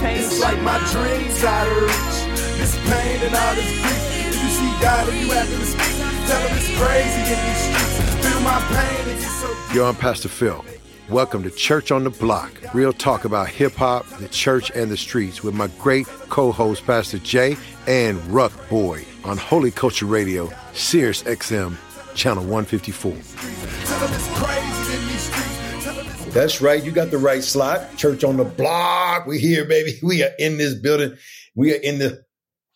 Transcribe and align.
change. 0.00 0.20
It's 0.20 0.40
like 0.40 0.60
my 0.62 0.78
dreams 0.90 1.44
out 1.44 1.66
of 1.66 1.82
reach. 1.82 2.16
This 2.58 2.74
pain 2.88 3.20
and 3.22 3.34
all 3.34 3.54
this 3.54 3.70
grief. 3.80 4.26
If 4.26 4.34
you 4.42 4.48
see 4.50 4.72
God 4.80 5.08
and 5.08 5.18
you 5.20 5.30
having 5.30 5.58
to 5.58 5.66
speak, 5.66 5.96
tell 6.26 6.40
him 6.40 6.56
it's 6.56 6.70
crazy 6.78 7.20
in 7.32 7.38
these 7.46 7.62
streets. 7.68 7.96
Feel 8.26 8.40
my 8.40 8.58
pain 8.74 9.08
and 9.10 9.18
get 9.20 9.30
so. 9.30 9.48
Yo, 9.74 9.84
I'm 9.86 9.94
Pastor 9.94 10.28
Phil. 10.28 10.64
Welcome 11.10 11.42
to 11.42 11.50
Church 11.50 11.92
on 11.92 12.02
the 12.02 12.08
Block, 12.10 12.50
real 12.72 12.92
talk 12.92 13.26
about 13.26 13.48
hip 13.48 13.74
hop, 13.74 14.06
the 14.18 14.28
church, 14.28 14.70
and 14.74 14.90
the 14.90 14.96
streets 14.96 15.42
with 15.42 15.54
my 15.54 15.66
great 15.78 16.06
co 16.06 16.50
host, 16.50 16.86
Pastor 16.86 17.18
Jay 17.18 17.58
and 17.86 18.24
Ruck 18.28 18.52
Boy 18.70 19.04
on 19.22 19.36
Holy 19.36 19.70
Culture 19.70 20.06
Radio, 20.06 20.50
Sirius 20.72 21.22
XM, 21.24 21.76
Channel 22.14 22.44
154. 22.44 23.12
That's 26.34 26.60
right. 26.60 26.82
You 26.82 26.90
got 26.90 27.12
the 27.12 27.18
right 27.18 27.44
slot. 27.44 27.96
Church 27.96 28.24
on 28.24 28.38
the 28.38 28.44
Block. 28.44 29.24
We're 29.24 29.38
here, 29.38 29.64
baby. 29.66 30.00
We 30.02 30.24
are 30.24 30.32
in 30.36 30.58
this 30.58 30.74
building. 30.74 31.16
We 31.54 31.72
are 31.72 31.80
in 31.80 32.00
the 32.00 32.24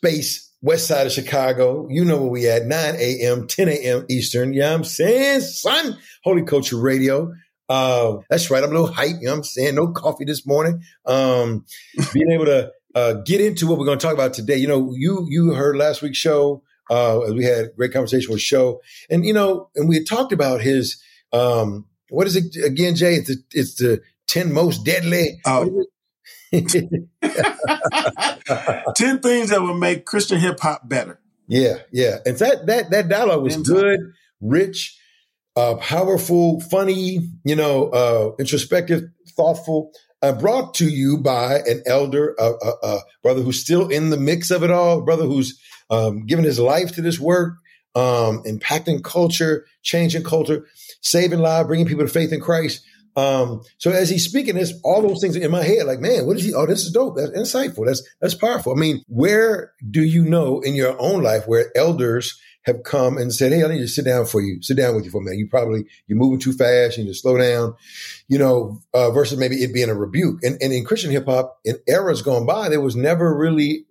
base 0.01 0.49
west 0.63 0.87
side 0.87 1.09
of 1.09 1.13
Chicago. 1.13 1.89
You 1.91 2.05
know 2.05 2.19
where 2.19 2.31
we 2.31 2.49
at. 2.49 2.67
9 2.67 2.95
a.m., 2.95 3.49
10 3.49 3.69
a.m. 3.69 4.07
Eastern. 4.09 4.53
Yeah, 4.53 4.73
I'm 4.73 4.85
saying, 4.85 5.41
son. 5.41 5.99
Holy 6.23 6.45
Culture 6.45 6.79
Radio. 6.79 7.33
Uh, 7.69 8.19
that's 8.31 8.49
right. 8.49 8.63
I'm 8.63 8.71
a 8.71 8.75
little 8.75 8.93
hype. 8.93 9.17
You 9.19 9.27
know 9.27 9.33
what 9.33 9.39
I'm 9.39 9.43
saying? 9.43 9.75
No 9.75 9.89
coffee 9.89 10.25
this 10.25 10.47
morning. 10.47 10.81
Um, 11.05 11.65
being 12.15 12.31
able 12.31 12.45
to 12.45 12.71
uh, 12.95 13.15
get 13.27 13.41
into 13.41 13.67
what 13.67 13.77
we're 13.77 13.87
going 13.87 13.99
to 13.99 14.07
talk 14.07 14.15
about 14.15 14.35
today. 14.35 14.57
You 14.59 14.69
know, 14.69 14.95
you 14.95 15.27
you 15.29 15.53
heard 15.55 15.77
last 15.77 16.01
week's 16.01 16.17
show. 16.17 16.63
Uh, 16.89 17.23
we 17.35 17.45
had 17.45 17.65
a 17.65 17.69
great 17.71 17.93
conversation 17.93 18.31
with 18.31 18.41
Sho, 18.41 18.81
and 19.11 19.27
you 19.27 19.33
know, 19.33 19.69
and 19.75 19.89
we 19.89 19.97
had 19.97 20.07
talked 20.07 20.33
about 20.33 20.61
his 20.61 21.03
um, 21.33 21.87
what 22.11 22.27
is 22.27 22.37
it 22.37 22.57
again, 22.65 22.95
Jay? 22.95 23.15
It's 23.15 23.29
the 23.29 23.43
it's 23.53 23.75
the 23.77 24.01
ten 24.27 24.53
most 24.53 24.85
deadly. 24.85 25.41
Oh. 25.45 25.85
ten 26.53 26.71
things 29.21 29.51
that 29.51 29.61
would 29.61 29.75
make 29.75 30.07
Christian 30.07 30.39
hip 30.41 30.59
hop 30.61 30.89
better. 30.89 31.21
Yeah, 31.47 31.79
yeah. 31.93 32.19
And 32.25 32.39
that 32.39 32.67
that 32.67 32.91
that 32.91 33.09
dialogue 33.09 33.43
was 33.43 33.57
good, 33.57 34.01
rich, 34.41 34.99
uh, 35.57 35.75
powerful, 35.77 36.61
funny, 36.61 37.31
you 37.45 37.57
know, 37.57 37.89
uh, 37.89 38.31
introspective, 38.39 39.05
thoughtful, 39.37 39.91
uh, 40.23 40.33
brought 40.33 40.75
to 40.75 40.89
you 40.89 41.19
by 41.19 41.57
an 41.67 41.83
elder, 41.87 42.35
a, 42.39 42.45
a, 42.45 42.73
a, 42.83 42.99
brother 43.23 43.43
who's 43.43 43.61
still 43.61 43.89
in 43.89 44.11
the 44.11 44.17
mix 44.17 44.51
of 44.51 44.63
it 44.63 44.71
all, 44.71 45.01
brother 45.01 45.25
who's 45.25 45.61
um, 45.91 46.27
given 46.27 46.45
his 46.45 46.59
life 46.59 46.93
to 46.93 47.03
this 47.03 47.19
work, 47.19 47.55
um, 47.95 48.43
impacting 48.45 49.03
culture, 49.03 49.67
changing 49.83 50.25
culture, 50.25 50.67
saving 51.01 51.41
lives, 51.41 51.67
bringing 51.67 51.87
people 51.87 52.07
to 52.07 52.13
faith 52.13 52.33
in 52.33 52.41
Christ. 52.41 52.85
Um, 53.17 53.63
so 53.79 53.91
as 53.91 54.09
he's 54.09 54.25
speaking 54.25 54.55
this, 54.55 54.79
all 54.85 55.03
those 55.03 55.21
things 55.21 55.35
in 55.35 55.51
my 55.51 55.63
head, 55.63 55.87
like, 55.87 55.99
man, 55.99 56.27
what 56.27 56.37
is 56.37 56.45
he? 56.45 56.55
Oh, 56.55 56.67
this 56.67 56.85
is 56.85 56.93
dope. 56.93 57.17
That's 57.17 57.33
insightful. 57.33 57.87
That's 57.87 58.07
that's 58.21 58.35
powerful. 58.35 58.73
I 58.73 58.77
mean, 58.77 59.03
where 59.09 59.73
do 59.91 60.03
you 60.03 60.25
know 60.25 60.61
in 60.61 60.75
your 60.75 61.01
own 61.01 61.23
life 61.23 61.49
where 61.49 61.73
elders 61.77 62.39
have 62.69 62.85
come 62.85 63.17
and 63.17 63.35
said, 63.35 63.51
Hey, 63.51 63.65
I 63.65 63.69
need 63.69 63.79
to 63.79 63.89
sit 63.89 64.05
down 64.05 64.27
for 64.27 64.41
you, 64.41 64.63
sit 64.63 64.77
down 64.77 64.95
with 64.95 65.05
you 65.05 65.11
for 65.11 65.21
a 65.21 65.25
minute. 65.25 65.39
You 65.39 65.49
probably, 65.49 65.85
you're 66.07 66.19
moving 66.19 66.39
too 66.39 66.53
fast. 66.53 66.97
You 66.97 67.05
need 67.05 67.11
to 67.11 67.15
slow 67.15 67.37
down, 67.37 67.75
you 68.29 68.39
know, 68.39 68.81
uh, 68.95 69.11
versus 69.11 69.39
maybe 69.39 69.57
it 69.57 69.75
being 69.75 69.91
a 69.91 69.95
rebuke. 69.95 70.41
And, 70.43 70.59
and 70.63 70.73
in 70.73 70.85
Christian 70.85 71.11
hip 71.11 71.27
hop, 71.27 71.59
in 71.65 71.77
eras 71.89 72.23
gone 72.23 72.47
by, 72.47 72.69
there 72.69 72.81
was 72.81 72.95
never 72.95 73.37
really 73.37 73.87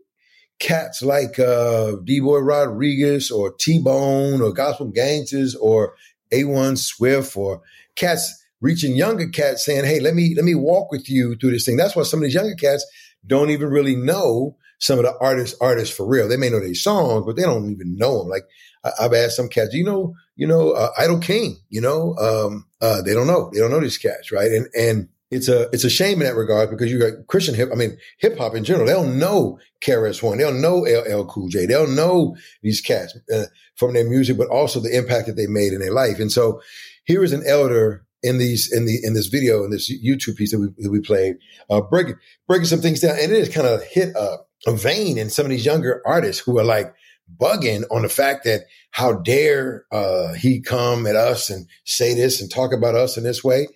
cats 0.59 1.01
like, 1.01 1.39
uh, 1.39 1.93
D-Boy 2.03 2.39
Rodriguez 2.39 3.31
or 3.31 3.53
T-Bone 3.53 4.41
or 4.41 4.51
Gospel 4.51 4.87
Gangsters 4.87 5.55
or 5.55 5.95
A1 6.33 6.77
Swift 6.77 7.35
or 7.37 7.61
cats 7.95 8.43
reaching 8.61 8.95
younger 8.95 9.27
cats 9.27 9.65
saying, 9.65 9.85
Hey, 9.85 9.99
let 9.99 10.15
me, 10.15 10.33
let 10.35 10.45
me 10.45 10.55
walk 10.55 10.91
with 10.91 11.09
you 11.09 11.35
through 11.35 11.51
this 11.51 11.65
thing. 11.65 11.77
That's 11.77 11.95
why 11.95 12.03
some 12.03 12.19
of 12.19 12.23
these 12.23 12.33
younger 12.33 12.55
cats 12.55 12.85
don't 13.25 13.49
even 13.49 13.69
really 13.69 13.95
know 13.95 14.57
some 14.79 14.99
of 14.99 15.05
the 15.05 15.15
artists, 15.19 15.57
artists 15.59 15.95
for 15.95 16.07
real. 16.07 16.27
They 16.27 16.37
may 16.37 16.49
know 16.49 16.59
their 16.59 16.73
songs, 16.75 17.23
but 17.25 17.35
they 17.35 17.43
don't 17.43 17.71
even 17.71 17.95
know 17.97 18.19
them. 18.19 18.29
Like 18.29 18.47
I, 18.83 19.03
have 19.03 19.13
asked 19.13 19.35
some 19.35 19.49
cats, 19.49 19.73
you 19.73 19.83
know, 19.83 20.15
you 20.35 20.47
know, 20.47 20.71
uh, 20.71 20.91
Idol 20.97 21.19
King, 21.19 21.57
you 21.69 21.81
know, 21.81 22.15
um, 22.17 22.65
uh, 22.81 23.01
they 23.01 23.13
don't 23.13 23.27
know, 23.27 23.49
they 23.53 23.59
don't 23.59 23.71
know 23.71 23.79
these 23.79 23.97
cats, 23.97 24.31
right? 24.31 24.51
And 24.51 24.67
and 24.75 25.09
it's 25.29 25.49
a 25.49 25.69
it's 25.73 25.83
a 25.83 25.89
shame 25.89 26.21
in 26.21 26.27
that 26.27 26.35
regard 26.35 26.69
because 26.69 26.91
you 26.91 26.99
got 26.99 27.27
Christian 27.27 27.53
hip, 27.53 27.69
I 27.71 27.75
mean 27.75 27.97
hip 28.17 28.37
hop 28.37 28.55
in 28.55 28.63
general. 28.63 28.87
They 28.87 28.93
don't 28.93 29.19
know 29.19 29.59
KRS 29.81 30.23
One, 30.23 30.37
they 30.37 30.43
don't 30.43 30.61
know 30.61 30.79
LL 30.79 31.25
Cool 31.25 31.49
J, 31.49 31.65
they 31.65 31.73
don't 31.73 31.95
know 31.95 32.35
these 32.61 32.81
cats 32.81 33.17
uh, 33.33 33.45
from 33.75 33.93
their 33.93 34.07
music, 34.07 34.37
but 34.37 34.47
also 34.47 34.79
the 34.79 34.95
impact 34.95 35.27
that 35.27 35.33
they 35.33 35.47
made 35.47 35.73
in 35.73 35.79
their 35.79 35.93
life. 35.93 36.19
And 36.19 36.31
so 36.31 36.61
here 37.05 37.23
is 37.23 37.33
an 37.33 37.43
elder 37.45 38.05
in 38.23 38.37
these 38.37 38.71
in 38.71 38.85
the 38.85 38.99
in 39.03 39.13
this 39.13 39.27
video 39.27 39.63
in 39.63 39.69
this 39.69 39.91
YouTube 39.91 40.37
piece 40.37 40.51
that 40.51 40.59
we 40.59 40.67
that 40.77 40.91
we 40.91 41.01
played, 41.01 41.37
uh, 41.69 41.81
breaking 41.81 42.15
breaking 42.47 42.65
some 42.65 42.81
things 42.81 43.01
down, 43.01 43.17
and 43.19 43.31
it 43.31 43.39
has 43.39 43.49
kind 43.49 43.67
of 43.67 43.83
hit 43.83 44.15
a, 44.15 44.37
a 44.65 44.71
vein 44.71 45.17
in 45.17 45.29
some 45.29 45.45
of 45.45 45.49
these 45.49 45.65
younger 45.65 46.01
artists 46.05 46.41
who 46.41 46.57
are 46.57 46.63
like 46.63 46.93
bugging 47.37 47.83
on 47.91 48.03
the 48.03 48.09
fact 48.09 48.45
that 48.45 48.61
how 48.91 49.13
dare 49.13 49.85
uh, 49.91 50.33
he 50.33 50.61
come 50.61 51.05
at 51.05 51.15
us 51.15 51.49
and 51.49 51.67
say 51.83 52.13
this 52.13 52.41
and 52.41 52.49
talk 52.49 52.71
about 52.73 52.95
us 52.95 53.17
in 53.17 53.23
this 53.23 53.43
way. 53.43 53.67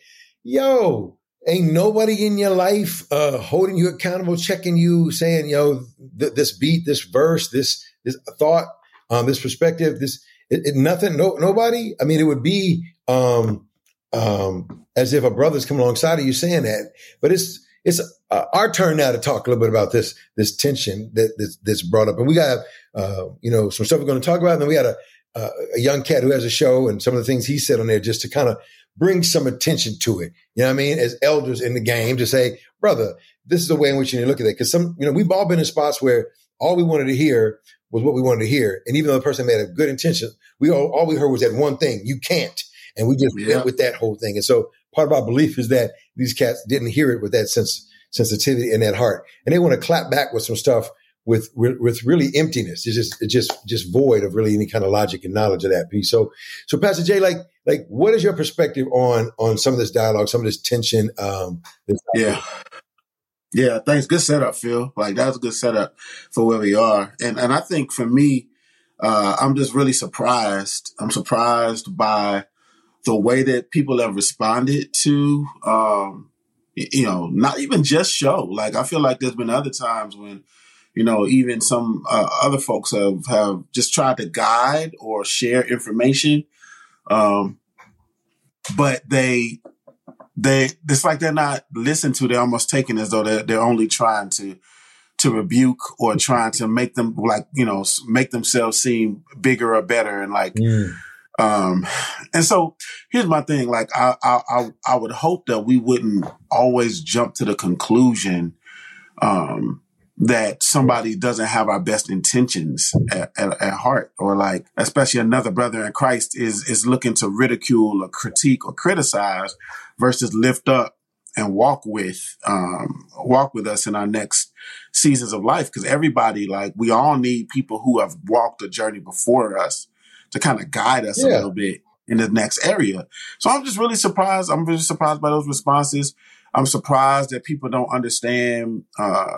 Yo, 0.44 1.18
ain't 1.48 1.72
nobody 1.72 2.26
in 2.26 2.38
your 2.38 2.52
life 2.52 3.04
uh, 3.12 3.38
holding 3.38 3.78
you 3.78 3.90
accountable, 3.90 4.38
checking 4.38 4.78
you, 4.78 5.12
saying, 5.12 5.50
yo, 5.50 5.86
th- 6.20 6.34
this 6.34 6.58
beat, 6.58 6.86
this 6.86 7.04
verse, 7.04 7.50
this 7.50 7.86
this 8.04 8.18
thought, 8.40 8.66
um, 9.10 9.26
this 9.26 9.40
perspective, 9.40 10.00
this 10.00 10.24
it, 10.50 10.62
it, 10.66 10.76
nothing, 10.76 11.18
no 11.18 11.36
nobody. 11.40 11.94
I 12.00 12.04
mean, 12.04 12.20
it 12.20 12.24
would 12.24 12.44
be 12.44 12.86
um, 13.08 13.68
um, 14.14 14.86
as 14.96 15.14
if 15.14 15.24
a 15.24 15.32
brother's 15.32 15.66
come 15.66 15.80
alongside 15.80 16.20
of 16.20 16.26
you 16.26 16.34
saying 16.34 16.64
that, 16.64 16.92
but 17.22 17.32
it's 17.32 17.66
it's 17.84 18.00
uh, 18.30 18.46
our 18.54 18.72
turn 18.72 18.98
now 18.98 19.12
to 19.12 19.18
talk 19.18 19.48
a 19.48 19.50
little 19.50 19.62
bit 19.62 19.70
about 19.70 19.92
this 19.92 20.16
this 20.38 20.56
tension 20.56 21.10
that 21.14 21.34
that's, 21.38 21.58
that's 21.64 21.82
brought 21.82 22.08
up, 22.08 22.18
and 22.18 22.28
we 22.28 22.36
got 22.36 22.60
uh, 22.96 23.26
you 23.42 23.52
know 23.52 23.70
some 23.70 23.86
stuff 23.86 24.00
we're 24.00 24.06
going 24.06 24.22
to 24.22 24.26
talk 24.26 24.42
about, 24.42 24.54
and 24.54 24.62
then 24.62 24.68
we 24.68 24.76
got 24.76 24.86
a 24.86 24.98
uh, 25.36 25.50
a 25.76 25.80
young 25.80 26.04
cat 26.04 26.24
who 26.24 26.32
has 26.32 26.44
a 26.44 26.50
show, 26.50 26.88
and 26.88 27.02
some 27.02 27.14
of 27.14 27.20
the 27.20 27.26
things 27.26 27.46
he 27.46 27.58
said 27.58 27.80
on 27.80 27.88
there 27.88 28.00
just 28.00 28.22
to 28.22 28.30
kind 28.30 28.50
of 28.50 28.58
bring 28.98 29.24
some 29.24 29.48
attention 29.48 29.94
to 30.00 30.20
it. 30.20 30.34
You 30.56 30.64
know 30.64 30.68
what 30.68 30.74
I 30.74 30.76
mean? 30.76 31.00
As 31.00 31.18
elders 31.22 31.62
in 31.62 31.74
the 31.74 31.80
game, 31.80 32.18
to 32.18 32.28
say, 32.28 32.60
brother, 32.80 33.16
this 33.46 33.62
is 33.62 33.68
the 33.68 33.76
way 33.76 33.90
in 33.90 33.98
which 33.98 34.14
you 34.14 34.20
need 34.20 34.26
to 34.26 34.30
look 34.30 34.42
at 34.42 34.46
it, 34.46 34.54
because 34.54 34.72
some 34.72 34.96
you 35.00 35.06
know 35.06 35.12
we've 35.12 35.32
all 35.32 35.48
been 35.48 35.60
in 35.60 35.66
spots 35.66 36.02
where 36.02 36.28
all 36.60 36.76
we 36.76 36.84
wanted 36.84 37.06
to 37.06 37.16
hear 37.16 37.60
was 37.92 38.04
what 38.04 38.14
we 38.14 38.22
wanted 38.22 38.42
to 38.42 38.50
hear, 38.50 38.82
and 38.86 38.96
even 38.96 39.08
though 39.08 39.18
the 39.18 39.24
person 39.24 39.46
made 39.46 39.62
a 39.62 39.68
good 39.68 39.90
intention, 39.90 40.30
we 40.60 40.70
all 40.70 40.92
all 40.92 41.08
we 41.08 41.16
heard 41.16 41.30
was 41.30 41.42
that 41.42 41.54
one 41.54 41.78
thing: 41.78 42.02
you 42.04 42.20
can't, 42.20 42.64
and 42.98 43.08
we 43.08 43.16
just 43.16 43.36
yeah. 43.38 43.56
went 43.56 43.66
with 43.66 43.78
that 43.78 43.96
whole 43.96 44.16
thing, 44.16 44.36
and 44.36 44.46
so 44.46 44.70
part 44.94 45.08
of 45.08 45.14
our 45.14 45.26
belief 45.26 45.58
is 45.58 45.70
that 45.70 45.92
these 46.16 46.34
cats 46.34 46.64
didn't 46.68 46.90
hear 46.90 47.12
it 47.12 47.22
with 47.22 47.32
that 47.32 47.48
sense 47.48 47.88
sensitivity 48.12 48.72
and 48.74 48.84
that 48.84 48.96
heart, 48.96 49.26
and 49.46 49.54
they 49.54 49.60
want 49.60 49.74
to 49.74 49.80
clap 49.80 50.12
back 50.12 50.34
with 50.34 50.44
some 50.44 50.56
stuff 50.56 50.90
with 51.26 51.50
with 51.56 52.04
really 52.04 52.30
emptiness. 52.36 52.86
It's 52.88 52.96
just 52.96 53.22
it's 53.22 53.34
just 53.34 53.68
just 53.68 53.92
void 53.92 54.24
of 54.24 54.36
really 54.36 54.56
any 54.56 54.68
kind 54.68 54.84
of 54.84 54.92
logic 54.92 55.24
and 55.24 55.34
knowledge 55.34 55.64
of 55.64 55.72
that 55.72 55.90
piece. 55.90 56.10
So 56.10 56.32
so 56.68 56.78
Pastor 56.78 57.04
Jay, 57.04 57.20
like 57.20 57.38
like 57.66 57.86
what 57.88 58.14
is 58.14 58.24
your 58.24 58.34
perspective 58.34 58.88
on 58.92 59.32
on 59.38 59.58
some 59.58 59.74
of 59.74 59.80
this 59.80 59.92
dialogue, 59.92 60.30
some 60.30 60.42
of 60.42 60.46
this 60.46 60.62
tension? 60.62 61.12
Um, 61.18 61.62
this 61.88 62.00
yeah. 62.16 62.42
Yeah, 63.54 63.80
thanks. 63.86 64.08
Good 64.08 64.22
setup, 64.22 64.56
Phil. 64.56 64.94
Like 64.96 65.16
that 65.16 65.28
was 65.28 65.36
a 65.36 65.42
good 65.42 65.54
setup 65.54 65.96
for 66.32 66.46
where 66.46 66.60
we 66.60 66.74
are. 66.74 67.14
And 67.22 67.38
and 67.38 67.52
I 67.52 67.60
think 67.60 67.92
for 67.92 68.06
me, 68.06 68.48
uh, 69.02 69.36
I'm 69.40 69.56
just 69.56 69.74
really 69.74 69.94
surprised. 69.94 70.94
I'm 71.00 71.12
surprised 71.12 71.98
by 71.98 72.46
the 73.06 73.16
way 73.16 73.44
that 73.44 73.72
people 73.72 74.00
have 74.00 74.16
responded 74.16 74.94
to, 74.94 75.46
um, 75.66 76.30
you 76.76 77.04
know, 77.04 77.28
not 77.28 77.60
even 77.60 77.84
just 77.84 78.14
Sho. 78.14 78.44
Like 78.44 78.76
I 78.76 78.84
feel 78.84 79.02
like 79.02 79.20
there's 79.20 79.36
been 79.36 79.50
other 79.50 79.72
times 79.72 80.16
when, 80.16 80.44
you 80.94 81.04
know, 81.04 81.26
even 81.26 81.62
some 81.62 82.04
uh, 82.10 82.30
other 82.44 82.58
folks 82.58 82.92
have 82.92 83.26
have 83.28 83.64
just 83.72 83.94
tried 83.94 84.18
to 84.18 84.26
guide 84.26 84.94
or 85.00 85.24
share 85.24 85.64
information, 85.64 86.46
um, 87.10 87.60
but 88.76 89.02
they 89.10 89.60
they 90.36 90.70
it's 90.90 91.06
like 91.06 91.20
they're 91.20 91.34
not 91.34 91.66
listened 91.74 92.16
to. 92.16 92.28
They're 92.28 92.40
almost 92.40 92.70
taken 92.70 92.98
as 92.98 93.12
though 93.12 93.24
they're 93.24 93.44
they're 93.44 93.62
only 93.62 93.88
trying 93.88 94.30
to 94.32 94.58
to 95.20 95.32
rebuke 95.32 96.00
or 96.00 96.16
trying 96.16 96.52
to 96.52 96.68
make 96.68 96.96
them 96.96 97.16
like 97.16 97.48
you 97.54 97.66
know 97.66 97.86
make 98.08 98.32
themselves 98.32 98.82
seem 98.82 99.24
bigger 99.40 99.76
or 99.76 99.82
better 99.82 100.22
and 100.22 100.34
like. 100.34 100.56
Mm 100.56 100.96
um, 101.40 101.88
and 102.34 102.44
so 102.44 102.76
here's 103.10 103.26
my 103.26 103.42
thing. 103.42 103.68
Like 103.68 103.90
I, 103.96 104.16
I, 104.24 104.72
I, 104.86 104.96
would 104.96 105.12
hope 105.12 105.48
that 105.48 105.62
we 105.62 105.78
wouldn't 105.78 106.26
always 106.52 107.02
jump 107.02 107.34
to 107.36 107.46
the 107.46 107.56
conclusion, 107.56 108.54
um, 109.22 109.82
that 110.24 110.62
somebody 110.62 111.16
doesn't 111.16 111.48
have 111.48 111.68
our 111.68 111.80
best 111.80 112.08
intentions 112.08 112.94
at, 113.12 113.32
at, 113.36 113.60
at, 113.60 113.74
heart 113.74 114.14
or 114.20 114.36
like, 114.36 114.68
especially 114.78 115.20
another 115.20 115.50
brother 115.50 115.84
in 115.84 115.92
Christ 115.94 116.38
is, 116.38 116.70
is 116.70 116.86
looking 116.86 117.16
to 117.16 117.28
ridicule 117.28 118.04
or 118.04 118.08
critique 118.08 118.64
or 118.64 118.72
criticize 118.72 119.56
versus 120.00 120.36
lift 120.36 120.70
up 120.70 120.96
and 121.36 121.56
walk 121.56 121.82
with, 121.86 122.38
um, 122.46 123.08
walk 123.18 123.56
with 123.56 123.66
us 123.66 123.88
in 123.88 123.96
our 123.96 124.06
next 124.06 124.52
seasons 124.94 125.34
of 125.34 125.44
life. 125.44 125.72
Cause 125.72 125.86
everybody, 125.86 126.48
like 126.48 126.74
we 126.76 126.92
all 126.92 127.18
need 127.18 127.50
people 127.50 127.80
who 127.80 128.00
have 128.00 128.16
walked 128.28 128.62
a 128.62 128.70
journey 128.70 129.00
before 129.00 129.58
us 129.58 129.88
to 130.30 130.40
kind 130.40 130.60
of 130.60 130.70
guide 130.70 131.04
us 131.04 131.20
yeah. 131.20 131.30
a 131.30 131.34
little 131.38 131.52
bit 131.52 131.82
in 132.08 132.18
the 132.18 132.30
next 132.30 132.64
area. 132.64 133.08
So 133.40 133.50
I'm 133.50 133.66
just 133.66 133.80
really 133.80 133.96
surprised. 133.96 134.52
I'm 134.52 134.66
really 134.66 134.82
surprised 134.82 135.20
by 135.20 135.32
those 135.32 135.48
responses. 135.48 136.14
I'm 136.54 136.68
surprised 136.68 137.32
that 137.32 137.44
people 137.44 137.70
don't 137.70 137.92
understand 137.92 138.84
uh, 139.00 139.38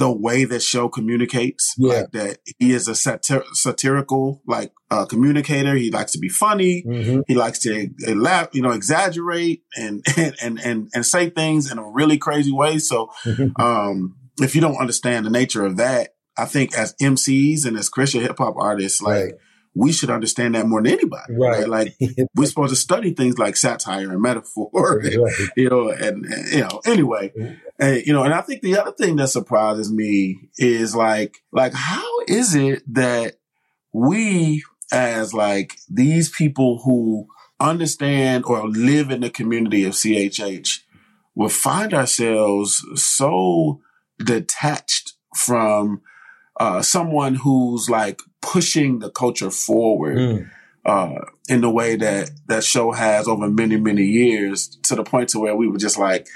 the 0.00 0.10
way 0.10 0.44
that 0.46 0.62
Sho 0.62 0.88
communicates. 0.88 1.74
Yeah. 1.78 1.92
Like 1.94 2.10
that 2.12 2.38
he 2.58 2.72
is 2.72 2.88
a 2.88 2.92
satir- 2.92 3.44
satirical 3.52 4.42
like 4.46 4.72
uh, 4.90 5.04
communicator. 5.06 5.74
He 5.76 5.90
likes 5.90 6.12
to 6.12 6.18
be 6.18 6.28
funny. 6.28 6.82
Mhm. 6.86 7.22
He 7.28 7.34
likes 7.34 7.58
to 7.60 7.88
uh, 8.08 8.14
laugh, 8.14 8.48
you 8.52 8.62
know, 8.62 8.70
exaggerate 8.72 9.62
and 9.76 10.02
and 10.42 10.58
and 10.64 10.88
and 10.94 11.06
say 11.06 11.30
things 11.30 11.70
in 11.70 11.78
a 11.78 11.88
really 11.88 12.18
crazy 12.18 12.52
way. 12.52 12.78
So 12.78 13.10
um, 13.56 14.16
if 14.40 14.54
you 14.54 14.60
don't 14.60 14.78
understand 14.80 15.26
the 15.26 15.30
nature 15.30 15.64
of 15.64 15.76
that, 15.76 16.14
I 16.38 16.46
think 16.46 16.76
as 16.76 16.94
MCs 17.00 17.66
and 17.66 17.76
as 17.76 17.88
Christian 17.88 18.22
hip 18.22 18.38
hop 18.38 18.54
artists, 18.56 19.02
like 19.02 19.24
Right. 19.24 19.34
We 19.74 19.92
should 19.92 20.10
understand 20.10 20.54
that 20.54 20.66
more 20.66 20.82
than 20.82 20.92
anybody. 20.92 21.34
Right. 21.34 21.68
Like 21.68 21.94
we're 22.36 22.46
supposed 22.46 22.70
to 22.70 22.76
study 22.76 23.14
things 23.14 23.38
like 23.38 23.56
satire 23.56 24.10
and 24.10 24.20
metaphor, 24.20 24.70
Right. 24.72 25.12
you 25.56 25.68
know, 25.68 25.90
and, 25.90 26.24
and, 26.24 26.52
you 26.52 26.60
know, 26.60 26.80
anyway, 26.84 27.32
and, 27.78 28.06
you 28.06 28.12
know, 28.12 28.24
and 28.24 28.34
I 28.34 28.40
think 28.40 28.62
the 28.62 28.78
other 28.78 28.92
thing 28.92 29.16
that 29.16 29.28
surprises 29.28 29.92
me 29.92 30.50
is 30.58 30.94
like, 30.94 31.38
like, 31.52 31.72
how 31.74 32.20
is 32.26 32.54
it 32.54 32.82
that 32.94 33.36
we 33.92 34.62
as 34.92 35.32
like 35.32 35.76
these 35.88 36.30
people 36.30 36.80
who 36.84 37.28
understand 37.60 38.44
or 38.46 38.68
live 38.68 39.10
in 39.10 39.20
the 39.20 39.30
community 39.30 39.84
of 39.84 39.92
CHH 39.92 40.80
will 41.34 41.48
find 41.48 41.94
ourselves 41.94 42.84
so 42.96 43.80
detached 44.18 45.14
from 45.36 46.02
uh, 46.58 46.82
someone 46.82 47.36
who's 47.36 47.88
like 47.88 48.20
pushing 48.42 48.98
the 49.00 49.10
culture 49.10 49.50
forward 49.50 50.16
Mm. 50.16 50.50
uh, 50.84 51.24
in 51.48 51.60
the 51.60 51.70
way 51.70 51.96
that 51.96 52.30
that 52.48 52.64
Sho 52.64 52.92
has 52.92 53.28
over 53.28 53.48
many 53.48 53.76
many 53.76 54.04
years 54.04 54.68
to 54.84 54.94
the 54.94 55.04
point 55.04 55.28
to 55.30 55.38
where 55.38 55.54
we 55.56 55.68
would 55.68 55.80
just 55.80 55.98
like 55.98 56.26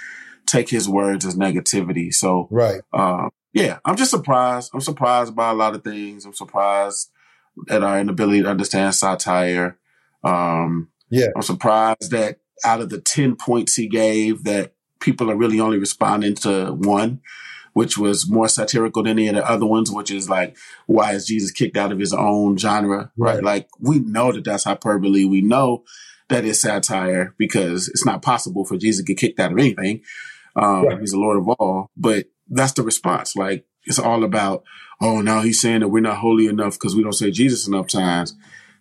take 0.46 0.68
his 0.68 0.88
words 0.88 1.24
as 1.24 1.36
negativity. 1.36 2.12
So 2.12 2.48
Right. 2.50 2.82
uh, 2.92 3.28
yeah, 3.54 3.78
I'm 3.84 3.96
just 3.96 4.10
surprised. 4.10 4.70
I'm 4.74 4.80
surprised 4.82 5.34
by 5.34 5.50
a 5.50 5.54
lot 5.54 5.74
of 5.74 5.82
things. 5.84 6.24
I'm 6.26 6.34
surprised 6.34 7.10
at 7.70 7.82
our 7.82 7.98
inability 8.00 8.42
to 8.42 8.48
understand 8.50 8.94
satire. 8.94 9.78
Um, 10.22 10.88
Yeah. 11.10 11.28
I'm 11.36 11.42
surprised 11.42 12.10
that 12.10 12.38
out 12.64 12.80
of 12.80 12.90
the 12.90 13.00
10 13.00 13.36
points 13.36 13.74
he 13.76 13.86
gave, 13.88 14.44
that 14.44 14.72
people 15.00 15.30
are 15.30 15.36
really 15.36 15.60
only 15.60 15.78
responding 15.78 16.34
to 16.34 16.72
one, 16.72 17.20
which 17.74 17.98
was 17.98 18.28
more 18.28 18.48
satirical 18.48 19.02
than 19.02 19.18
any 19.18 19.28
of 19.28 19.34
the 19.34 19.48
other 19.48 19.66
ones, 19.66 19.90
which 19.92 20.10
is 20.10 20.28
like, 20.30 20.56
why 20.86 21.12
is 21.12 21.26
Jesus 21.26 21.50
kicked 21.50 21.76
out 21.76 21.92
of 21.92 21.98
his 21.98 22.12
own 22.14 22.56
genre? 22.56 23.12
Right. 23.16 23.34
Right. 23.36 23.44
Like 23.44 23.68
we 23.78 23.98
know 24.00 24.32
that 24.32 24.44
that's 24.44 24.64
hyperbole. 24.64 25.24
We 25.26 25.42
know 25.42 25.84
that 26.30 26.44
it's 26.44 26.62
satire 26.62 27.34
because 27.36 27.88
it's 27.88 28.06
not 28.06 28.22
possible 28.22 28.64
for 28.64 28.78
Jesus 28.78 29.04
to 29.04 29.14
get 29.14 29.18
kicked 29.20 29.38
out 29.40 29.52
of 29.52 29.58
anything. 29.58 30.00
Um, 30.56 30.86
Right. 30.86 31.00
he's 31.00 31.10
the 31.12 31.18
Lord 31.18 31.36
of 31.38 31.48
all, 31.48 31.90
but 31.96 32.26
that's 32.48 32.72
the 32.72 32.82
response. 32.82 33.36
Like 33.36 33.66
it's 33.84 33.98
all 33.98 34.24
about, 34.24 34.64
oh, 35.00 35.20
now 35.20 35.40
he's 35.42 35.60
saying 35.60 35.80
that 35.80 35.88
we're 35.88 36.00
not 36.00 36.16
holy 36.18 36.46
enough 36.46 36.74
because 36.74 36.96
we 36.96 37.02
don't 37.02 37.12
say 37.12 37.30
Jesus 37.30 37.68
enough 37.68 37.88
times. 37.88 38.34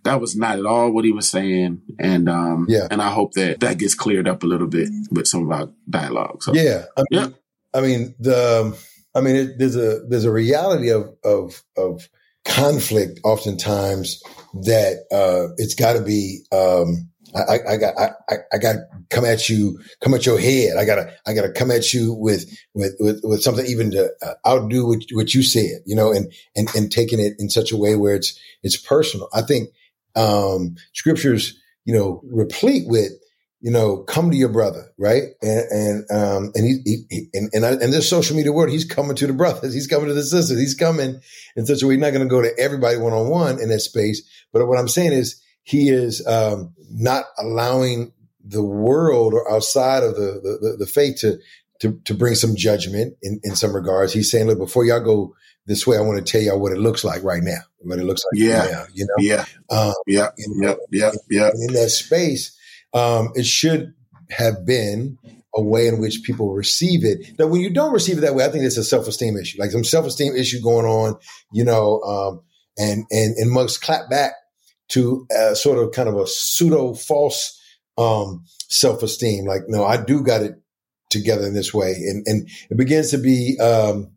That 0.04 0.19
was 0.22 0.36
not 0.36 0.60
at 0.60 0.66
all 0.66 0.92
what 0.92 1.06
he 1.06 1.12
was 1.12 1.30
saying. 1.30 1.81
And, 2.00 2.28
um, 2.30 2.66
Yeah. 2.69 2.88
and 2.92 3.01
I 3.01 3.10
hope 3.10 3.34
that 3.34 3.62
that 3.62 3.78
gets 3.78 3.95
cleared 3.95 4.28
up 4.28 4.44
a 4.44 4.48
little 4.48 4.68
bit 4.68 4.90
with 5.12 5.28
some 5.28 5.44
of 5.44 5.51
our 5.51 5.69
dialogue. 5.90 6.44
So, 6.44 6.54
Yeah. 6.54 6.86
I 6.98 7.04
mean, 7.10 7.22
Yeah. 7.22 7.28
I 7.73 7.81
mean 7.81 8.15
the. 8.19 8.77
I 9.15 9.21
mean, 9.21 9.35
it, 9.35 9.59
there's 9.59 9.75
a 9.75 10.01
there's 10.09 10.25
a 10.25 10.31
reality 10.31 10.89
of 10.91 11.15
of 11.23 11.61
of 11.77 12.09
conflict 12.45 13.19
oftentimes 13.23 14.21
that 14.63 15.05
uh, 15.11 15.53
it's 15.57 15.75
got 15.75 15.93
to 15.93 16.01
be. 16.01 16.39
Um, 16.51 17.09
I, 17.35 17.59
I, 17.67 17.77
got 17.77 17.97
I, 17.97 18.35
I- 18.53 18.57
got 18.59 18.75
come 19.09 19.25
at 19.25 19.49
you, 19.49 19.79
come 20.01 20.13
at 20.13 20.25
your 20.25 20.39
head. 20.39 20.77
I 20.77 20.85
gotta 20.85 21.11
I 21.25 21.33
gotta 21.33 21.51
come 21.51 21.71
at 21.71 21.93
you 21.93 22.13
with 22.13 22.45
with 22.73 22.95
with, 22.99 23.21
with 23.23 23.41
something 23.41 23.65
even 23.65 23.91
to 23.91 24.11
uh, 24.21 24.33
outdo 24.47 24.87
what, 24.87 25.03
what 25.13 25.33
you 25.33 25.41
said, 25.43 25.81
you 25.85 25.95
know, 25.95 26.11
and 26.11 26.31
and 26.55 26.73
and 26.75 26.91
taking 26.91 27.19
it 27.19 27.33
in 27.39 27.49
such 27.49 27.71
a 27.71 27.77
way 27.77 27.95
where 27.95 28.15
it's 28.15 28.37
it's 28.61 28.77
personal. 28.77 29.29
I 29.33 29.41
think 29.41 29.69
um, 30.15 30.75
scriptures, 30.93 31.59
you 31.85 31.93
know, 31.93 32.21
replete 32.25 32.87
with 32.87 33.11
you 33.63 33.71
know, 33.71 34.00
come 34.04 34.30
to 34.30 34.36
your 34.36 34.50
brother, 34.50 34.92
right? 35.00 35.24
And 35.42 35.65
and 35.71 36.12
um 36.12 36.51
and 36.54 36.65
he, 36.65 36.80
he, 36.86 37.04
he 37.10 37.27
and 37.33 37.50
and, 37.54 37.65
I, 37.65 37.71
and 37.71 37.94
this 37.94 38.10
social 38.10 38.36
media 38.36 38.51
world, 38.51 38.69
he's 38.69 38.83
coming 38.83 39.15
to 39.15 39.25
the 39.25 39.31
brothers, 39.33 39.74
he's 39.74 39.88
coming 39.88 40.10
to 40.10 40.13
the 40.13 40.21
sisters, 40.24 40.60
he's 40.60 40.75
coming 40.75 41.21
in 41.56 41.65
such 41.65 41.81
a 41.81 41.88
way. 41.88 41.94
He's 41.94 42.01
not 42.01 42.12
going 42.12 42.27
to 42.27 42.30
go 42.30 42.42
to 42.42 42.51
everybody 42.60 42.98
one 42.98 43.13
on 43.13 43.30
one 43.30 43.62
in 43.62 43.69
that 43.69 43.80
space. 43.80 44.21
But 44.51 44.68
what 44.68 44.77
I'm 44.77 44.89
saying 44.89 45.13
is, 45.13 45.42
he 45.63 45.88
is 45.89 46.25
um 46.27 46.74
not 46.92 47.24
allowing 47.39 48.12
the 48.44 48.63
world 48.63 49.33
or 49.33 49.50
outside 49.50 50.04
of 50.04 50.16
the 50.16 50.42
the, 50.44 50.57
the, 50.62 50.75
the 50.80 50.86
faith 50.86 51.19
to 51.21 51.39
to 51.80 51.98
to 52.04 52.13
bring 52.13 52.36
some 52.36 52.57
judgment 52.57 53.16
in 53.24 53.39
in 53.45 53.56
some 53.56 53.74
regards. 53.74 54.12
He's 54.12 54.30
saying, 54.30 54.48
look, 54.48 54.59
before 54.59 54.83
y'all 54.86 55.00
go 55.00 55.36
this 55.66 55.88
way, 55.88 55.95
I 55.95 56.01
want 56.01 56.18
to 56.25 56.30
tell 56.30 56.42
y'all 56.42 56.59
what 56.59 56.74
it 56.74 56.80
looks 56.80 57.06
like 57.06 57.24
right 57.24 57.42
now, 57.42 57.59
what 57.80 57.98
it 57.98 58.04
looks 58.04 58.24
like 58.33 58.42
Yeah. 58.44 58.59
right 58.59 58.71
now, 58.71 58.86
you 58.94 59.06
know. 59.06 59.24
yeah, 59.24 59.45
Um, 59.69 59.94
yeah, 60.06 60.30
know, 60.38 60.77
yeah, 60.92 61.12
yeah, 61.12 61.12
yeah. 61.30 61.51
in 61.68 61.74
that 61.75 61.89
space, 61.89 62.57
um, 62.94 63.31
it 63.36 63.45
should 63.45 63.94
have 64.30 64.66
been 64.66 65.18
a 65.56 65.62
way 65.62 65.88
in 65.88 66.00
which 66.00 66.24
people 66.24 66.54
receive 66.54 67.04
it. 67.04 67.38
Now, 67.38 67.48
when 67.48 67.62
you 67.62 67.69
don't 67.69 67.94
receive 67.94 68.18
it 68.18 68.22
that 68.22 68.36
way, 68.36 68.45
I 68.45 68.50
think 68.50 68.63
it's 68.63 68.78
a 68.78 68.84
self 68.84 69.07
esteem 69.07 69.38
issue, 69.38 69.60
like 69.60 69.72
some 69.72 69.84
self 69.84 70.06
esteem 70.06 70.36
issue 70.36 70.62
going 70.62 70.86
on, 70.86 71.16
you 71.51 71.63
know, 71.63 72.01
um, 72.01 72.42
and 72.78 73.06
and 73.12 73.36
and 73.38 73.51
must 73.51 73.81
clap 73.81 74.10
back 74.10 74.34
to 74.90 75.28
a 75.31 75.56
sort 75.56 75.78
of 75.78 75.92
kind 75.92 76.10
of 76.10 76.16
a 76.16 76.28
pseudo 76.28 76.94
false 76.94 77.60
um, 77.98 78.44
self 78.69 79.04
esteem. 79.04 79.45
Like, 79.45 79.63
no, 79.68 79.86
I 79.86 79.98
do 79.98 80.24
got 80.24 80.42
it 80.42 80.54
together 81.10 81.45
in 81.45 81.54
this 81.54 81.74
way, 81.74 81.92
and 81.92 82.25
and 82.28 82.50
it 82.69 82.78
begins 82.78 83.12
to 83.12 83.18
be 83.18 83.57
um, 83.60 84.12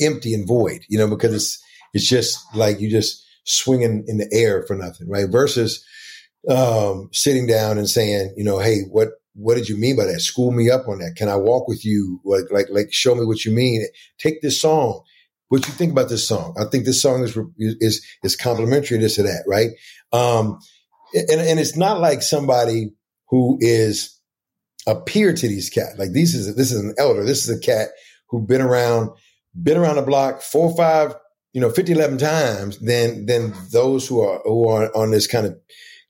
empty 0.00 0.34
and 0.34 0.46
void, 0.46 0.80
you 0.88 0.98
know, 0.98 1.08
because 1.08 1.34
it's 1.34 1.62
it's 1.94 2.08
just 2.08 2.38
like 2.54 2.80
you 2.80 2.90
just 2.90 3.24
swinging 3.44 4.04
in 4.06 4.18
the 4.18 4.28
air 4.32 4.64
for 4.66 4.76
nothing, 4.76 5.08
right? 5.08 5.28
Versus 5.28 5.84
um, 6.48 7.08
sitting 7.12 7.46
down 7.46 7.78
and 7.78 7.88
saying, 7.88 8.34
you 8.36 8.44
know, 8.44 8.58
hey, 8.58 8.80
what 8.90 9.08
what 9.34 9.54
did 9.54 9.68
you 9.68 9.76
mean 9.76 9.96
by 9.96 10.04
that? 10.06 10.20
School 10.20 10.50
me 10.50 10.70
up 10.70 10.88
on 10.88 10.98
that. 10.98 11.14
Can 11.16 11.28
I 11.28 11.36
walk 11.36 11.68
with 11.68 11.84
you? 11.84 12.20
Like 12.24 12.50
like 12.50 12.66
like 12.70 12.92
show 12.92 13.14
me 13.14 13.24
what 13.24 13.44
you 13.44 13.52
mean. 13.52 13.84
Take 14.18 14.42
this 14.42 14.60
song. 14.60 15.02
What 15.48 15.66
you 15.66 15.72
think 15.72 15.92
about 15.92 16.08
this 16.08 16.26
song? 16.26 16.54
I 16.58 16.64
think 16.64 16.84
this 16.84 17.02
song 17.02 17.24
is 17.24 17.36
is 17.58 18.06
is 18.22 18.36
complimentary 18.36 18.98
to 18.98 19.02
this 19.02 19.18
or 19.18 19.24
that, 19.24 19.44
right? 19.46 19.70
Um, 20.12 20.58
and 21.14 21.40
and 21.40 21.60
it's 21.60 21.76
not 21.76 22.00
like 22.00 22.22
somebody 22.22 22.92
who 23.28 23.58
is 23.60 24.20
a 24.86 24.96
peer 25.00 25.32
to 25.32 25.48
these 25.48 25.70
cats. 25.70 25.98
Like 25.98 26.12
this 26.12 26.34
is 26.34 26.54
this 26.56 26.72
is 26.72 26.80
an 26.80 26.94
elder. 26.98 27.24
This 27.24 27.48
is 27.48 27.56
a 27.56 27.60
cat 27.60 27.88
who 28.28 28.46
been 28.46 28.60
around 28.60 29.10
been 29.60 29.76
around 29.76 29.96
the 29.96 30.02
block 30.02 30.42
four 30.42 30.74
five, 30.76 31.14
you 31.52 31.60
know, 31.60 31.70
50, 31.70 31.92
11 31.92 32.18
times 32.18 32.78
than 32.78 33.26
than 33.26 33.54
those 33.72 34.06
who 34.06 34.20
are 34.20 34.40
who 34.44 34.68
are 34.68 34.94
on 34.96 35.10
this 35.10 35.26
kind 35.26 35.46
of 35.46 35.58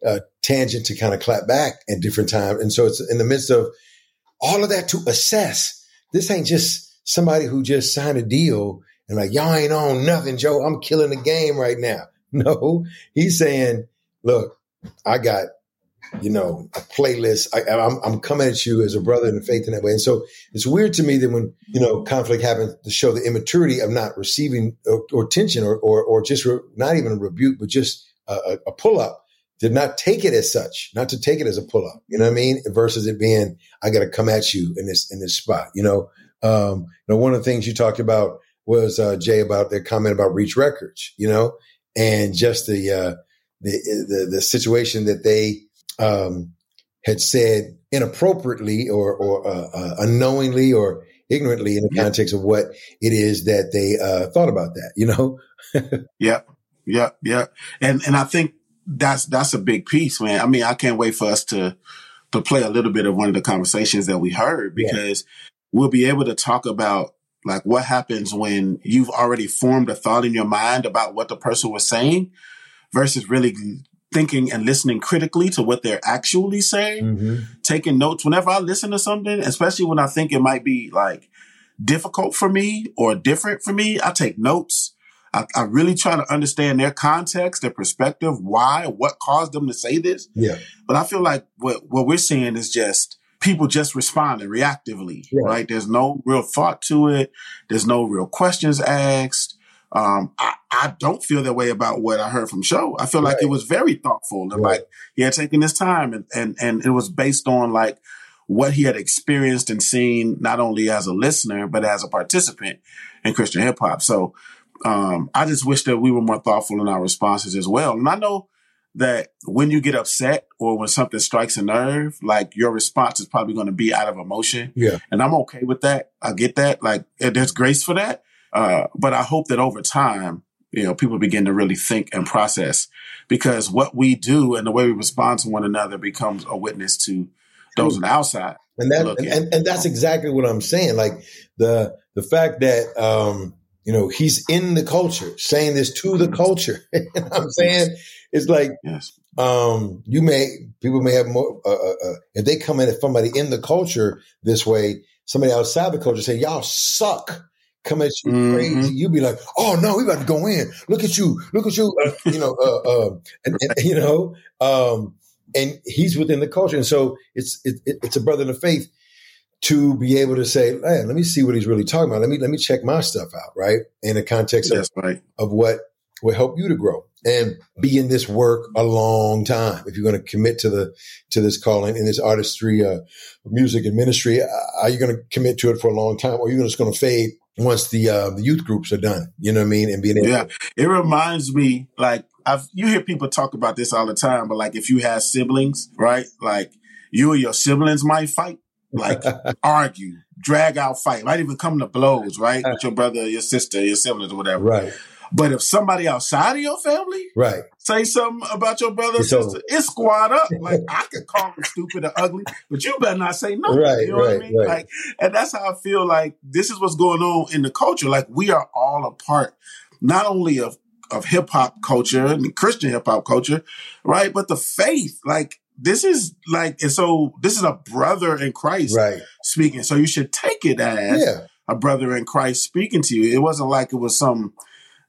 uh, 0.07 0.21
tangent 0.43 0.87
to 0.87 0.97
kind 0.97 1.15
of 1.15 1.21
clap 1.21 1.47
back 1.47 1.75
at 1.89 2.01
different 2.01 2.31
times. 2.31 2.61
And 2.61 2.73
so 2.73 2.87
it's 2.87 3.01
in 3.11 3.19
the 3.19 3.25
midst 3.25 3.51
of 3.51 3.69
all 4.41 4.63
of 4.63 4.71
that 4.71 4.89
to 4.89 4.99
assess. 5.07 5.87
This 6.13 6.31
ain't 6.31 6.47
just 6.47 6.91
somebody 7.05 7.45
who 7.47 7.63
just 7.63 7.95
signed 7.95 8.19
a 8.19 8.23
deal 8.23 8.83
and 9.11 9.19
like, 9.19 9.33
y'all 9.33 9.53
ain't 9.53 9.73
on 9.73 10.07
nothing, 10.07 10.37
Joe. 10.37 10.63
I'm 10.63 10.81
killing 10.81 11.11
the 11.11 11.17
game 11.17 11.59
right 11.59 11.79
now. 11.79 12.05
No, 12.33 12.87
he's 13.13 13.41
saying, 13.41 13.89
look, 14.23 14.57
I 15.05 15.19
got, 15.19 15.47
you 16.23 16.31
know, 16.31 16.69
a 16.77 16.79
playlist. 16.79 17.49
I, 17.53 17.69
I'm, 17.69 17.99
I'm 18.05 18.21
coming 18.21 18.47
at 18.47 18.65
you 18.65 18.83
as 18.83 18.95
a 18.95 19.01
brother 19.01 19.27
in 19.27 19.35
the 19.35 19.43
faith 19.43 19.67
in 19.67 19.73
that 19.73 19.83
way. 19.83 19.91
And 19.91 20.01
so 20.01 20.25
it's 20.53 20.65
weird 20.65 20.93
to 20.93 21.03
me 21.03 21.17
that 21.17 21.31
when, 21.31 21.53
you 21.67 21.81
know, 21.81 22.05
conflict 22.05 22.45
happens 22.45 22.77
to 22.85 22.91
show 22.93 23.11
the 23.11 23.27
immaturity 23.27 23.81
of 23.81 23.91
not 23.91 24.17
receiving 24.17 24.77
or, 24.87 25.05
or 25.13 25.27
tension 25.27 25.65
or, 25.65 25.77
or, 25.79 26.05
or 26.05 26.23
just 26.23 26.45
re, 26.45 26.61
not 26.77 26.95
even 26.95 27.11
a 27.11 27.17
rebuke, 27.17 27.59
but 27.59 27.69
just 27.69 28.09
a, 28.29 28.35
a, 28.35 28.59
a 28.69 28.73
pull 28.75 29.01
up 29.01 29.25
did 29.61 29.73
not 29.73 29.99
take 29.99 30.25
it 30.25 30.33
as 30.33 30.51
such, 30.53 30.91
not 30.95 31.09
to 31.11 31.21
take 31.21 31.39
it 31.41 31.47
as 31.47 31.59
a 31.59 31.63
pull 31.63 31.87
up. 31.87 32.03
You 32.09 32.19
know 32.19 32.25
what 32.25 32.33
I 32.33 32.35
mean? 32.35 32.63
Versus 32.67 33.07
it 33.07 33.19
being, 33.21 33.57
I 33.83 33.91
got 33.91 34.01
to 34.01 34.09
come 34.09 34.29
at 34.29 34.55
you 34.55 34.75
in 34.77 34.87
this, 34.87 35.13
in 35.13 35.21
this 35.21 35.37
spot, 35.37 35.69
you 35.75 35.83
know? 35.83 36.11
Um, 36.43 36.87
you 37.07 37.15
know, 37.15 37.17
one 37.19 37.35
of 37.35 37.41
the 37.41 37.45
things 37.45 37.67
you 37.67 37.75
talked 37.75 38.01
about 38.01 38.39
was, 38.65 38.99
uh, 38.99 39.17
Jay 39.21 39.41
about 39.41 39.71
their 39.71 39.83
comment 39.83 40.15
about 40.15 40.33
reach 40.35 40.57
records, 40.57 41.13
you 41.19 41.29
know, 41.29 41.53
and 41.95 42.35
just 42.35 42.67
the, 42.67 42.91
uh, 42.91 43.15
the, 43.61 44.07
the, 44.09 44.29
the 44.37 44.41
situation 44.41 45.05
that 45.05 45.23
they, 45.25 45.61
um, 46.03 46.55
had 47.05 47.21
said 47.21 47.77
inappropriately 47.93 48.89
or, 48.89 49.15
or, 49.15 49.47
uh, 49.47 49.69
uh, 49.75 49.95
unknowingly 49.99 50.73
or 50.73 51.05
ignorantly 51.29 51.77
in 51.77 51.83
the 51.83 51.91
Yeah. 51.93 52.05
context 52.05 52.33
of 52.33 52.41
what 52.41 52.67
it 53.03 53.13
is 53.13 53.45
that 53.45 53.71
they, 53.73 53.99
uh, 54.03 54.31
thought 54.31 54.49
about 54.49 54.75
that, 54.75 54.93
you 54.97 55.07
know? 55.07 55.39
Yeah, 56.19 56.41
yeah, 56.87 57.11
yeah. 57.23 57.47
And 57.81 58.03
and 58.07 58.17
I 58.17 58.25
think 58.25 58.55
that's 58.91 59.27
that's 59.27 59.55
a 59.55 59.59
big 59.59 59.87
piece, 59.87 60.21
man. 60.21 60.41
I 60.41 60.47
mean, 60.47 60.65
I 60.65 60.75
can't 60.75 60.99
wait 60.99 61.15
for 61.15 61.27
us 61.27 61.45
to 61.47 61.77
to 62.33 62.43
play 62.43 62.63
a 62.63 62.71
little 62.71 62.93
bit 62.93 63.07
of 63.07 63.17
one 63.17 63.29
of 63.29 63.35
the 63.35 63.41
conversations 63.41 64.07
that 64.07 64.19
we 64.19 64.31
heard 64.31 64.75
Yeah. 64.77 64.91
because 64.91 65.25
we'll 65.73 65.89
be 65.89 66.05
able 66.07 66.25
to 66.25 66.35
talk 66.35 66.67
about 66.67 67.15
like 67.45 67.63
what 67.65 67.85
happens 67.85 68.35
when 68.35 68.81
you've 68.83 69.09
already 69.09 69.47
formed 69.47 69.89
a 69.89 69.95
thought 69.95 70.25
in 70.25 70.35
your 70.35 70.45
mind 70.45 70.85
about 70.85 71.15
what 71.15 71.29
the 71.29 71.37
person 71.37 71.71
was 71.71 71.89
saying 71.89 72.33
versus 72.93 73.31
really 73.31 73.55
thinking 74.13 74.53
and 74.53 74.67
listening 74.67 75.01
critically 75.01 75.49
to 75.51 75.63
what 75.63 75.83
they're 75.83 76.01
actually 76.03 76.61
saying, 76.61 77.05
mm-hmm. 77.05 77.45
taking 77.63 77.97
notes 77.97 78.25
whenever 78.25 78.51
I 78.51 78.59
listen 78.59 78.91
to 78.91 78.99
something, 78.99 79.41
especially 79.41 79.87
when 79.87 79.99
I 79.99 80.07
think 80.07 80.33
it 80.33 80.41
might 80.41 80.65
be 80.65 80.91
like 80.93 81.31
difficult 81.83 82.35
for 82.35 82.49
me 82.49 82.87
or 82.97 83.15
different 83.15 83.63
for 83.63 83.73
me, 83.73 83.99
I 84.03 84.11
take 84.11 84.39
notes. 84.39 84.95
I, 85.33 85.47
I 85.55 85.63
really 85.63 85.95
try 85.95 86.17
to 86.17 86.33
understand 86.33 86.81
their 86.81 86.91
context, 86.91 87.63
their 87.63 87.71
perspective, 87.71 88.41
why, 88.41 88.87
what 88.87 89.19
caused 89.21 89.53
them 89.53 89.69
to 89.69 89.75
say 89.75 89.99
this. 89.99 90.29
Yeah. 90.35 90.59
But 90.87 90.97
I 90.97 91.05
feel 91.05 91.23
like 91.23 91.47
what, 91.59 91.89
what 91.89 92.07
we're 92.07 92.19
seeing 92.19 92.57
is 92.57 92.71
just 92.71 93.19
people 93.41 93.67
just 93.67 93.95
responding 93.95 94.49
reactively, 94.49 95.25
yeah. 95.31 95.43
right? 95.45 95.69
There's 95.69 95.89
no 95.89 96.21
real 96.25 96.43
thought 96.43 96.83
to 96.83 97.09
it. 97.09 97.33
There's 97.69 97.87
no 97.87 98.05
real 98.05 98.27
questions 98.27 98.81
asked. 98.81 99.57
Um, 99.93 100.33
I, 100.39 100.55
I 100.71 100.95
don't 100.99 101.23
feel 101.23 101.43
that 101.43 101.55
way 101.55 101.71
about 101.71 102.01
what 102.01 102.21
I 102.21 102.31
heard 102.31 102.49
from 102.49 102.63
Sho. 102.63 102.97
I 102.99 103.07
feel 103.07 103.23
right. 103.23 103.35
like 103.35 103.43
it 103.43 103.49
was 103.49 103.65
very 103.65 103.95
thoughtful 103.95 104.43
and 104.43 104.63
right. 104.63 104.81
like 104.81 104.87
he 105.15 105.23
had 105.23 105.33
taken 105.33 105.63
his 105.63 105.73
time 105.73 106.13
and, 106.13 106.25
and, 106.35 106.57
and 106.61 106.85
it 106.85 106.91
was 106.91 107.09
based 107.09 107.49
on 107.49 107.73
like 107.73 107.99
what 108.47 108.73
he 108.73 108.83
had 108.83 108.97
experienced 108.97 109.71
and 109.71 109.81
seen, 109.81 110.37
not 110.41 110.59
only 110.59 110.91
as 110.91 111.07
a 111.07 111.15
listener, 111.15 111.69
but 111.69 111.85
as 111.85 112.03
a 112.03 112.09
participant 112.09 112.81
in 113.25 113.33
Christian 113.33 113.63
hip 113.63 113.79
hop. 113.79 114.03
So, 114.03 114.35
um, 114.85 115.31
I 115.35 115.47
just 115.47 115.67
wish 115.67 115.85
that 115.85 115.99
we 115.99 116.11
were 116.11 116.23
more 116.23 116.41
thoughtful 116.41 116.81
in 116.81 116.89
our 116.89 117.01
responses 117.01 117.55
as 117.55 117.69
well. 117.69 117.93
And 117.93 118.09
I 118.09 118.17
know 118.17 118.49
that 118.95 119.29
when 119.47 119.71
you 119.71 119.81
get 119.81 119.95
upset 119.95 120.49
or 120.59 120.77
when 120.77 120.89
something 120.89 121.21
strikes 121.21 121.57
a 121.57 121.63
nerve, 121.63 122.19
like 122.23 122.57
your 122.57 122.73
response 122.73 123.21
is 123.21 123.27
probably 123.27 123.55
going 123.55 123.67
to 123.67 123.73
be 123.73 123.95
out 123.95 124.09
of 124.09 124.19
emotion. 124.19 124.73
Yeah. 124.75 124.99
And 125.11 125.23
I'm 125.23 125.35
okay 125.35 125.63
with 125.63 125.83
that. 125.83 126.11
I 126.21 126.33
get 126.33 126.57
that. 126.57 126.83
Like 126.83 127.05
there's 127.19 127.53
grace 127.53 127.85
for 127.85 127.95
that. 127.95 128.25
Uh, 128.53 128.89
but 128.97 129.15
I 129.15 129.23
hope 129.23 129.49
that 129.49 129.61
over 129.61 129.81
time, 129.81 130.43
you 130.73 130.83
know, 130.83 130.95
people 130.95 131.19
begin 131.19 131.45
to 131.45 131.53
really 131.53 131.77
think 131.77 132.09
and 132.13 132.27
process 132.27 132.89
because 133.29 133.71
what 133.71 133.95
we 133.95 134.15
do 134.15 134.57
and 134.57 134.67
the 134.67 134.73
way 134.73 134.87
we 134.87 134.93
respond 134.93 135.41
to 135.41 135.49
one 135.49 135.65
another 135.65 135.99
becomes 135.99 136.45
a 136.49 136.57
witness 136.57 136.97
to 137.07 137.29
those 137.77 137.97
on 137.97 138.03
the 138.03 138.09
outside. 138.09 138.57
And 138.79 138.91
that, 138.91 139.07
and, 139.07 139.27
and, 139.27 139.55
and, 139.55 139.65
that's 139.65 139.85
exactly 139.85 140.31
what 140.31 140.47
I'm 140.47 140.61
saying. 140.61 140.97
Like 140.97 141.23
the, 141.59 141.97
the 142.15 142.23
fact 142.23 142.61
that, 142.61 142.97
um, 142.97 143.55
you 143.91 143.99
know, 143.99 144.07
he's 144.07 144.45
in 144.49 144.75
the 144.75 144.85
culture 144.85 145.37
saying 145.37 145.75
this 145.75 145.93
to 146.03 146.17
the 146.17 146.29
culture. 146.29 146.79
you 146.93 147.09
know 147.17 147.29
I'm 147.33 147.51
saying 147.51 147.97
it's 148.31 148.47
like, 148.47 148.71
yes. 148.85 149.19
um, 149.37 150.05
you 150.07 150.23
may, 150.23 150.47
people 150.81 151.03
may 151.03 151.11
have 151.11 151.27
more, 151.27 151.61
uh, 151.67 151.71
uh, 151.71 151.95
uh, 152.05 152.15
if 152.37 152.45
they 152.45 152.57
come 152.57 152.79
in 152.79 152.89
at 152.89 153.01
somebody 153.01 153.33
in 153.35 153.51
the 153.51 153.61
culture 153.61 154.23
this 154.45 154.65
way, 154.65 155.03
somebody 155.25 155.53
outside 155.53 155.91
the 155.91 155.99
culture 155.99 156.23
say, 156.23 156.37
y'all 156.37 156.63
suck 156.63 157.43
come 157.83 158.01
at 158.03 158.13
you 158.25 158.31
mm-hmm. 158.31 158.55
crazy, 158.55 158.95
you'd 158.95 159.13
be 159.13 159.21
like, 159.21 159.39
"Oh 159.57 159.77
no, 159.83 159.97
we 159.97 160.05
about 160.05 160.21
to 160.21 160.27
go 160.27 160.47
in. 160.47 160.71
Look 160.89 161.03
at 161.03 161.17
you, 161.17 161.41
look 161.55 161.67
at 161.67 161.77
you." 161.79 161.97
Uh, 162.07 162.13
you 162.27 162.39
know, 162.39 162.55
uh, 162.63 162.79
uh, 162.81 163.11
and, 163.47 163.57
and, 163.59 163.85
you 163.85 163.95
know, 163.95 164.37
um, 164.61 165.15
and 165.57 165.81
he's 165.87 166.17
within 166.17 166.41
the 166.41 166.47
culture, 166.47 166.77
and 166.77 166.85
so 166.85 167.17
it's 167.35 167.59
it, 167.65 167.81
it's 167.87 168.17
a 168.17 168.21
brother 168.21 168.43
in 168.43 168.49
the 168.49 168.55
faith 168.55 168.87
to 169.63 169.97
be 169.97 170.19
able 170.19 170.37
to 170.37 170.45
say, 170.45 170.73
"Man, 170.75 171.07
let 171.07 171.17
me 171.17 171.23
see 171.23 171.43
what 171.43 171.55
he's 171.55 171.67
really 171.67 171.85
talking 171.85 172.11
about. 172.11 172.21
Let 172.21 172.31
me 172.31 172.39
let 172.39 172.51
me 172.51 172.59
check 172.59 172.85
my 172.85 173.01
stuff 173.01 173.35
out, 173.35 173.53
right?" 173.57 173.81
In 174.03 174.17
the 174.17 174.23
context 174.23 174.73
of, 174.73 174.89
right. 174.97 175.21
of 175.39 175.53
what 175.53 175.81
will 176.23 176.35
help 176.35 176.59
you 176.59 176.69
to 176.69 176.77
grow 176.77 177.05
and 177.25 177.57
be 177.81 177.99
in 177.99 178.09
this 178.09 178.29
work 178.29 178.69
a 178.77 178.83
long 178.83 179.45
time. 179.45 179.85
If 179.87 179.97
you're 179.97 180.11
going 180.11 180.23
to 180.23 180.31
commit 180.31 180.59
to 180.61 180.71
the 180.71 180.95
to 181.31 181.41
this 181.41 181.63
calling 181.63 181.97
in 181.97 182.07
this 182.07 182.19
artistry, 182.19 182.85
uh, 182.85 183.01
music 183.45 183.85
and 183.85 183.97
ministry, 183.97 184.41
uh, 184.41 184.47
are 184.83 184.89
you 184.89 184.99
going 184.99 185.15
to 185.15 185.23
commit 185.31 185.59
to 185.59 185.71
it 185.71 185.81
for 185.81 185.89
a 185.89 185.95
long 185.95 186.17
time, 186.17 186.35
or 186.35 186.49
are 186.49 186.51
you 186.51 186.63
just 186.63 186.79
going 186.79 186.93
to 186.93 186.99
fade 186.99 187.31
once 187.61 187.89
the 187.89 188.09
uh, 188.09 188.31
the 188.31 188.43
youth 188.43 188.65
groups 188.65 188.93
are 188.93 188.99
done. 188.99 189.33
You 189.39 189.53
know 189.53 189.61
what 189.61 189.67
I 189.67 189.71
mean? 189.71 189.91
And 189.91 190.03
being 190.03 190.19
able 190.19 190.29
yeah, 190.29 190.45
it 190.77 190.89
reminds 190.89 191.55
me 191.55 191.89
like 191.99 192.25
I've 192.47 192.67
you 192.73 192.87
hear 192.87 193.03
people 193.03 193.29
talk 193.29 193.55
about 193.55 193.77
this 193.77 193.93
all 193.93 194.07
the 194.07 194.15
time, 194.15 194.49
but 194.49 194.57
like 194.57 194.75
if 194.75 194.89
you 194.89 194.99
have 194.99 195.23
siblings, 195.23 195.89
right? 195.99 196.27
Like 196.41 196.73
you 197.13 197.33
and 197.33 197.41
your 197.41 197.55
siblings 197.55 198.05
might 198.05 198.31
fight, 198.31 198.59
like 198.93 199.23
argue, 199.63 200.19
drag 200.39 200.79
out 200.79 200.99
fight, 201.01 201.25
might 201.25 201.41
even 201.41 201.57
come 201.57 201.79
to 201.79 201.87
blows, 201.87 202.39
right? 202.39 202.65
Uh-huh. 202.65 202.75
With 202.75 202.83
your 202.83 202.93
brother, 202.93 203.29
your 203.29 203.41
sister, 203.41 203.85
your 203.85 203.97
siblings, 203.97 204.33
or 204.33 204.37
whatever, 204.37 204.65
right? 204.65 204.93
But 205.33 205.53
if 205.53 205.63
somebody 205.63 206.09
outside 206.09 206.57
of 206.57 206.63
your 206.63 206.79
family, 206.79 207.27
right, 207.37 207.63
say 207.79 208.03
something 208.03 208.49
about 208.53 208.81
your 208.81 208.91
brother 208.91 209.21
or 209.21 209.23
sister, 209.23 209.61
it's 209.69 209.87
squad 209.87 210.33
up. 210.33 210.49
Like 210.59 210.81
I 210.89 211.07
could 211.11 211.27
call 211.27 211.53
them 211.55 211.65
stupid 211.65 212.05
or 212.05 212.13
ugly, 212.17 212.45
but 212.69 212.85
you 212.85 212.97
better 212.99 213.17
not 213.17 213.37
say 213.37 213.55
nothing. 213.55 213.79
Right, 213.79 214.01
you 214.01 214.09
know 214.09 214.17
right, 214.17 214.37
what 214.39 214.45
I 214.45 214.49
mean? 214.49 214.57
Right. 214.57 214.69
Like, 214.69 214.89
and 215.21 215.35
that's 215.35 215.53
how 215.53 215.71
I 215.71 215.75
feel 215.77 216.05
like 216.05 216.37
this 216.43 216.71
is 216.71 216.81
what's 216.81 216.97
going 216.97 217.23
on 217.23 217.55
in 217.55 217.63
the 217.63 217.71
culture. 217.71 218.09
Like 218.09 218.27
we 218.29 218.51
are 218.51 218.69
all 218.75 219.07
a 219.07 219.13
part, 219.13 219.55
not 220.01 220.27
only 220.27 220.59
of 220.59 220.79
of 221.13 221.27
hip 221.27 221.51
hop 221.51 221.83
culture 221.83 222.27
and 222.27 222.55
Christian 222.55 222.91
hip 222.91 223.07
hop 223.07 223.25
culture, 223.25 223.63
right? 224.05 224.33
But 224.33 224.49
the 224.49 224.57
faith, 224.57 225.21
like 225.25 225.60
this 225.81 226.05
is 226.05 226.35
like, 226.49 226.81
and 226.83 226.93
so 226.93 227.33
this 227.43 227.57
is 227.57 227.65
a 227.65 227.81
brother 227.91 228.37
in 228.37 228.53
Christ 228.53 228.97
right. 228.97 229.21
speaking. 229.43 229.83
So 229.83 229.97
you 229.97 230.07
should 230.07 230.33
take 230.33 230.65
it 230.65 230.81
as 230.81 231.25
yeah. 231.25 231.47
a 231.69 231.75
brother 231.75 232.17
in 232.17 232.25
Christ 232.25 232.63
speaking 232.63 233.03
to 233.03 233.17
you. 233.17 233.35
It 233.35 233.43
wasn't 233.43 233.71
like 233.71 233.93
it 233.93 233.97
was 233.97 234.19
some 234.19 234.53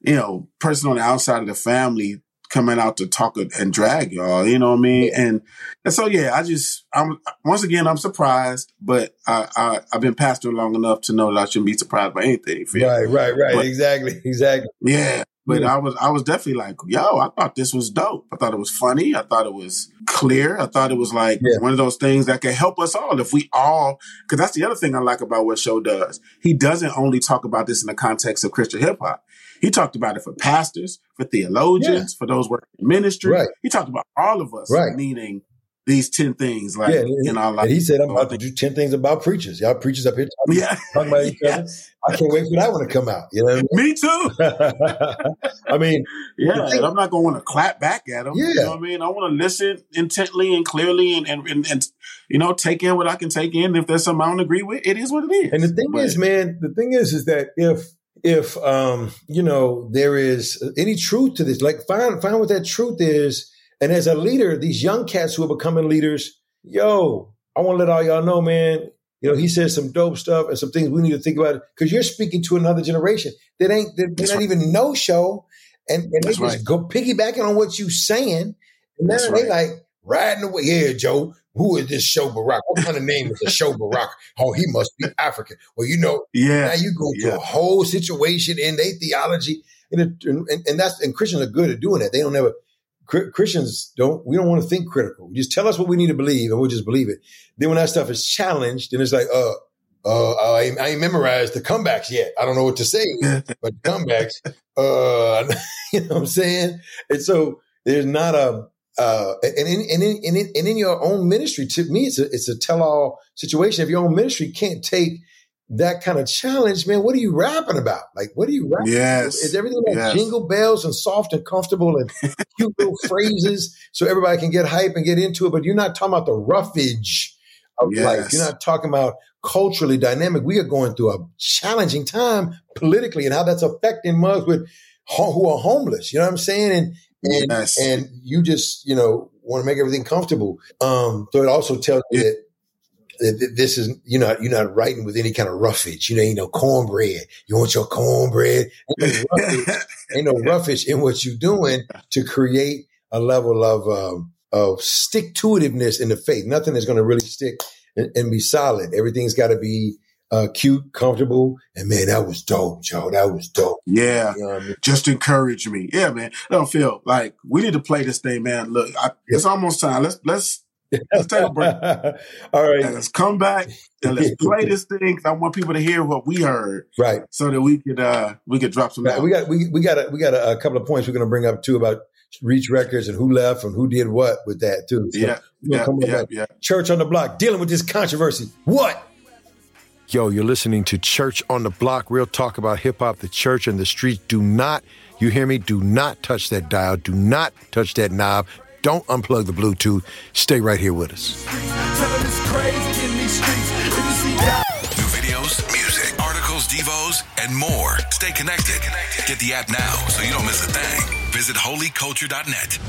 you 0.01 0.16
know, 0.16 0.48
person 0.60 0.90
on 0.90 0.98
the 0.98 1.01
outside 1.01 1.42
of 1.42 1.48
the 1.48 1.54
family 1.54 2.22
coming 2.50 2.80
out 2.80 2.98
to 2.98 3.08
talk 3.08 3.38
and 3.38 3.72
drag 3.72 4.12
y'all, 4.12 4.46
you 4.46 4.60
know 4.60 4.72
what 4.72 4.80
I 4.80 4.82
mean? 4.82 5.12
And, 5.16 5.42
and 5.86 5.94
so, 5.94 6.08
yeah, 6.08 6.34
I 6.34 6.44
just, 6.44 6.84
I'm, 6.94 7.18
once 7.46 7.63
again, 7.63 7.88
I'm 7.88 7.98
surprised, 7.98 8.74
but 8.82 9.16
I, 9.25 9.48
I, 9.56 9.80
have 9.94 10.01
been 10.01 10.16
pastor 10.16 10.51
long 10.51 10.75
enough 10.75 11.01
to 11.01 11.13
know 11.13 11.34
that 11.34 11.40
I 11.40 11.46
shouldn't 11.46 11.68
be 11.68 11.78
surprised 11.78 12.13
by 12.13 12.24
anything. 12.24 12.66
Right, 12.75 13.08
right, 13.08 13.38
right. 13.38 13.56
But, 13.56 13.66
exactly. 13.66 14.22
Exactly. 14.25 14.70
Yeah. 14.82 15.24
But 15.46 15.64
I 15.64 15.78
was, 15.80 15.96
I 16.00 16.10
was 16.12 16.22
definitely 16.22 16.54
like, 16.54 16.76
yo, 16.86 17.18
I 17.18 17.30
thought 17.30 17.56
this 17.56 17.74
was 17.74 17.90
dope. 17.90 18.28
I 18.32 18.36
thought 18.36 18.54
it 18.54 18.60
was 18.60 18.70
funny. 18.70 19.16
I 19.16 19.24
thought 19.24 19.48
it 19.48 19.54
was 19.54 19.92
clear. 20.06 20.58
I 20.60 20.68
thought 20.68 20.92
it 20.92 20.98
was 20.98 21.14
like 21.14 21.40
yeah. 21.42 21.60
one 21.60 21.72
of 21.72 21.78
those 21.78 21.98
things 21.98 22.28
that 22.28 22.42
can 22.42 22.54
help 22.54 22.80
us 22.80 22.94
all 22.94 23.20
if 23.20 23.34
we 23.34 23.50
all, 23.52 24.00
cause 24.30 24.38
that's 24.38 24.54
the 24.54 24.64
other 24.64 24.76
thing 24.76 24.94
I 24.94 25.00
like 25.00 25.20
about 25.20 25.46
what 25.46 25.58
Sho 25.58 25.80
does. 25.80 26.20
He 26.42 26.54
doesn't 26.54 26.96
only 26.96 27.20
talk 27.20 27.44
about 27.44 27.66
this 27.66 27.82
in 27.82 27.88
the 27.88 27.96
context 27.96 28.44
of 28.44 28.52
Christian 28.52 28.82
hip 28.82 29.00
hop. 29.02 29.24
He 29.62 29.72
talked 29.72 29.96
about 29.96 30.18
it 30.18 30.24
for 30.24 30.34
pastors, 30.34 31.00
for 31.16 31.24
theologians, 31.24 32.14
yeah. 32.14 32.18
for 32.18 32.28
those 32.28 32.50
working 32.50 32.70
in 32.80 32.88
ministry. 32.88 33.32
Right. 33.32 33.50
He 33.62 33.70
talked 33.70 33.90
about 33.90 34.06
all 34.18 34.42
of 34.42 34.54
us 34.54 34.72
right. 34.72 34.96
needing 34.96 35.42
these 35.88 36.10
10 36.12 36.36
things 36.36 36.78
like 36.78 36.94
yeah, 36.94 37.04
in 37.24 37.38
our 37.38 37.52
life. 37.52 37.66
And 37.66 37.74
he 37.74 37.80
said, 37.80 38.02
I'm 38.02 38.12
about 38.12 38.30
to 38.30 38.38
do 38.38 38.52
10 38.52 38.76
things 38.76 38.94
about 38.94 39.24
preachers. 39.24 39.60
Y'all 39.60 39.74
preachers 39.74 40.06
up 40.06 40.16
here 40.16 40.28
talking, 40.28 40.62
yeah. 40.62 40.78
talking 40.94 41.10
about 41.10 41.26
each 41.26 41.42
other. 41.42 41.66
I 42.08 42.16
can't 42.16 42.32
wait 42.32 42.46
for 42.46 42.60
that 42.60 42.72
one 42.72 42.88
to 42.88 42.94
come 42.94 43.10
out. 43.10 43.26
You 43.32 43.46
know 43.46 43.52
I 43.52 43.56
mean? 43.56 43.68
Me 43.72 43.94
too. 43.94 44.32
I 45.68 45.78
mean, 45.78 46.04
yeah, 46.38 46.70
thing, 46.70 46.84
I'm 46.84 46.96
not 46.96 47.10
going 47.10 47.24
to 47.24 47.32
want 47.32 47.36
to 47.38 47.42
clap 47.42 47.80
back 47.80 48.08
at 48.10 48.26
them. 48.26 48.34
Yeah. 48.36 48.48
You 48.48 48.56
know 48.56 48.70
what 48.72 48.78
I 48.78 48.82
mean? 48.82 49.02
I 49.02 49.08
want 49.08 49.32
to 49.32 49.44
listen 49.44 49.84
intently 49.94 50.56
and 50.56 50.66
clearly 50.66 51.18
and, 51.18 51.28
and, 51.28 51.48
and, 51.48 51.66
and, 51.70 51.88
you 52.30 52.38
know, 52.38 52.54
take 52.54 52.84
in 52.84 52.96
what 52.96 53.08
I 53.08 53.16
can 53.16 53.30
take 53.30 53.56
in. 53.56 53.76
If 53.76 53.88
there's 53.88 54.04
something 54.04 54.22
I 54.22 54.30
don't 54.30 54.40
agree 54.40 54.64
with, 54.64 54.82
it 54.86 54.98
is 54.98 55.12
what 55.12 55.24
it 55.24 55.34
is. 55.34 55.52
And 55.52 55.64
the 55.64 55.68
thing 55.70 55.92
but, 55.92 56.06
is, 56.06 56.18
man, 56.18 56.60
the 56.62 56.70
thing 56.70 56.94
is, 56.94 57.14
is 57.14 57.26
that 57.26 57.50
if 57.56 57.86
if 58.24 58.56
um, 58.58 59.12
you 59.28 59.42
know 59.42 59.90
there 59.92 60.16
is 60.16 60.62
any 60.78 60.96
truth 60.96 61.36
to 61.36 61.44
this, 61.44 61.62
like 61.62 61.88
find 61.88 62.22
find 62.22 62.40
what 62.40 62.50
that 62.50 62.66
truth 62.66 62.98
is. 63.00 63.52
And 63.82 63.92
as 63.92 64.06
a 64.06 64.14
leader, 64.14 64.56
these 64.56 64.84
young 64.84 65.06
cats 65.08 65.34
who 65.34 65.44
are 65.44 65.56
becoming 65.56 65.90
leaders, 65.90 66.40
yo, 66.64 67.34
I 67.56 67.62
want 67.62 67.80
to 67.80 67.86
let 67.86 67.90
all 67.90 68.04
y'all 68.04 68.24
know, 68.24 68.40
man. 68.40 68.92
You 69.22 69.32
know, 69.32 69.36
he 69.36 69.48
says 69.48 69.76
some 69.76 69.92
dope 69.92 70.18
stuff 70.18 70.48
and 70.48 70.58
some 70.58 70.72
things 70.72 70.90
we 70.90 71.02
need 71.02 71.12
to 71.12 71.20
think 71.20 71.38
about 71.38 71.62
because 71.76 71.92
you're 71.92 72.04
speaking 72.04 72.42
to 72.44 72.58
another 72.58 72.82
generation 72.82 73.34
that 73.60 73.70
ain't 73.70 73.96
that 73.98 74.16
they 74.18 74.26
not 74.26 74.36
right. 74.36 74.44
even 74.44 74.72
know 74.72 74.96
Sho, 74.96 75.46
and, 75.88 76.04
and 76.06 76.24
they 76.24 76.30
just 76.30 76.40
right. 76.40 76.64
go 76.64 76.88
piggybacking 76.88 77.48
on 77.48 77.56
what 77.56 77.78
you're 77.78 77.92
saying, 77.92 78.56
and 78.98 79.08
now 79.08 79.18
they 79.32 79.48
like 79.48 79.70
riding 80.04 80.44
away. 80.44 80.64
Yeah, 80.64 80.94
Joe, 80.94 81.36
who 81.54 81.78
is 81.78 81.88
this 81.88 82.04
Sho 82.04 82.30
Barack? 82.30 82.62
What 82.68 82.84
kind 82.84 82.98
of 82.98 83.04
name 83.04 83.28
is 83.28 83.42
a 83.46 83.52
Sho 83.52 83.74
Barack? 83.74 84.10
Oh, 84.40 84.54
he 84.54 84.64
must 84.68 84.92
be 84.98 85.06
African. 85.20 85.58
Well, 85.78 85.88
you 85.88 85.98
know, 85.98 86.26
yeah. 86.34 86.68
Now 86.68 86.74
you 86.74 86.92
go 86.98 87.12
yeah. 87.16 87.32
to 87.32 87.36
a 87.36 87.40
whole 87.40 87.84
situation 87.84 88.58
in 88.58 88.76
their 88.78 88.94
theology, 89.00 89.64
and, 89.92 90.02
it, 90.02 90.24
and, 90.24 90.48
and 90.68 90.80
that's 90.80 91.00
and 91.00 91.14
Christians 91.16 91.44
are 91.44 91.52
good 91.52 91.70
at 91.70 91.80
doing 91.80 92.02
that. 92.02 92.12
They 92.12 92.22
don't 92.22 92.36
ever 92.36 92.54
Christians 93.05 93.91
don't. 93.98 94.25
We 94.25 94.38
don't 94.38 94.48
want 94.48 94.62
to 94.62 94.67
think 94.67 94.89
critical. 94.89 95.29
Just 95.34 95.51
tell 95.51 95.67
us 95.67 95.77
what 95.77 95.88
we 95.88 95.98
need 95.98 96.08
to 96.08 96.13
believe, 96.13 96.51
and 96.51 96.60
we'll 96.60 96.70
just 96.70 96.86
believe 96.86 97.10
it. 97.10 97.20
Then 97.58 97.70
when 97.70 97.75
that 97.75 97.89
stuff 97.89 98.10
is 98.10 98.25
challenged, 98.25 98.91
then 98.91 99.01
it's 99.01 99.12
like, 99.12 99.27
uh, 99.34 99.53
uh, 100.05 100.31
I, 100.31 100.72
I 100.79 100.88
ain't 100.89 101.01
memorized 101.01 101.53
the 101.53 101.62
comebacks 101.62 102.10
yet. 102.10 102.31
I 102.39 102.46
don't 102.46 102.55
know 102.55 102.63
what 102.63 102.77
to 102.77 102.86
say, 102.86 103.05
but 103.62 103.81
comebacks, 103.81 104.36
uh, 104.77 105.53
you 105.93 106.01
know 106.01 106.08
what 106.08 106.17
I'm 106.17 106.25
saying? 106.25 106.79
And 107.10 107.22
so 107.22 107.62
there's 107.86 108.05
not 108.05 108.36
a 108.36 108.67
uh, 108.98 109.34
and 109.41 109.67
in, 109.67 109.81
and 109.89 110.03
in, 110.03 110.22
and 110.24 110.38
in, 110.38 110.51
and 110.53 110.67
in 110.67 110.77
your 110.77 111.03
own 111.03 111.27
ministry, 111.27 111.65
to 111.65 111.84
me, 111.86 112.01
it's 112.05 112.20
a, 112.20 112.25
it's 112.25 112.50
a 112.50 112.58
tell 112.58 112.84
all 112.84 113.20
situation. 113.36 113.84
If 113.84 113.89
your 113.89 114.05
own 114.05 114.15
ministry 114.15 114.51
can't 114.51 114.84
take 114.84 115.13
that 115.74 116.04
kind 116.04 116.20
of 116.20 116.28
challenge, 116.28 116.86
man, 116.86 117.01
what 117.01 117.16
are 117.16 117.20
you 117.20 117.34
rapping 117.34 117.78
about? 117.78 118.04
Like, 118.16 118.32
what 118.36 118.50
are 118.50 118.51
you 118.51 118.68
rapping? 118.68 118.92
Yes. 118.92 119.36
Is 119.36 119.56
everything 119.56 119.82
like 119.88 119.96
yes. 119.96 120.13
jingle 120.13 120.46
bells 120.46 120.84
and 120.84 120.94
soft 120.94 121.32
and 121.32 121.46
comfortable 121.46 121.96
and 121.96 122.12
cute 122.58 122.74
little 122.78 122.98
phrases 123.08 123.78
so 123.94 124.06
everybody 124.06 124.38
can 124.38 124.51
get 124.51 124.68
hype 124.68 124.96
and 124.96 125.06
get 125.06 125.18
into 125.18 125.46
it? 125.46 125.51
But 125.51 125.63
you're 125.63 125.75
not 125.75 125.96
talking 125.96 126.13
about 126.13 126.25
the 126.25 126.34
roughage 126.34 127.38
of 127.80 127.90
yes. 127.94 128.06
life. 128.06 128.34
You're 128.34 128.44
not 128.44 128.60
talking 128.60 128.90
about 128.90 129.16
culturally 129.44 129.98
dynamic. 129.98 130.44
We 130.44 130.60
are 130.60 130.63
going 130.63 130.94
through 130.94 131.13
a 131.13 131.28
challenging 131.38 132.06
time 132.06 132.60
politically 132.75 133.25
and 133.25 133.34
how 133.34 133.44
that's 133.44 133.63
affecting 133.63 134.20
mugs 134.20 134.46
with 134.46 134.68
who 135.18 135.48
are 135.48 135.58
homeless. 135.58 136.12
You 136.12 136.20
know 136.20 136.25
what 136.25 136.32
I'm 136.32 136.38
saying? 136.38 136.72
And 136.72 136.96
and, 137.24 137.51
yes. 137.51 137.80
and 137.80 138.10
you 138.24 138.42
just 138.42 138.86
you 138.86 138.96
know 138.96 139.32
want 139.42 139.62
to 139.62 139.66
make 139.66 139.78
everything 139.78 140.04
comfortable. 140.04 140.60
Um, 140.82 141.28
so 141.32 141.42
it 141.42 141.48
also 141.48 141.78
tells 141.78 142.04
you 142.12 142.24
that 142.24 142.44
this 143.22 143.78
is 143.78 143.96
you're 144.04 144.22
not 144.22 144.42
you're 144.42 144.51
not 144.51 144.75
writing 144.75 145.06
with 145.06 145.16
any 145.16 145.32
kind 145.32 145.48
of 145.48 145.60
roughage. 145.60 146.10
You 146.10 146.18
know, 146.18 146.24
you 146.24 146.36
know 146.36 146.48
cornbread. 146.48 147.22
You 147.48 147.58
want 147.58 147.75
your 147.75 147.86
cornbread. 147.86 148.72
Ain't 149.00 149.25
no 149.32 149.38
roughage, 149.38 149.68
ain't 150.16 150.25
no 150.25 150.51
roughage 150.51 150.86
in 150.86 151.01
what 151.01 151.24
you're 151.24 151.36
doing 151.36 151.82
to 152.12 152.24
create 152.24 152.88
a 153.12 153.20
level 153.20 153.63
of 153.63 153.88
um, 153.88 154.34
of 154.51 154.82
stick 154.82 155.36
to 155.36 155.48
itiveness 155.48 156.01
in 156.01 156.10
the 156.10 156.18
faith. 156.18 156.46
Nothing 156.46 156.75
is 156.75 156.86
going 156.86 156.98
to 156.98 157.04
really 157.04 157.25
stick 157.25 157.60
and, 157.96 158.10
and, 158.16 158.32
be 158.32 158.40
solid. 158.40 158.94
Everything's 158.94 159.34
got 159.34 159.48
to 159.48 159.58
be 159.58 159.96
uh, 160.32 160.48
cute, 160.54 160.94
comfortable, 160.94 161.58
and 161.75 161.90
man, 161.90 162.08
that 162.08 162.25
was 162.25 162.42
dope, 162.42 162.82
Joe. 162.82 163.12
That 163.12 163.34
was 163.34 163.50
dope. 163.50 163.80
Yeah, 163.86 164.34
you 164.36 164.44
know 164.44 164.56
I 164.56 164.60
mean? 164.60 164.75
just 164.82 165.08
encourage 165.08 165.68
me. 165.68 165.90
Yeah, 165.94 166.12
man. 166.12 166.32
I 166.50 166.56
don't 166.56 166.72
feel 166.72 167.01
like 167.06 167.36
we 167.48 167.62
need 167.62 167.74
to 167.74 167.82
play 167.82 168.04
this 168.04 168.20
thing, 168.20 168.44
man. 168.44 168.72
Look, 168.72 168.96
I, 168.98 169.12
it's 169.28 169.46
almost 169.46 169.80
time. 169.80 170.04
Let's 170.04 170.20
let's 170.25 170.63
Let's 170.92 171.28
take 171.28 171.44
a 171.44 171.50
break. 171.50 171.76
All 172.54 172.70
right. 172.70 172.84
And 172.84 172.96
let's 172.96 173.08
come 173.08 173.38
back 173.38 173.70
and 174.04 174.16
let's 174.16 174.36
play 174.40 174.66
this 174.66 174.86
thing. 174.86 175.20
I 175.26 175.32
want 175.32 175.56
people 175.56 175.74
to 175.74 175.80
hear 175.80 176.04
what 176.04 176.28
we 176.28 176.42
heard, 176.42 176.88
right? 176.98 177.22
So 177.30 177.50
that 177.50 177.62
we 177.62 177.80
could 177.80 178.00
uh 178.00 178.36
we 178.46 178.60
could 178.60 178.72
drop 178.72 178.92
some. 178.92 179.06
Right. 179.06 179.22
We 179.22 179.30
got 179.30 179.48
we, 179.48 179.70
we 179.70 179.82
got 179.82 179.98
a, 179.98 180.10
we 180.10 180.20
got 180.20 180.34
a, 180.34 180.52
a, 180.52 180.58
couple 180.58 180.78
of 180.78 180.88
points 180.88 181.08
we're 181.08 181.14
going 181.14 181.26
to 181.26 181.30
bring 181.30 181.46
up 181.46 181.64
too 181.64 181.76
about 181.76 182.02
Reach 182.42 182.70
Records 182.70 183.08
and 183.08 183.18
who 183.18 183.32
left 183.32 183.64
and 183.64 183.76
who 183.76 183.88
did 183.88 184.10
what 184.10 184.40
with 184.46 184.60
that 184.62 184.88
too. 184.90 185.10
So 185.12 185.20
yeah, 185.20 185.40
yeah, 185.62 185.88
yeah, 186.00 186.24
yeah. 186.30 186.46
Church 186.60 186.90
on 186.90 187.00
the 187.00 187.06
block 187.06 187.40
dealing 187.40 187.60
with 187.60 187.70
this 187.70 187.82
controversy. 187.82 188.50
What? 188.66 189.08
Yo, 190.10 190.28
you're 190.28 190.44
listening 190.44 190.84
to 190.84 190.98
Church 190.98 191.42
on 191.50 191.64
the 191.64 191.70
Block. 191.70 192.12
Real 192.12 192.26
talk 192.26 192.58
about 192.58 192.80
hip 192.80 193.00
hop, 193.00 193.20
the 193.20 193.30
church, 193.30 193.66
and 193.66 193.80
the 193.80 193.86
streets. 193.86 194.20
Do 194.28 194.42
not, 194.42 194.84
you 195.20 195.30
hear 195.30 195.48
me? 195.48 195.58
Do 195.58 195.82
not 195.82 196.22
touch 196.22 196.50
that 196.50 196.68
dial. 196.68 196.98
Do 196.98 197.14
not 197.14 197.54
touch 197.72 197.94
that 197.94 198.12
knob. 198.12 198.46
Don't 198.82 199.06
unplug 199.08 199.46
the 199.46 199.54
Bluetooth. 199.54 200.04
Stay 200.34 200.60
right 200.60 200.80
here 200.80 200.94
with 200.94 201.14
us. 201.14 201.46
New 204.98 205.08
videos, 205.14 205.62
music, 205.72 206.20
articles, 206.20 206.68
devos, 206.68 207.22
and 207.44 207.56
more. 207.56 207.98
Stay 208.10 208.32
connected. 208.32 208.82
Get 209.28 209.38
the 209.40 209.54
app 209.54 209.70
now 209.70 209.94
so 210.10 210.24
you 210.24 210.32
don't 210.34 210.46
miss 210.46 210.66
a 210.66 210.72
thing. 210.72 211.32
Visit 211.32 211.56
holyculture.net. 211.56 212.80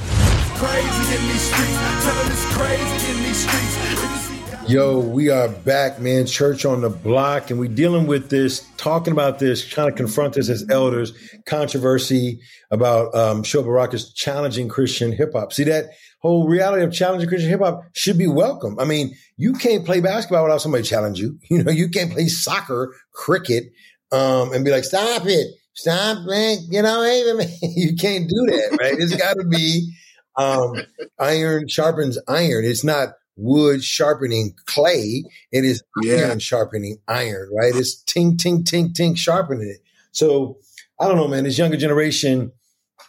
Crazy 0.56 1.14
in 1.14 1.28
these 1.28 1.42
streets. 1.42 2.04
Tell 2.04 2.14
them 2.14 2.32
it's 2.32 2.46
crazy 2.56 3.10
in 3.12 3.22
these 3.22 3.46
streets. 3.46 4.31
Yo, 4.72 5.00
we 5.00 5.28
are 5.28 5.50
back, 5.50 6.00
man. 6.00 6.24
Church 6.24 6.64
on 6.64 6.80
the 6.80 6.88
block, 6.88 7.50
and 7.50 7.60
we're 7.60 7.68
dealing 7.68 8.06
with 8.06 8.30
this, 8.30 8.66
talking 8.78 9.12
about 9.12 9.38
this, 9.38 9.68
trying 9.68 9.90
to 9.90 9.94
confront 9.94 10.32
this 10.32 10.48
as 10.48 10.64
elders. 10.70 11.12
Controversy 11.44 12.40
about 12.70 13.14
um, 13.14 13.42
Sho 13.42 13.62
Baraka's 13.62 14.14
challenging 14.14 14.70
Christian 14.70 15.12
hip 15.12 15.34
hop. 15.34 15.52
See 15.52 15.64
that 15.64 15.90
whole 16.22 16.48
reality 16.48 16.84
of 16.84 16.90
challenging 16.90 17.28
Christian 17.28 17.50
hip 17.50 17.60
hop 17.60 17.82
should 17.92 18.16
be 18.16 18.26
welcome. 18.26 18.78
I 18.78 18.86
mean, 18.86 19.14
you 19.36 19.52
can't 19.52 19.84
play 19.84 20.00
basketball 20.00 20.44
without 20.44 20.62
somebody 20.62 20.84
challenge 20.84 21.18
you. 21.18 21.38
You 21.50 21.64
know, 21.64 21.70
you 21.70 21.90
can't 21.90 22.10
play 22.10 22.28
soccer, 22.28 22.94
cricket, 23.12 23.64
um, 24.10 24.54
and 24.54 24.64
be 24.64 24.70
like, 24.70 24.84
"Stop 24.84 25.26
it, 25.26 25.48
stop 25.74 26.24
playing." 26.24 26.60
You 26.70 26.80
know, 26.80 27.02
hey, 27.02 27.58
you 27.60 27.94
can't 27.94 28.26
do 28.26 28.46
that, 28.46 28.78
right? 28.80 28.94
It's 28.98 29.14
got 29.14 29.34
to 29.34 29.44
be 29.44 29.92
um, 30.38 30.76
iron 31.18 31.68
sharpens 31.68 32.18
iron. 32.26 32.64
It's 32.64 32.84
not 32.84 33.10
wood 33.36 33.82
sharpening 33.82 34.54
clay. 34.66 35.24
It 35.50 35.64
is 35.64 35.82
yeah. 36.02 36.28
iron 36.28 36.38
sharpening 36.38 36.98
iron, 37.08 37.50
right? 37.54 37.74
It's 37.74 38.02
ting, 38.02 38.36
ting, 38.36 38.64
ting, 38.64 38.92
ting 38.92 39.14
sharpening 39.14 39.68
it. 39.68 39.82
So 40.12 40.58
I 41.00 41.08
don't 41.08 41.16
know, 41.16 41.28
man. 41.28 41.44
This 41.44 41.58
younger 41.58 41.76
generation, 41.76 42.52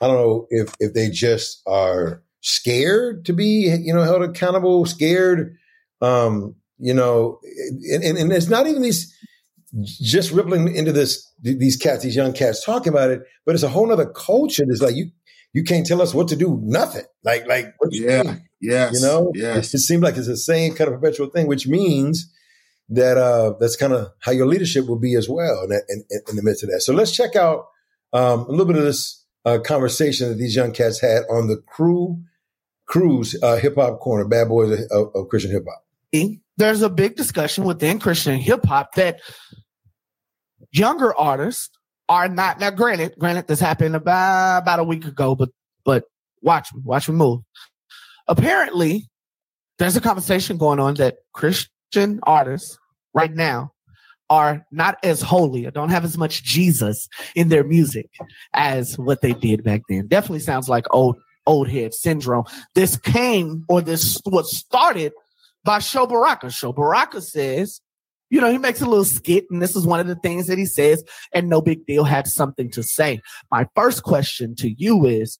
I 0.01 0.07
don't 0.07 0.15
know 0.15 0.47
if 0.49 0.73
if 0.79 0.93
they 0.93 1.09
just 1.09 1.61
are 1.67 2.23
scared 2.41 3.25
to 3.25 3.33
be, 3.33 3.75
you 3.81 3.93
know, 3.93 4.03
held 4.03 4.21
accountable, 4.21 4.85
scared, 4.85 5.55
um, 6.01 6.55
you 6.77 6.93
know, 6.93 7.39
and, 7.91 8.03
and, 8.03 8.17
and 8.17 8.33
it's 8.33 8.49
not 8.49 8.67
even 8.67 8.81
these 8.81 9.15
just 9.81 10.31
rippling 10.31 10.75
into 10.75 10.91
this 10.91 11.29
these 11.41 11.77
cats, 11.77 12.03
these 12.03 12.15
young 12.15 12.33
cats 12.33 12.63
talking 12.63 12.93
about 12.93 13.11
it, 13.11 13.23
but 13.45 13.55
it's 13.55 13.63
a 13.63 13.69
whole 13.69 13.91
other 13.91 14.05
culture 14.05 14.63
that's 14.67 14.81
like 14.81 14.95
you 14.95 15.11
you 15.53 15.63
can't 15.63 15.85
tell 15.85 16.01
us 16.01 16.13
what 16.13 16.27
to 16.29 16.35
do, 16.35 16.59
nothing. 16.63 17.05
Like 17.23 17.47
like 17.47 17.73
what 17.77 17.89
yeah. 17.93 18.23
Mean? 18.23 18.49
Yes. 18.63 18.93
You 18.93 19.01
know, 19.01 19.31
yes. 19.35 19.73
It, 19.73 19.77
it 19.77 19.79
seems 19.81 20.01
like 20.01 20.15
it's 20.15 20.27
the 20.27 20.37
same 20.37 20.73
kind 20.73 20.87
of 20.87 20.99
perpetual 20.99 21.27
thing, 21.27 21.47
which 21.47 21.67
means 21.67 22.31
that 22.89 23.17
uh, 23.17 23.53
that's 23.59 23.75
kind 23.75 23.91
of 23.91 24.11
how 24.19 24.31
your 24.31 24.47
leadership 24.47 24.87
will 24.87 24.99
be 24.99 25.15
as 25.15 25.27
well 25.27 25.63
in, 25.63 25.71
in, 25.89 26.03
in, 26.29 26.35
the 26.35 26.41
midst 26.41 26.63
of 26.63 26.69
that. 26.69 26.81
So 26.81 26.93
let's 26.93 27.11
check 27.11 27.35
out 27.35 27.67
um, 28.13 28.41
a 28.41 28.51
little 28.51 28.65
bit 28.65 28.77
of 28.77 28.83
this 28.83 29.25
uh, 29.43 29.59
conversation 29.59 30.29
that 30.29 30.35
these 30.35 30.55
young 30.55 30.71
cats 30.71 31.01
had 31.01 31.23
on 31.29 31.47
the 31.47 31.57
crew 31.57 32.21
cruise 32.85 33.35
uh, 33.43 33.57
hip 33.57 33.75
hop 33.75 33.99
corner, 33.99 34.25
bad 34.25 34.47
boys 34.47 34.87
of, 34.91 35.11
of 35.13 35.27
Christian 35.27 35.51
hip 35.51 35.63
hop. 35.67 35.83
There's 36.55 36.81
a 36.81 36.89
big 36.89 37.17
discussion 37.17 37.65
within 37.65 37.99
Christian 37.99 38.37
hip 38.37 38.65
hop 38.65 38.95
that 38.95 39.19
younger 40.71 41.13
artists 41.17 41.69
are 42.07 42.29
not 42.29 42.61
now. 42.61 42.69
Granted, 42.69 43.15
granted, 43.19 43.47
this 43.47 43.59
happened 43.59 43.95
about 43.97 44.59
about 44.59 44.79
a 44.79 44.83
week 44.85 45.05
ago, 45.05 45.35
but 45.35 45.49
but 45.83 46.05
watch 46.41 46.73
me, 46.73 46.81
watch 46.85 47.09
me 47.09 47.15
move 47.15 47.41
apparently 48.27 49.09
there's 49.79 49.95
a 49.95 50.01
conversation 50.01 50.57
going 50.57 50.79
on 50.79 50.95
that 50.95 51.17
Christian 51.33 52.19
artists 52.23 52.77
right 53.13 53.33
now 53.33 53.71
are 54.29 54.65
not 54.71 54.97
as 55.03 55.21
holy 55.21 55.65
or 55.65 55.71
don't 55.71 55.89
have 55.89 56.05
as 56.05 56.17
much 56.17 56.43
Jesus 56.43 57.07
in 57.35 57.49
their 57.49 57.63
music 57.63 58.09
as 58.53 58.97
what 58.97 59.21
they 59.21 59.33
did 59.33 59.63
back 59.63 59.81
then. 59.89 60.07
Definitely 60.07 60.39
sounds 60.39 60.69
like 60.69 60.85
old 60.91 61.17
old 61.45 61.69
head 61.69 61.93
syndrome. 61.93 62.45
This 62.73 62.97
came 62.97 63.65
or 63.67 63.81
this 63.81 64.19
was 64.25 64.55
started 64.55 65.11
by 65.63 65.79
Sho 65.79 66.07
Baraka. 66.07 66.49
Sho 66.49 66.71
Baraka 66.73 67.21
says, 67.21 67.81
you 68.29 68.41
know, 68.41 68.51
he 68.51 68.57
makes 68.57 68.81
a 68.81 68.87
little 68.87 69.05
skit, 69.05 69.45
and 69.51 69.61
this 69.61 69.75
is 69.75 69.85
one 69.85 69.99
of 69.99 70.07
the 70.07 70.15
things 70.15 70.47
that 70.47 70.57
he 70.57 70.65
says, 70.65 71.03
and 71.33 71.51
nobigdyl 71.51 72.07
had 72.07 72.27
something 72.27 72.71
to 72.71 72.81
say. 72.81 73.21
My 73.51 73.67
first 73.75 74.03
question 74.03 74.55
to 74.55 74.71
you 74.71 75.05
is, 75.05 75.37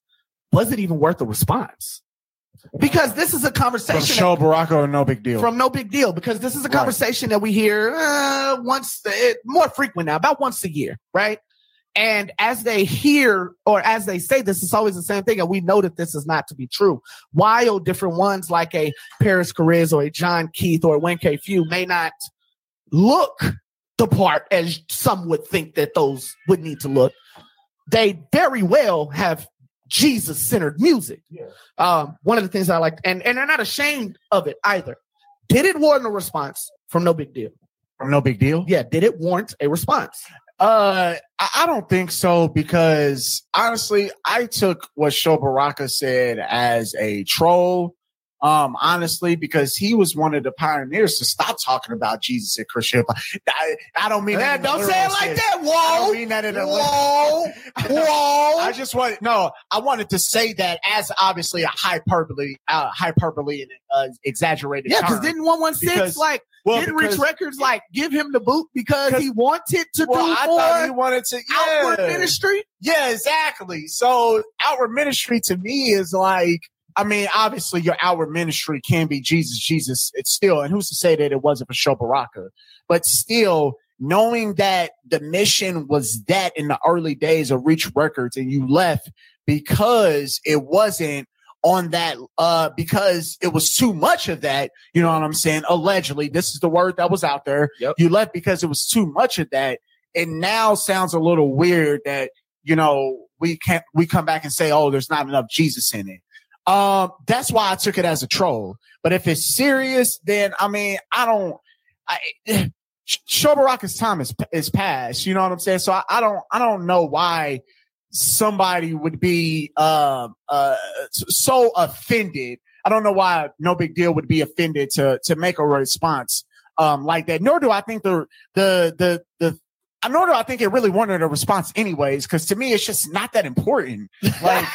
was 0.52 0.72
it 0.72 0.80
even 0.80 1.00
worth 1.00 1.20
a 1.20 1.26
response? 1.26 2.04
Because 2.80 3.14
this 3.14 3.34
is 3.34 3.44
a 3.44 3.52
conversation. 3.52 4.00
From 4.00 4.08
Sho 4.08 4.36
Baraka 4.36 4.76
or 4.76 4.88
nobigdyl. 4.88 5.40
From 5.40 5.58
nobigdyl, 5.58 6.16
because 6.16 6.40
this 6.40 6.56
is 6.56 6.66
a 6.66 6.70
conversation 6.70 7.30
right. 7.30 7.36
that 7.36 7.40
we 7.40 7.52
hear 7.52 7.94
uh, 7.96 8.58
once, 8.62 9.06
uh, 9.06 9.34
more 9.46 9.70
frequent 9.70 10.08
now, 10.08 10.16
about 10.16 10.40
once 10.40 10.64
a 10.64 10.74
year, 10.74 10.98
right? 11.14 11.40
And 11.96 12.32
as 12.40 12.64
they 12.64 12.86
hear 12.86 13.52
or 13.66 13.80
as 13.82 14.06
they 14.06 14.18
say 14.18 14.42
this, 14.42 14.64
it's 14.64 14.74
always 14.74 14.96
the 14.96 15.04
same 15.04 15.24
thing. 15.24 15.40
And 15.40 15.50
we 15.50 15.62
know 15.62 15.82
that 15.82 15.96
this 15.96 16.16
is 16.16 16.26
not 16.26 16.48
to 16.48 16.56
be 16.56 16.66
true. 16.66 17.02
While 17.34 17.80
different 17.80 18.16
ones 18.16 18.50
like 18.50 18.74
a 18.74 18.94
Parris 19.22 19.54
Chariz 19.54 19.94
or 19.94 20.02
a 20.02 20.10
Jon 20.10 20.50
Keith 20.54 20.84
or 20.84 20.96
a 20.96 21.00
Wayne 21.00 21.20
K. 21.20 21.38
Few 21.38 21.66
may 21.66 21.86
not 21.86 22.14
look 22.92 23.44
the 23.98 24.08
part 24.08 24.48
as 24.52 24.80
some 24.90 25.30
would 25.30 25.46
think 25.46 25.76
that 25.76 25.94
those 25.94 26.36
would 26.48 26.62
need 26.62 26.80
to 26.80 26.88
look, 26.88 27.14
they 27.92 28.20
very 28.32 28.64
well 28.64 29.10
have 29.10 29.48
Jesus 29.94 30.42
centered 30.42 30.82
music. 30.82 31.22
Yeah. 31.30 31.46
Um, 31.78 32.18
one 32.24 32.40
of 32.40 32.44
the 32.44 32.50
things 32.50 32.68
I 32.68 32.78
like, 32.78 32.98
and, 33.06 33.22
and 33.22 33.38
they're 33.38 33.46
not 33.46 33.60
ashamed 33.60 34.18
of 34.32 34.48
it 34.48 34.58
either. 34.66 34.98
Did 35.48 35.66
it 35.66 35.80
warrant 35.80 36.06
a 36.06 36.10
response 36.10 36.72
from 36.90 37.04
nobigdyl? 37.04 37.52
From 38.00 38.10
nobigdyl? 38.10 38.66
Yeah. 38.68 38.82
Did 38.82 39.04
it 39.04 39.20
warrant 39.20 39.54
a 39.62 39.70
response? 39.70 40.26
Uh, 40.60 41.16
I 41.40 41.66
don't 41.68 41.88
think 41.88 42.10
so 42.12 42.48
because 42.48 43.44
honestly, 43.54 44.10
I 44.26 44.48
took 44.48 44.90
what 44.96 45.14
Sho 45.14 45.38
Baraka 45.38 45.88
said 45.90 46.40
as 46.40 46.96
a 46.96 47.24
troll 47.26 47.96
um, 48.44 48.76
honestly, 48.82 49.38
because 49.38 49.78
he 49.78 49.94
was 49.94 50.18
one 50.18 50.36
of 50.36 50.44
the 50.44 50.52
pioneers 50.52 51.18
to 51.20 51.26
stop 51.26 51.56
talking 51.64 51.94
about 51.94 52.22
Jesus 52.22 52.60
at 52.60 52.68
Christian. 52.68 53.06
I, 53.48 53.76
I 53.96 54.10
don't 54.10 54.26
mean 54.26 54.38
that. 54.38 54.62
Don't 54.62 54.84
say 54.84 55.06
it 55.06 55.10
like 55.10 55.20
sense. 55.22 55.40
that. 55.40 55.60
Whoa. 55.62 55.72
I 55.72 55.98
don't 56.00 56.14
mean 56.14 56.30
that 56.30 56.44
in 56.44 56.58
a 56.58 56.68
whoa. 56.68 57.46
whoa. 57.88 58.60
I 58.60 58.74
just 58.76 58.94
want 58.96 59.22
no. 59.22 59.52
I 59.72 59.80
wanted 59.80 60.10
to 60.10 60.20
say 60.20 60.52
that 60.54 60.82
as 60.86 61.10
obviously 61.22 61.64
a 61.64 61.70
hyperbole, 61.70 62.56
uh, 62.68 62.90
hyperbole 62.90 63.62
and 63.62 63.72
uh, 63.96 64.10
exaggerated. 64.26 64.92
Yeah, 64.92 65.00
because 65.00 65.22
didn't 65.22 65.46
one 65.46 65.62
one 65.62 65.74
six 65.74 66.18
like 66.18 66.44
well, 66.66 66.82
didn't 66.82 66.96
Reach 66.96 67.18
Records 67.18 67.60
like 67.60 67.82
give 67.94 68.12
him 68.12 68.34
the 68.34 68.42
boot 68.42 68.68
because 68.74 69.14
he 69.16 69.30
wanted 69.30 69.86
to 69.96 70.06
well, 70.08 70.26
do 70.26 70.36
I 70.38 70.48
more 70.48 70.60
thought 70.60 70.84
he 70.86 70.92
wanted 70.92 71.24
to 71.26 71.38
yeah. 71.38 71.82
outward 71.82 72.08
ministry? 72.08 72.64
Yeah, 72.82 73.10
exactly. 73.10 73.88
So 73.88 74.44
outward 74.66 74.92
ministry 74.92 75.40
to 75.46 75.56
me 75.56 75.92
is 75.92 76.12
like 76.12 76.62
I 76.96 77.04
mean, 77.04 77.28
obviously, 77.36 77.82
your 77.82 77.98
outward 78.02 78.30
ministry 78.32 78.82
can 78.82 79.08
be 79.08 79.22
Jesus, 79.22 79.60
Jesus. 79.60 80.12
It's 80.14 80.32
still, 80.32 80.62
and 80.62 80.72
who's 80.72 80.90
to 80.90 80.96
say 80.96 81.16
that 81.16 81.32
it 81.32 81.42
wasn't 81.42 81.68
for 81.68 81.74
Sho 81.74 81.96
Baraka? 81.96 82.50
But 82.88 83.06
still, 83.06 83.74
knowing 84.00 84.56
that 84.56 84.92
the 85.06 85.20
mission 85.20 85.88
was 85.88 86.24
that 86.28 86.56
in 86.56 86.68
the 86.68 86.80
early 86.86 87.16
days 87.16 87.52
of 87.52 87.66
Reach 87.66 87.92
Records, 87.96 88.38
and 88.38 88.52
you 88.52 88.68
left 88.68 89.12
because 89.46 90.40
it 90.46 90.64
wasn't 90.64 91.28
on 91.64 91.92
that, 91.92 92.18
uh, 92.38 92.70
because 92.76 93.38
it 93.42 93.54
was 93.54 93.74
too 93.74 93.94
much 93.94 94.28
of 94.28 94.42
that. 94.42 94.72
You 94.94 95.02
know 95.02 95.14
what 95.14 95.24
I'm 95.24 95.34
saying? 95.34 95.64
Allegedly, 95.70 96.28
this 96.28 96.54
is 96.54 96.60
the 96.60 96.70
word 96.70 96.98
that 96.98 97.10
was 97.10 97.24
out 97.24 97.46
there. 97.46 97.70
Yep. 97.80 97.96
You 97.98 98.10
left 98.10 98.34
because 98.34 98.64
it 98.64 98.68
was 98.68 98.86
too 98.86 99.06
much 99.06 99.40
of 99.40 99.50
that. 99.52 99.80
It 100.14 100.28
now 100.28 100.76
sounds 100.76 101.14
a 101.14 101.20
little 101.20 101.56
weird 101.56 102.02
that 102.06 102.32
you 102.64 102.76
know 102.76 103.18
we 103.40 103.58
can't 103.58 103.84
we 103.94 104.06
come 104.06 104.26
back 104.26 104.44
and 104.44 104.54
say, 104.54 104.72
oh, 104.72 104.90
there's 104.90 105.10
not 105.10 105.28
enough 105.28 105.46
Jesus 105.50 105.94
in 105.94 106.08
it. 106.10 106.22
Um, 106.66 107.12
that's 107.28 107.52
why 107.52 107.72
I 107.72 107.76
took 107.76 107.98
it 107.98 108.06
as 108.06 108.24
a 108.24 108.28
troll. 108.28 108.78
But 109.02 109.14
if 109.14 109.28
it's 109.28 109.46
serious, 109.56 110.20
then 110.24 110.54
I 110.60 110.68
mean, 110.68 110.98
I 111.12 111.26
don't. 111.26 111.58
I, 112.08 112.72
Sho 113.06 113.56
Baraka's 113.56 113.98
time 113.98 114.22
is 114.22 114.34
is 114.52 114.70
past. 114.70 115.26
You 115.26 115.34
know 115.34 115.44
what 115.44 115.52
I'm 115.52 115.60
saying? 115.60 115.80
So 115.80 115.92
I, 115.92 116.04
I 116.10 116.22
don't 116.22 116.40
I 116.52 116.60
don't 116.60 116.86
know 116.86 117.04
why 117.04 117.62
somebody 118.12 118.94
would 118.94 119.20
be 119.20 119.72
uh, 119.76 120.30
uh, 120.48 120.76
so 121.12 121.72
offended. 121.76 122.60
I 122.86 122.90
don't 122.90 123.04
know 123.04 123.12
why 123.12 123.50
nobigdyl 123.62 124.16
would 124.16 124.28
be 124.28 124.42
offended 124.42 124.90
to 124.92 125.20
to 125.26 125.36
make 125.36 125.60
a 125.60 125.66
response 125.66 126.46
um, 126.78 127.04
like 127.04 127.28
that. 127.28 127.42
Nor 127.42 127.60
do 127.60 127.72
I 127.72 127.82
think 127.82 128.04
the 128.04 128.26
the 128.54 128.96
the 128.98 129.24
the 129.40 129.60
I 130.02 130.08
nor 130.08 130.28
do 130.28 130.34
I 130.34 130.44
think 130.44 130.62
it 130.62 130.70
really 130.70 130.90
wanted 130.90 131.22
a 131.22 131.28
response 131.28 131.74
anyways. 131.76 132.26
Because 132.26 132.46
to 132.48 132.56
me, 132.56 132.72
it's 132.72 132.86
just 132.86 133.12
not 133.12 133.34
that 133.34 133.46
important. 133.46 134.10
Like. 134.42 134.66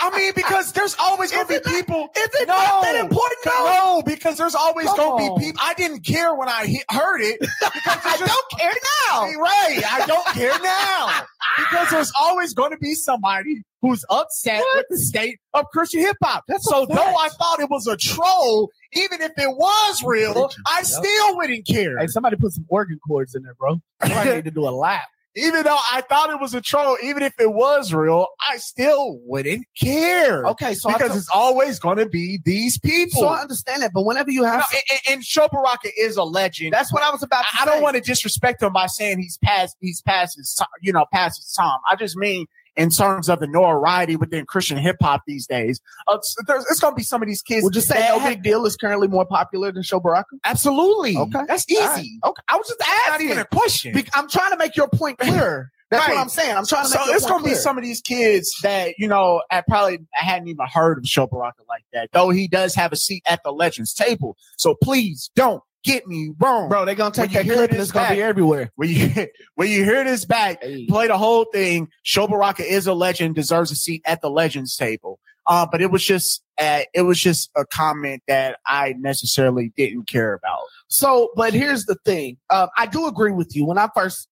I 0.00 0.16
mean, 0.16 0.32
because 0.34 0.72
there's 0.72 0.96
always 0.98 1.30
going 1.30 1.46
to 1.46 1.60
be 1.60 1.70
people. 1.70 2.08
Is 2.16 2.28
it 2.32 2.48
no, 2.48 2.54
not 2.54 2.82
that 2.82 2.96
important? 2.96 3.38
No, 3.44 4.02
because 4.04 4.38
there's 4.38 4.54
always 4.54 4.86
going 4.86 5.28
to 5.28 5.34
be 5.40 5.46
people. 5.46 5.60
I 5.62 5.74
didn't 5.74 6.00
care 6.06 6.34
when 6.34 6.48
I 6.48 6.66
he- 6.66 6.82
heard 6.90 7.20
it. 7.20 7.38
Because 7.80 8.00
I 8.04 8.16
just, 8.18 8.32
don't 8.32 8.60
care 8.60 8.72
now. 9.10 9.22
Right. 9.40 9.80
I 9.90 10.04
don't 10.06 10.26
care 10.28 10.58
now. 10.62 11.22
because 11.58 11.90
there's 11.90 12.12
always 12.18 12.52
going 12.52 12.72
to 12.72 12.76
be 12.78 12.94
somebody 12.94 13.62
who's 13.80 14.04
upset 14.10 14.60
what? 14.60 14.78
with 14.78 14.86
the 14.90 14.98
state 14.98 15.38
of 15.54 15.66
Christian 15.72 16.00
hip 16.00 16.16
hop. 16.22 16.44
So 16.58 16.86
though 16.86 16.94
I 16.96 17.28
thought 17.38 17.60
it 17.60 17.70
was 17.70 17.86
a 17.86 17.96
troll, 17.96 18.70
even 18.92 19.22
if 19.22 19.32
it 19.36 19.56
was 19.56 20.02
real, 20.04 20.50
I 20.66 20.82
still 20.82 21.36
wouldn't 21.36 21.66
care. 21.66 21.98
Hey, 21.98 22.06
somebody 22.08 22.36
put 22.36 22.52
some 22.52 22.66
organ 22.68 22.98
chords 23.06 23.34
in 23.34 23.42
there, 23.42 23.54
bro. 23.54 23.80
I 24.00 24.24
need 24.34 24.44
to 24.44 24.50
do 24.50 24.68
a 24.68 24.70
lap 24.70 25.08
even 25.36 25.62
though 25.62 25.78
I 25.92 26.00
thought 26.02 26.30
it 26.30 26.40
was 26.40 26.54
a 26.54 26.60
troll, 26.60 26.96
even 27.02 27.22
if 27.22 27.34
it 27.38 27.52
was 27.52 27.92
real, 27.92 28.26
I 28.50 28.56
still 28.56 29.18
wouldn't 29.24 29.66
care. 29.80 30.44
Okay, 30.46 30.74
so 30.74 30.92
because 30.92 31.16
it's 31.16 31.28
always 31.32 31.78
going 31.78 31.98
to 31.98 32.06
be 32.06 32.40
these 32.44 32.78
people. 32.78 33.22
So 33.22 33.28
I 33.28 33.40
understand 33.40 33.82
that, 33.82 33.92
but 33.92 34.02
whenever 34.02 34.30
you 34.30 34.44
have, 34.44 34.64
no, 34.72 34.78
and, 35.08 35.22
and 35.22 35.50
Baraka 35.52 35.90
is 35.96 36.16
a 36.16 36.24
legend. 36.24 36.72
That's 36.72 36.92
what 36.92 37.02
I 37.02 37.10
was 37.10 37.22
about. 37.22 37.44
I, 37.52 37.62
I 37.62 37.64
don't 37.64 37.82
want 37.82 37.96
to 37.96 38.02
disrespect 38.02 38.62
him 38.62 38.72
by 38.72 38.86
saying 38.86 39.18
he's 39.18 39.38
past, 39.38 39.76
he's 39.80 40.02
past 40.02 40.36
his, 40.36 40.58
you 40.80 40.92
know, 40.92 41.06
past 41.12 41.38
his 41.38 41.52
time. 41.52 41.78
I 41.90 41.96
just 41.96 42.16
mean 42.16 42.46
in 42.76 42.90
terms 42.90 43.28
of 43.28 43.40
the 43.40 43.46
notoriety 43.46 44.16
within 44.16 44.46
Christian 44.46 44.78
hip 44.78 44.96
hop 45.00 45.22
these 45.26 45.46
days. 45.46 45.80
Uh, 46.06 46.18
it's 46.18 46.80
going 46.80 46.92
to 46.92 46.96
be 46.96 47.02
some 47.02 47.22
of 47.22 47.28
these 47.28 47.42
kids. 47.42 47.64
Would 47.64 47.74
you 47.74 47.80
say 47.80 47.96
nobigdyl 48.00 48.66
is 48.66 48.76
currently 48.76 49.08
more 49.08 49.26
popular 49.26 49.72
than 49.72 49.82
Sho 49.82 50.00
Baraka? 50.00 50.36
Absolutely. 50.44 51.16
Okay. 51.16 51.40
That's 51.46 51.68
easy. 51.70 51.80
Right. 51.80 52.08
Okay. 52.24 52.42
I 52.48 52.56
was 52.56 52.68
just 52.68 52.80
asking. 52.80 53.12
Not 53.12 53.20
even 53.32 53.38
a 53.38 53.44
question. 53.44 54.02
I'm 54.14 54.28
trying 54.28 54.52
to 54.52 54.56
make 54.56 54.76
your 54.76 54.88
point 54.88 55.18
clear. 55.20 55.70
That's 55.90 56.06
right. 56.06 56.14
what 56.14 56.20
I'm 56.20 56.28
saying. 56.28 56.56
I'm 56.56 56.64
trying 56.66 56.84
to 56.84 56.90
make 56.90 57.00
it. 57.00 57.06
so 57.08 57.14
it's 57.14 57.26
going 57.26 57.42
to 57.42 57.48
be 57.48 57.54
some 57.56 57.76
of 57.76 57.82
these 57.82 58.00
kids 58.00 58.54
that 58.62 58.94
you 58.96 59.08
know 59.08 59.42
I 59.50 59.60
probably 59.62 59.98
hadn't 60.12 60.48
even 60.48 60.66
heard 60.72 60.98
of 60.98 61.06
Sho 61.06 61.26
Baraka 61.26 61.62
like 61.68 61.84
that. 61.92 62.10
Though 62.12 62.30
he 62.30 62.46
does 62.46 62.74
have 62.76 62.92
a 62.92 62.96
seat 62.96 63.24
at 63.26 63.42
the 63.42 63.52
Legends 63.52 63.92
table. 63.92 64.36
So 64.56 64.76
please 64.80 65.30
don't 65.34 65.62
get 65.84 66.06
me 66.06 66.32
wrong, 66.38 66.68
bro. 66.68 66.84
They're 66.84 66.94
gonna 66.94 67.14
take 67.14 67.32
that 67.32 67.44
clip 67.44 67.70
and 67.70 67.80
it's 67.80 67.92
gonna 67.92 68.14
be 68.14 68.22
everywhere. 68.22 68.70
When 68.76 68.88
you 68.88 69.26
when 69.54 69.70
you 69.70 69.84
hear 69.84 70.04
this 70.04 70.24
back, 70.24 70.62
hey. 70.62 70.86
play 70.86 71.06
the 71.08 71.18
whole 71.18 71.44
thing. 71.44 71.88
Sho 72.02 72.26
Baraka 72.26 72.64
is 72.64 72.86
a 72.86 72.94
legend, 72.94 73.34
deserves 73.34 73.70
a 73.70 73.76
seat 73.76 74.02
at 74.04 74.20
the 74.20 74.30
Legends 74.30 74.76
table. 74.76 75.18
Uh, 75.46 75.66
but 75.70 75.82
it 75.82 75.90
was 75.90 76.04
just 76.04 76.42
uh, 76.58 76.82
it 76.94 77.02
was 77.02 77.20
just 77.20 77.50
a 77.56 77.64
comment 77.64 78.22
that 78.28 78.58
I 78.66 78.94
necessarily 78.98 79.72
didn't 79.76 80.08
care 80.08 80.34
about. 80.34 80.60
So, 80.88 81.30
but 81.34 81.54
here's 81.54 81.86
the 81.86 81.96
thing. 82.04 82.36
Uh, 82.50 82.68
I 82.76 82.86
do 82.86 83.06
agree 83.06 83.32
with 83.32 83.56
you. 83.56 83.64
When 83.64 83.78
I 83.78 83.88
first 83.94 84.28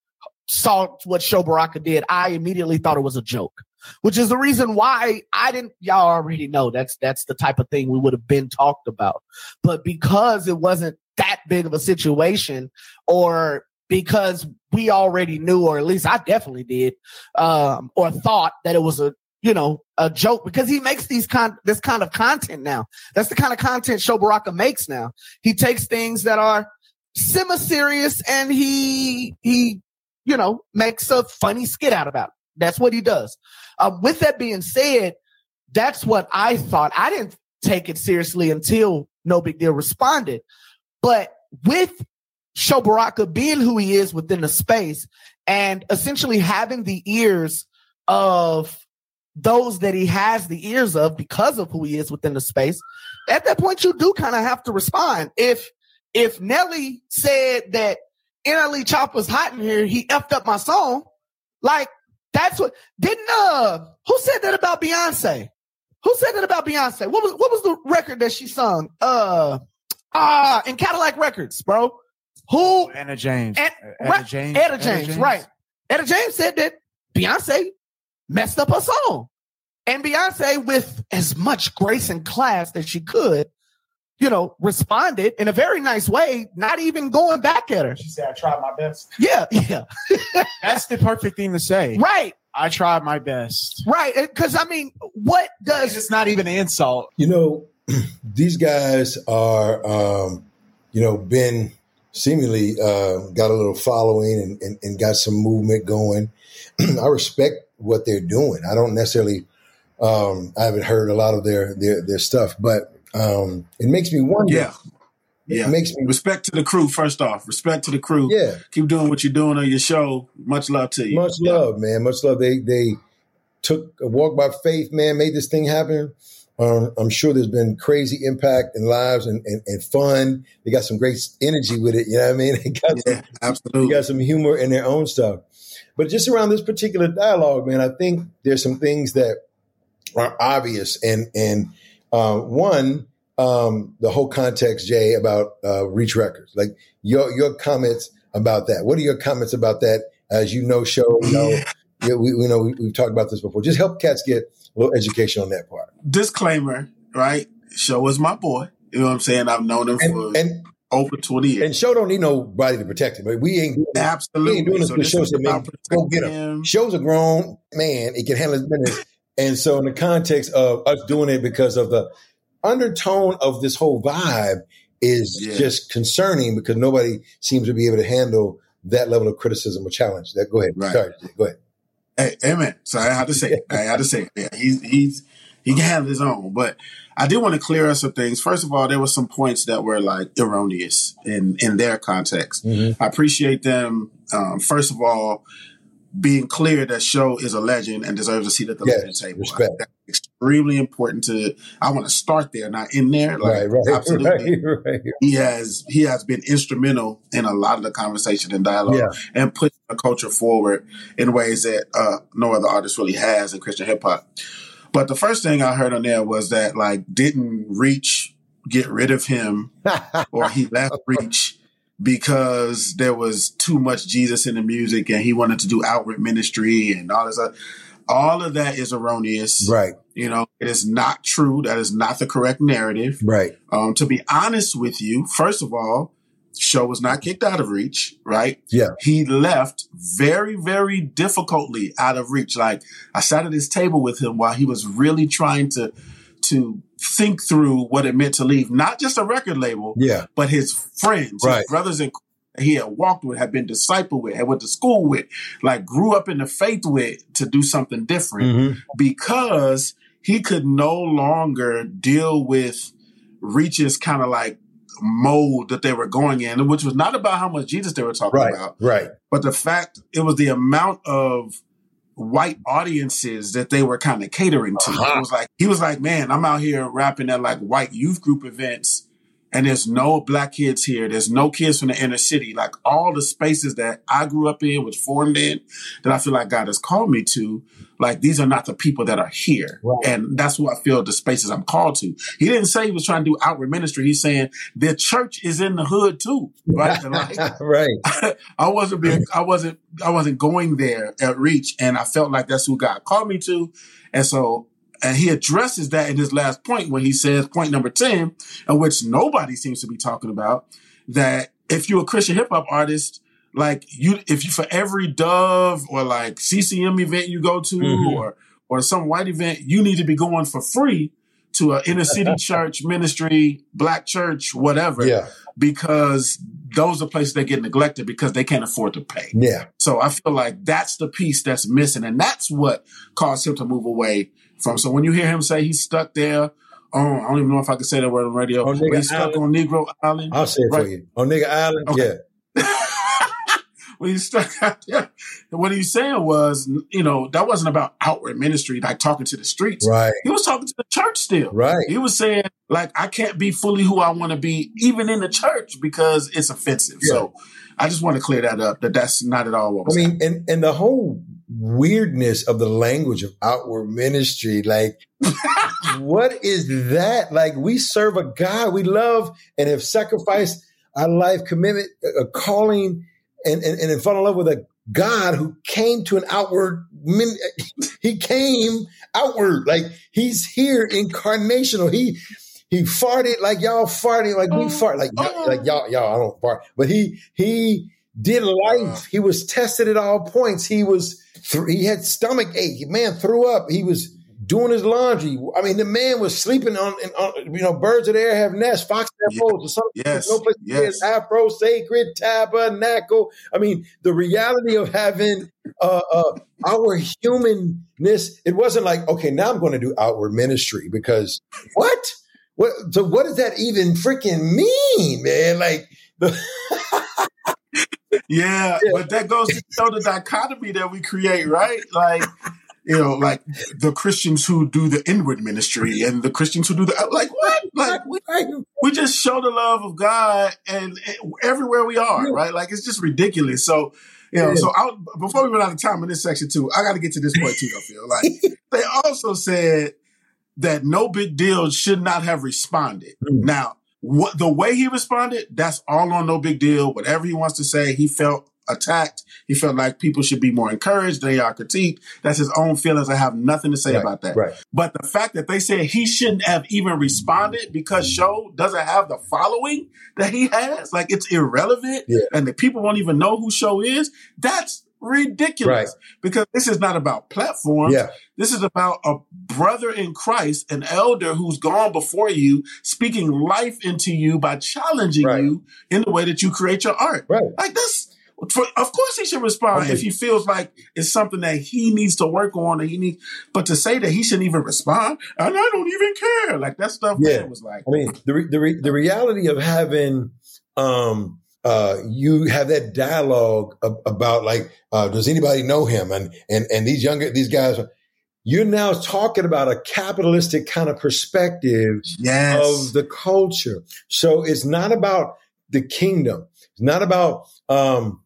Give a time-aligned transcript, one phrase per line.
[0.48, 3.62] saw what Sho Baraka did, I immediately thought it was a joke,
[4.02, 5.72] which is the reason why I didn't.
[5.80, 9.22] Y'all already know that's that's the type of thing we would have been talked about,
[9.62, 12.70] but because it wasn't that big of a situation,
[13.06, 16.94] or because we already knew, or at least I definitely did,
[17.36, 21.26] um, or thought that it was a you know a joke because he makes these
[21.26, 22.86] con this kind of content now.
[23.14, 25.12] That's the kind of content Sho Baraka makes now.
[25.42, 26.68] He takes things that are
[27.14, 29.80] semi serious and he he
[30.28, 32.34] you know, makes a funny skit out about it.
[32.58, 33.38] That's what he does.
[33.78, 35.14] Um, with that being said,
[35.72, 36.92] that's what I thought.
[36.94, 40.42] I didn't take it seriously until nobigdyl responded.
[41.02, 41.32] But
[41.64, 42.04] with
[42.54, 45.06] Sho Baraka being who he is within the space
[45.46, 47.66] and essentially having the ears
[48.06, 48.78] of
[49.36, 52.80] those that he has the ears of because of who he is within the space,
[53.28, 55.30] at that point you do kind of have to respond.
[55.36, 55.70] If
[56.14, 57.98] if Nelly said that
[58.46, 59.86] NLE Chop was hot in here.
[59.86, 61.04] He effed up my song.
[61.62, 61.88] Like,
[62.32, 65.48] that's what didn't uh who said that about Beyonce?
[66.04, 67.10] Who said that about Beyonce?
[67.10, 68.90] What was what was the record that she sung?
[69.00, 69.60] Uh
[70.14, 71.98] ah uh, in Cadillac Records, bro.
[72.50, 73.58] Who Anna James.
[73.58, 74.56] Ed, Etta, right, James.
[74.56, 75.06] Etta, Etta James.
[75.06, 75.46] James, right.
[75.90, 76.74] Etta James said that
[77.14, 77.66] Beyonce
[78.28, 79.28] messed up her song.
[79.86, 83.48] And Beyonce, with as much grace and class that she could,
[84.18, 87.96] you know, responded in a very nice way, not even going back at her.
[87.96, 89.08] She said, I tried my best.
[89.18, 89.84] Yeah, yeah.
[90.62, 91.96] That's the perfect thing to say.
[91.96, 92.34] Right.
[92.54, 93.84] I tried my best.
[93.86, 94.14] Right.
[94.14, 95.96] Because, I mean, what does.
[95.96, 97.08] It's not even an insult.
[97.16, 97.66] You know,
[98.24, 100.44] these guys are, um,
[100.92, 101.72] you know, been
[102.12, 106.30] seemingly uh, got a little following and, and, and got some movement going.
[106.80, 108.62] I respect what they're doing.
[108.70, 109.46] I don't necessarily,
[110.00, 114.12] um, I haven't heard a lot of their, their, their stuff, but um, it makes
[114.12, 114.54] me wonder.
[114.54, 114.72] Yeah.
[115.46, 115.66] Yeah.
[115.66, 116.88] It makes me respect to the crew.
[116.88, 118.28] First off, respect to the crew.
[118.30, 118.56] Yeah.
[118.70, 120.28] Keep doing what you're doing on your show.
[120.36, 121.16] Much love to you.
[121.16, 121.52] Much yeah.
[121.52, 122.02] love, man.
[122.02, 122.38] Much love.
[122.38, 122.96] They they
[123.62, 125.16] took a walk by faith, man.
[125.16, 126.12] Made this thing happen.
[126.58, 130.44] Um, I'm sure there's been crazy impact in lives and, and, and, fun.
[130.64, 132.06] They got some great energy with it.
[132.08, 132.56] You know what I mean?
[132.64, 133.86] They got yeah, some, absolutely.
[133.86, 135.40] They got some humor in their own stuff.
[135.96, 139.36] But just around this particular dialogue, man, I think there's some things that
[140.16, 141.02] are obvious.
[141.02, 141.68] And and
[142.12, 146.52] uh, one, um, the whole context, Jay, about uh, Reach Records.
[146.56, 148.84] Like your your comments about that.
[148.84, 150.04] What are your comments about that?
[150.30, 151.62] As you know, Sho you know,
[152.04, 153.62] yeah, we, we know we, we've talked about this before.
[153.62, 155.88] Just help cats get little education on that part.
[156.08, 157.46] Disclaimer, right?
[157.70, 158.68] Sho is my boy.
[158.92, 159.48] You know what I'm saying?
[159.48, 161.64] I've known him and, for and, over 20 years.
[161.64, 163.26] And Sho don't need nobody to protect him.
[163.26, 165.30] But we ain't absolutely we ain't doing this so for Sho's.
[165.90, 166.30] Go get him.
[166.30, 166.64] him.
[166.64, 168.12] Sho's a grown man.
[168.14, 169.04] It can handle his business.
[169.38, 172.10] and so, in the context of us doing it because of the
[172.64, 174.60] undertone of this whole vibe
[175.00, 175.56] is yeah.
[175.56, 179.90] just concerning because nobody seems to be able to handle that level of criticism or
[179.90, 180.32] challenge.
[180.32, 180.72] That go ahead.
[180.76, 180.92] Right.
[180.92, 181.58] Sorry, go ahead.
[182.18, 182.74] Hey, amen.
[182.82, 183.66] So I had to say it.
[183.70, 184.30] I had to say it.
[184.34, 185.22] Yeah, he's he's
[185.64, 186.52] he can have his own.
[186.52, 186.76] But
[187.16, 188.40] I did want to clear up some things.
[188.40, 192.66] First of all, there were some points that were like erroneous in in their context.
[192.66, 193.00] Mm-hmm.
[193.00, 194.10] I appreciate them.
[194.32, 195.44] Um, first of all,
[196.18, 199.16] being clear that Sho is a legend and deserves a seat at the yes, legend
[199.16, 199.40] table.
[199.40, 199.72] Respect.
[199.78, 201.54] That's extremely important to.
[201.80, 203.38] I want to start there, not in there.
[203.38, 205.00] Like, right, right, absolutely, right, right.
[205.20, 209.08] He has he has been instrumental in a lot of the conversation and dialogue, yeah.
[209.34, 213.60] and put the culture forward in ways that uh, no other artist really has in
[213.60, 214.28] Christian hip hop.
[214.92, 218.34] But the first thing I heard on there was that like didn't Reach
[218.68, 219.72] get rid of him,
[220.32, 221.57] or he left Reach
[222.00, 226.20] because there was too much Jesus in the music and he wanted to do outward
[226.20, 227.38] ministry and all this.
[227.38, 227.54] Other.
[228.08, 229.68] All of that is erroneous.
[229.70, 229.94] Right.
[230.14, 231.62] You know, it is not true.
[231.62, 233.20] That is not the correct narrative.
[233.22, 233.58] Right.
[233.70, 236.14] Um, to be honest with you, first of all,
[236.56, 238.60] Sho was not kicked out of reach, right?
[238.68, 238.90] Yeah.
[239.00, 242.56] He left very, very difficultly out of reach.
[242.56, 242.82] Like
[243.14, 245.92] I sat at his table with him while he was really trying to
[246.42, 250.50] to think through what it meant to leave not just a record label, yeah, but
[250.50, 251.58] his friends, right.
[251.58, 252.12] his brothers and
[252.58, 255.26] he had walked with, had been discipled with, had went to school with,
[255.62, 258.78] like grew up in the faith with to do something different mm-hmm.
[258.96, 262.92] because he could no longer deal with
[263.40, 264.58] Reach's kind of like
[265.00, 268.12] mode that they were going in, which was not about how much Jesus they were
[268.12, 268.76] talking right, about.
[268.80, 269.10] Right.
[269.30, 271.54] But the fact it was the amount of
[272.18, 274.90] white audiences that they were kind of catering to.
[274.90, 275.16] Uh-huh.
[275.16, 278.20] It was like he was like, man, I'm out here rapping at like white youth
[278.20, 279.07] group events
[279.52, 281.08] and there's no black kids here.
[281.08, 282.54] There's no kids from the inner city.
[282.54, 285.60] Like all the spaces that I grew up in, was formed in,
[286.02, 287.62] that I feel like God has called me to.
[288.00, 289.98] Like these are not the people that are here, right.
[290.06, 292.14] and that's what I feel the spaces I'm called to.
[292.38, 294.04] He didn't say he was trying to do outward ministry.
[294.04, 296.98] He's saying the church is in the hood too, right?
[297.08, 297.88] Like, right.
[298.58, 302.46] I wasn't being, I wasn't, I wasn't going there at reach, and I felt like
[302.48, 303.72] that's who God called me to,
[304.12, 304.68] and so
[305.02, 308.34] and he addresses that in his last point when he says, point number 10,
[308.68, 310.66] in which nobody seems to be talking about,
[311.06, 313.22] that if you're a Christian hip hop artist,
[313.54, 318.14] like you, if you, for every Dove or like CCM event you go to mm-hmm.
[318.14, 318.36] or,
[318.68, 321.12] or some white event, you need to be going for free
[321.54, 325.06] to an inner city church ministry, black church, whatever.
[325.06, 325.28] Yeah.
[325.56, 326.38] Because
[326.76, 329.30] those are places that get neglected because they can't afford to pay.
[329.34, 329.66] Yeah.
[329.78, 332.04] So I feel like that's the piece that's missing.
[332.04, 334.30] And that's what caused him to move away
[334.60, 334.78] from.
[334.78, 336.50] So when you hear him say he's stuck there,
[336.92, 338.68] oh, I don't even know if I can say that word on radio.
[338.68, 340.32] On he's stuck on Negro Island.
[340.34, 340.82] I'll say it right?
[340.82, 341.06] for you.
[341.16, 342.18] On Nigga Island, okay.
[342.56, 342.74] yeah.
[343.98, 345.10] when he's stuck out there,
[345.50, 349.44] what he's saying was, you know, that wasn't about outward ministry, like talking to the
[349.44, 349.86] streets.
[349.88, 350.12] Right.
[350.24, 351.50] He was talking to the church still.
[351.50, 351.84] Right.
[351.88, 355.20] He was saying, like, I can't be fully who I want to be, even in
[355.20, 356.98] the church, because it's offensive.
[357.02, 357.14] Yeah.
[357.14, 357.32] So
[357.78, 358.80] I just want to clear that up.
[358.80, 359.96] That that's not at all what was.
[359.96, 364.62] I mean, and and the whole weirdness of the language of outward ministry.
[364.62, 365.06] Like,
[365.98, 367.32] what is that?
[367.32, 372.22] Like, we serve a God we love and have sacrificed our life commitment, a uh,
[372.22, 373.06] uh, calling,
[373.44, 376.86] and, and, and fall in love with a God who came to an outward,
[378.00, 379.66] he came outward.
[379.66, 381.92] Like, he's here incarnational.
[381.92, 382.18] He,
[382.70, 384.68] he farted like y'all farting, like we oh.
[384.68, 385.44] fart, like, oh.
[385.46, 389.06] like y'all, y'all, I don't fart, but he, he, did life.
[389.06, 390.66] He was tested at all points.
[390.66, 391.22] He was
[391.68, 392.88] he had stomach ache.
[392.88, 393.70] Man threw up.
[393.70, 395.38] He was doing his laundry.
[395.56, 398.52] I mean, the man was sleeping on, on you know, birds of the air have
[398.52, 400.02] nests, foxes have holes, or something.
[400.04, 401.02] Yes, no place yes.
[401.02, 403.30] Afro, sacred, tabernacle.
[403.52, 405.50] I mean, the reality of having
[405.80, 408.40] uh, uh, our humanness.
[408.44, 411.40] It wasn't like, okay, now I'm going to do outward ministry because
[411.74, 412.14] what?
[412.56, 412.72] What?
[412.90, 415.58] So what does that even freaking mean, man?
[415.58, 416.36] Like the.
[418.28, 421.80] yeah, but that goes to show the dichotomy that we create, right?
[421.92, 422.22] Like,
[422.84, 423.42] you know, like
[423.78, 427.64] the Christians who do the inward ministry and the Christians who do the like what?
[427.74, 428.18] Like we,
[428.82, 432.52] we just show the love of God and, and everywhere we are, right?
[432.52, 433.64] Like it's just ridiculous.
[433.64, 433.92] So
[434.32, 436.82] you know, so I'll, before we run out of time in this section too, I
[436.82, 437.68] got to get to this point too.
[437.76, 439.94] I feel like they also said
[440.58, 443.14] that nobigdyl should not have responded.
[443.24, 443.44] Mm.
[443.44, 446.94] Now, what the way he responded, that's all on nobigdyl.
[446.94, 449.24] Whatever he wants to say, he felt attacked.
[449.46, 451.22] He felt like people should be more encouraged.
[451.22, 452.00] They are critiqued.
[452.22, 453.08] That's his own feelings.
[453.08, 454.36] I have nothing to say right, about that.
[454.36, 454.52] Right.
[454.72, 459.08] But the fact that they said he shouldn't have even responded because Sho doesn't have
[459.08, 462.20] the following that he has, like it's irrelevant, yeah.
[462.32, 464.10] and the people won't even know who Sho is.
[464.36, 466.04] That's ridiculous right.
[466.22, 467.94] because this is not about platforms.
[467.94, 468.08] Yeah.
[468.36, 473.84] This is about a brother in Christ, an elder who's gone before you, speaking life
[473.84, 475.42] into you by challenging right.
[475.42, 477.26] you in the way that you create your art.
[477.28, 477.44] Right.
[477.58, 478.14] Like this.
[478.52, 482.14] For, of course, he should respond if he feels like it's something that he needs
[482.16, 483.24] to work on, and he needs.
[483.52, 486.92] But to say that he shouldn't even respond, and I don't even care, like that
[486.92, 487.18] stuff.
[487.20, 487.82] Yeah, was like.
[487.88, 490.30] I mean, the re- the re- the reality of having
[490.76, 493.76] um uh, you have that dialogue
[494.06, 496.12] about like, uh, does anybody know him?
[496.12, 497.78] And and and these younger these guys,
[498.42, 502.58] you're now talking about a capitalistic kind of perspective yes.
[502.58, 503.82] of the culture.
[504.08, 505.36] So it's not about
[505.68, 506.46] the kingdom.
[506.72, 508.22] It's not about um,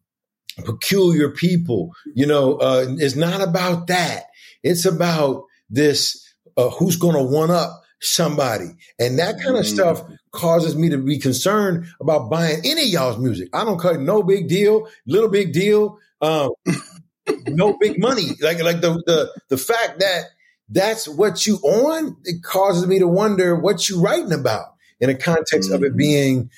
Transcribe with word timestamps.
peculiar 0.63 1.29
people. 1.29 1.91
You 2.15 2.27
know, 2.27 2.55
uh, 2.55 2.85
it's 2.97 3.17
not 3.17 3.41
about 3.41 3.87
that. 3.87 4.27
It's 4.63 4.85
about 4.85 5.43
this 5.69 6.33
uh, 6.55 6.69
who's 6.69 6.95
going 6.95 7.17
to 7.17 7.23
one 7.23 7.51
up 7.51 7.81
somebody. 7.99 8.69
And 8.99 9.19
that 9.19 9.35
kind 9.41 9.57
of 9.57 9.65
mm. 9.65 9.73
stuff 9.73 10.01
causes 10.33 10.75
me 10.75 10.89
to 10.89 10.97
be 10.97 11.19
concerned 11.19 11.85
about 12.01 12.29
buying 12.29 12.59
any 12.65 12.83
of 12.83 12.89
y'all's 12.89 13.17
music. 13.17 13.49
I 13.53 13.63
don't 13.63 13.79
cut 13.79 13.97
nobigdyl, 13.97 14.89
little 15.05 15.29
big 15.29 15.53
deal, 15.53 15.99
um, 16.21 16.49
no 17.47 17.77
big 17.77 17.99
money. 17.99 18.31
Like 18.41 18.61
like 18.61 18.81
the 18.81 19.01
the 19.05 19.31
the 19.49 19.57
fact 19.57 19.99
that 19.99 20.25
that's 20.69 21.07
what 21.07 21.45
you 21.45 21.55
on, 21.57 22.17
it 22.25 22.43
causes 22.43 22.87
me 22.87 22.99
to 22.99 23.07
wonder 23.07 23.55
what 23.55 23.87
you 23.87 24.01
writing 24.01 24.33
about 24.33 24.73
in 24.99 25.09
a 25.09 25.15
context 25.15 25.69
mm-hmm. 25.69 25.75
of 25.75 25.83
it 25.83 25.89
mm-hmm. 25.89 25.97
being 25.97 26.49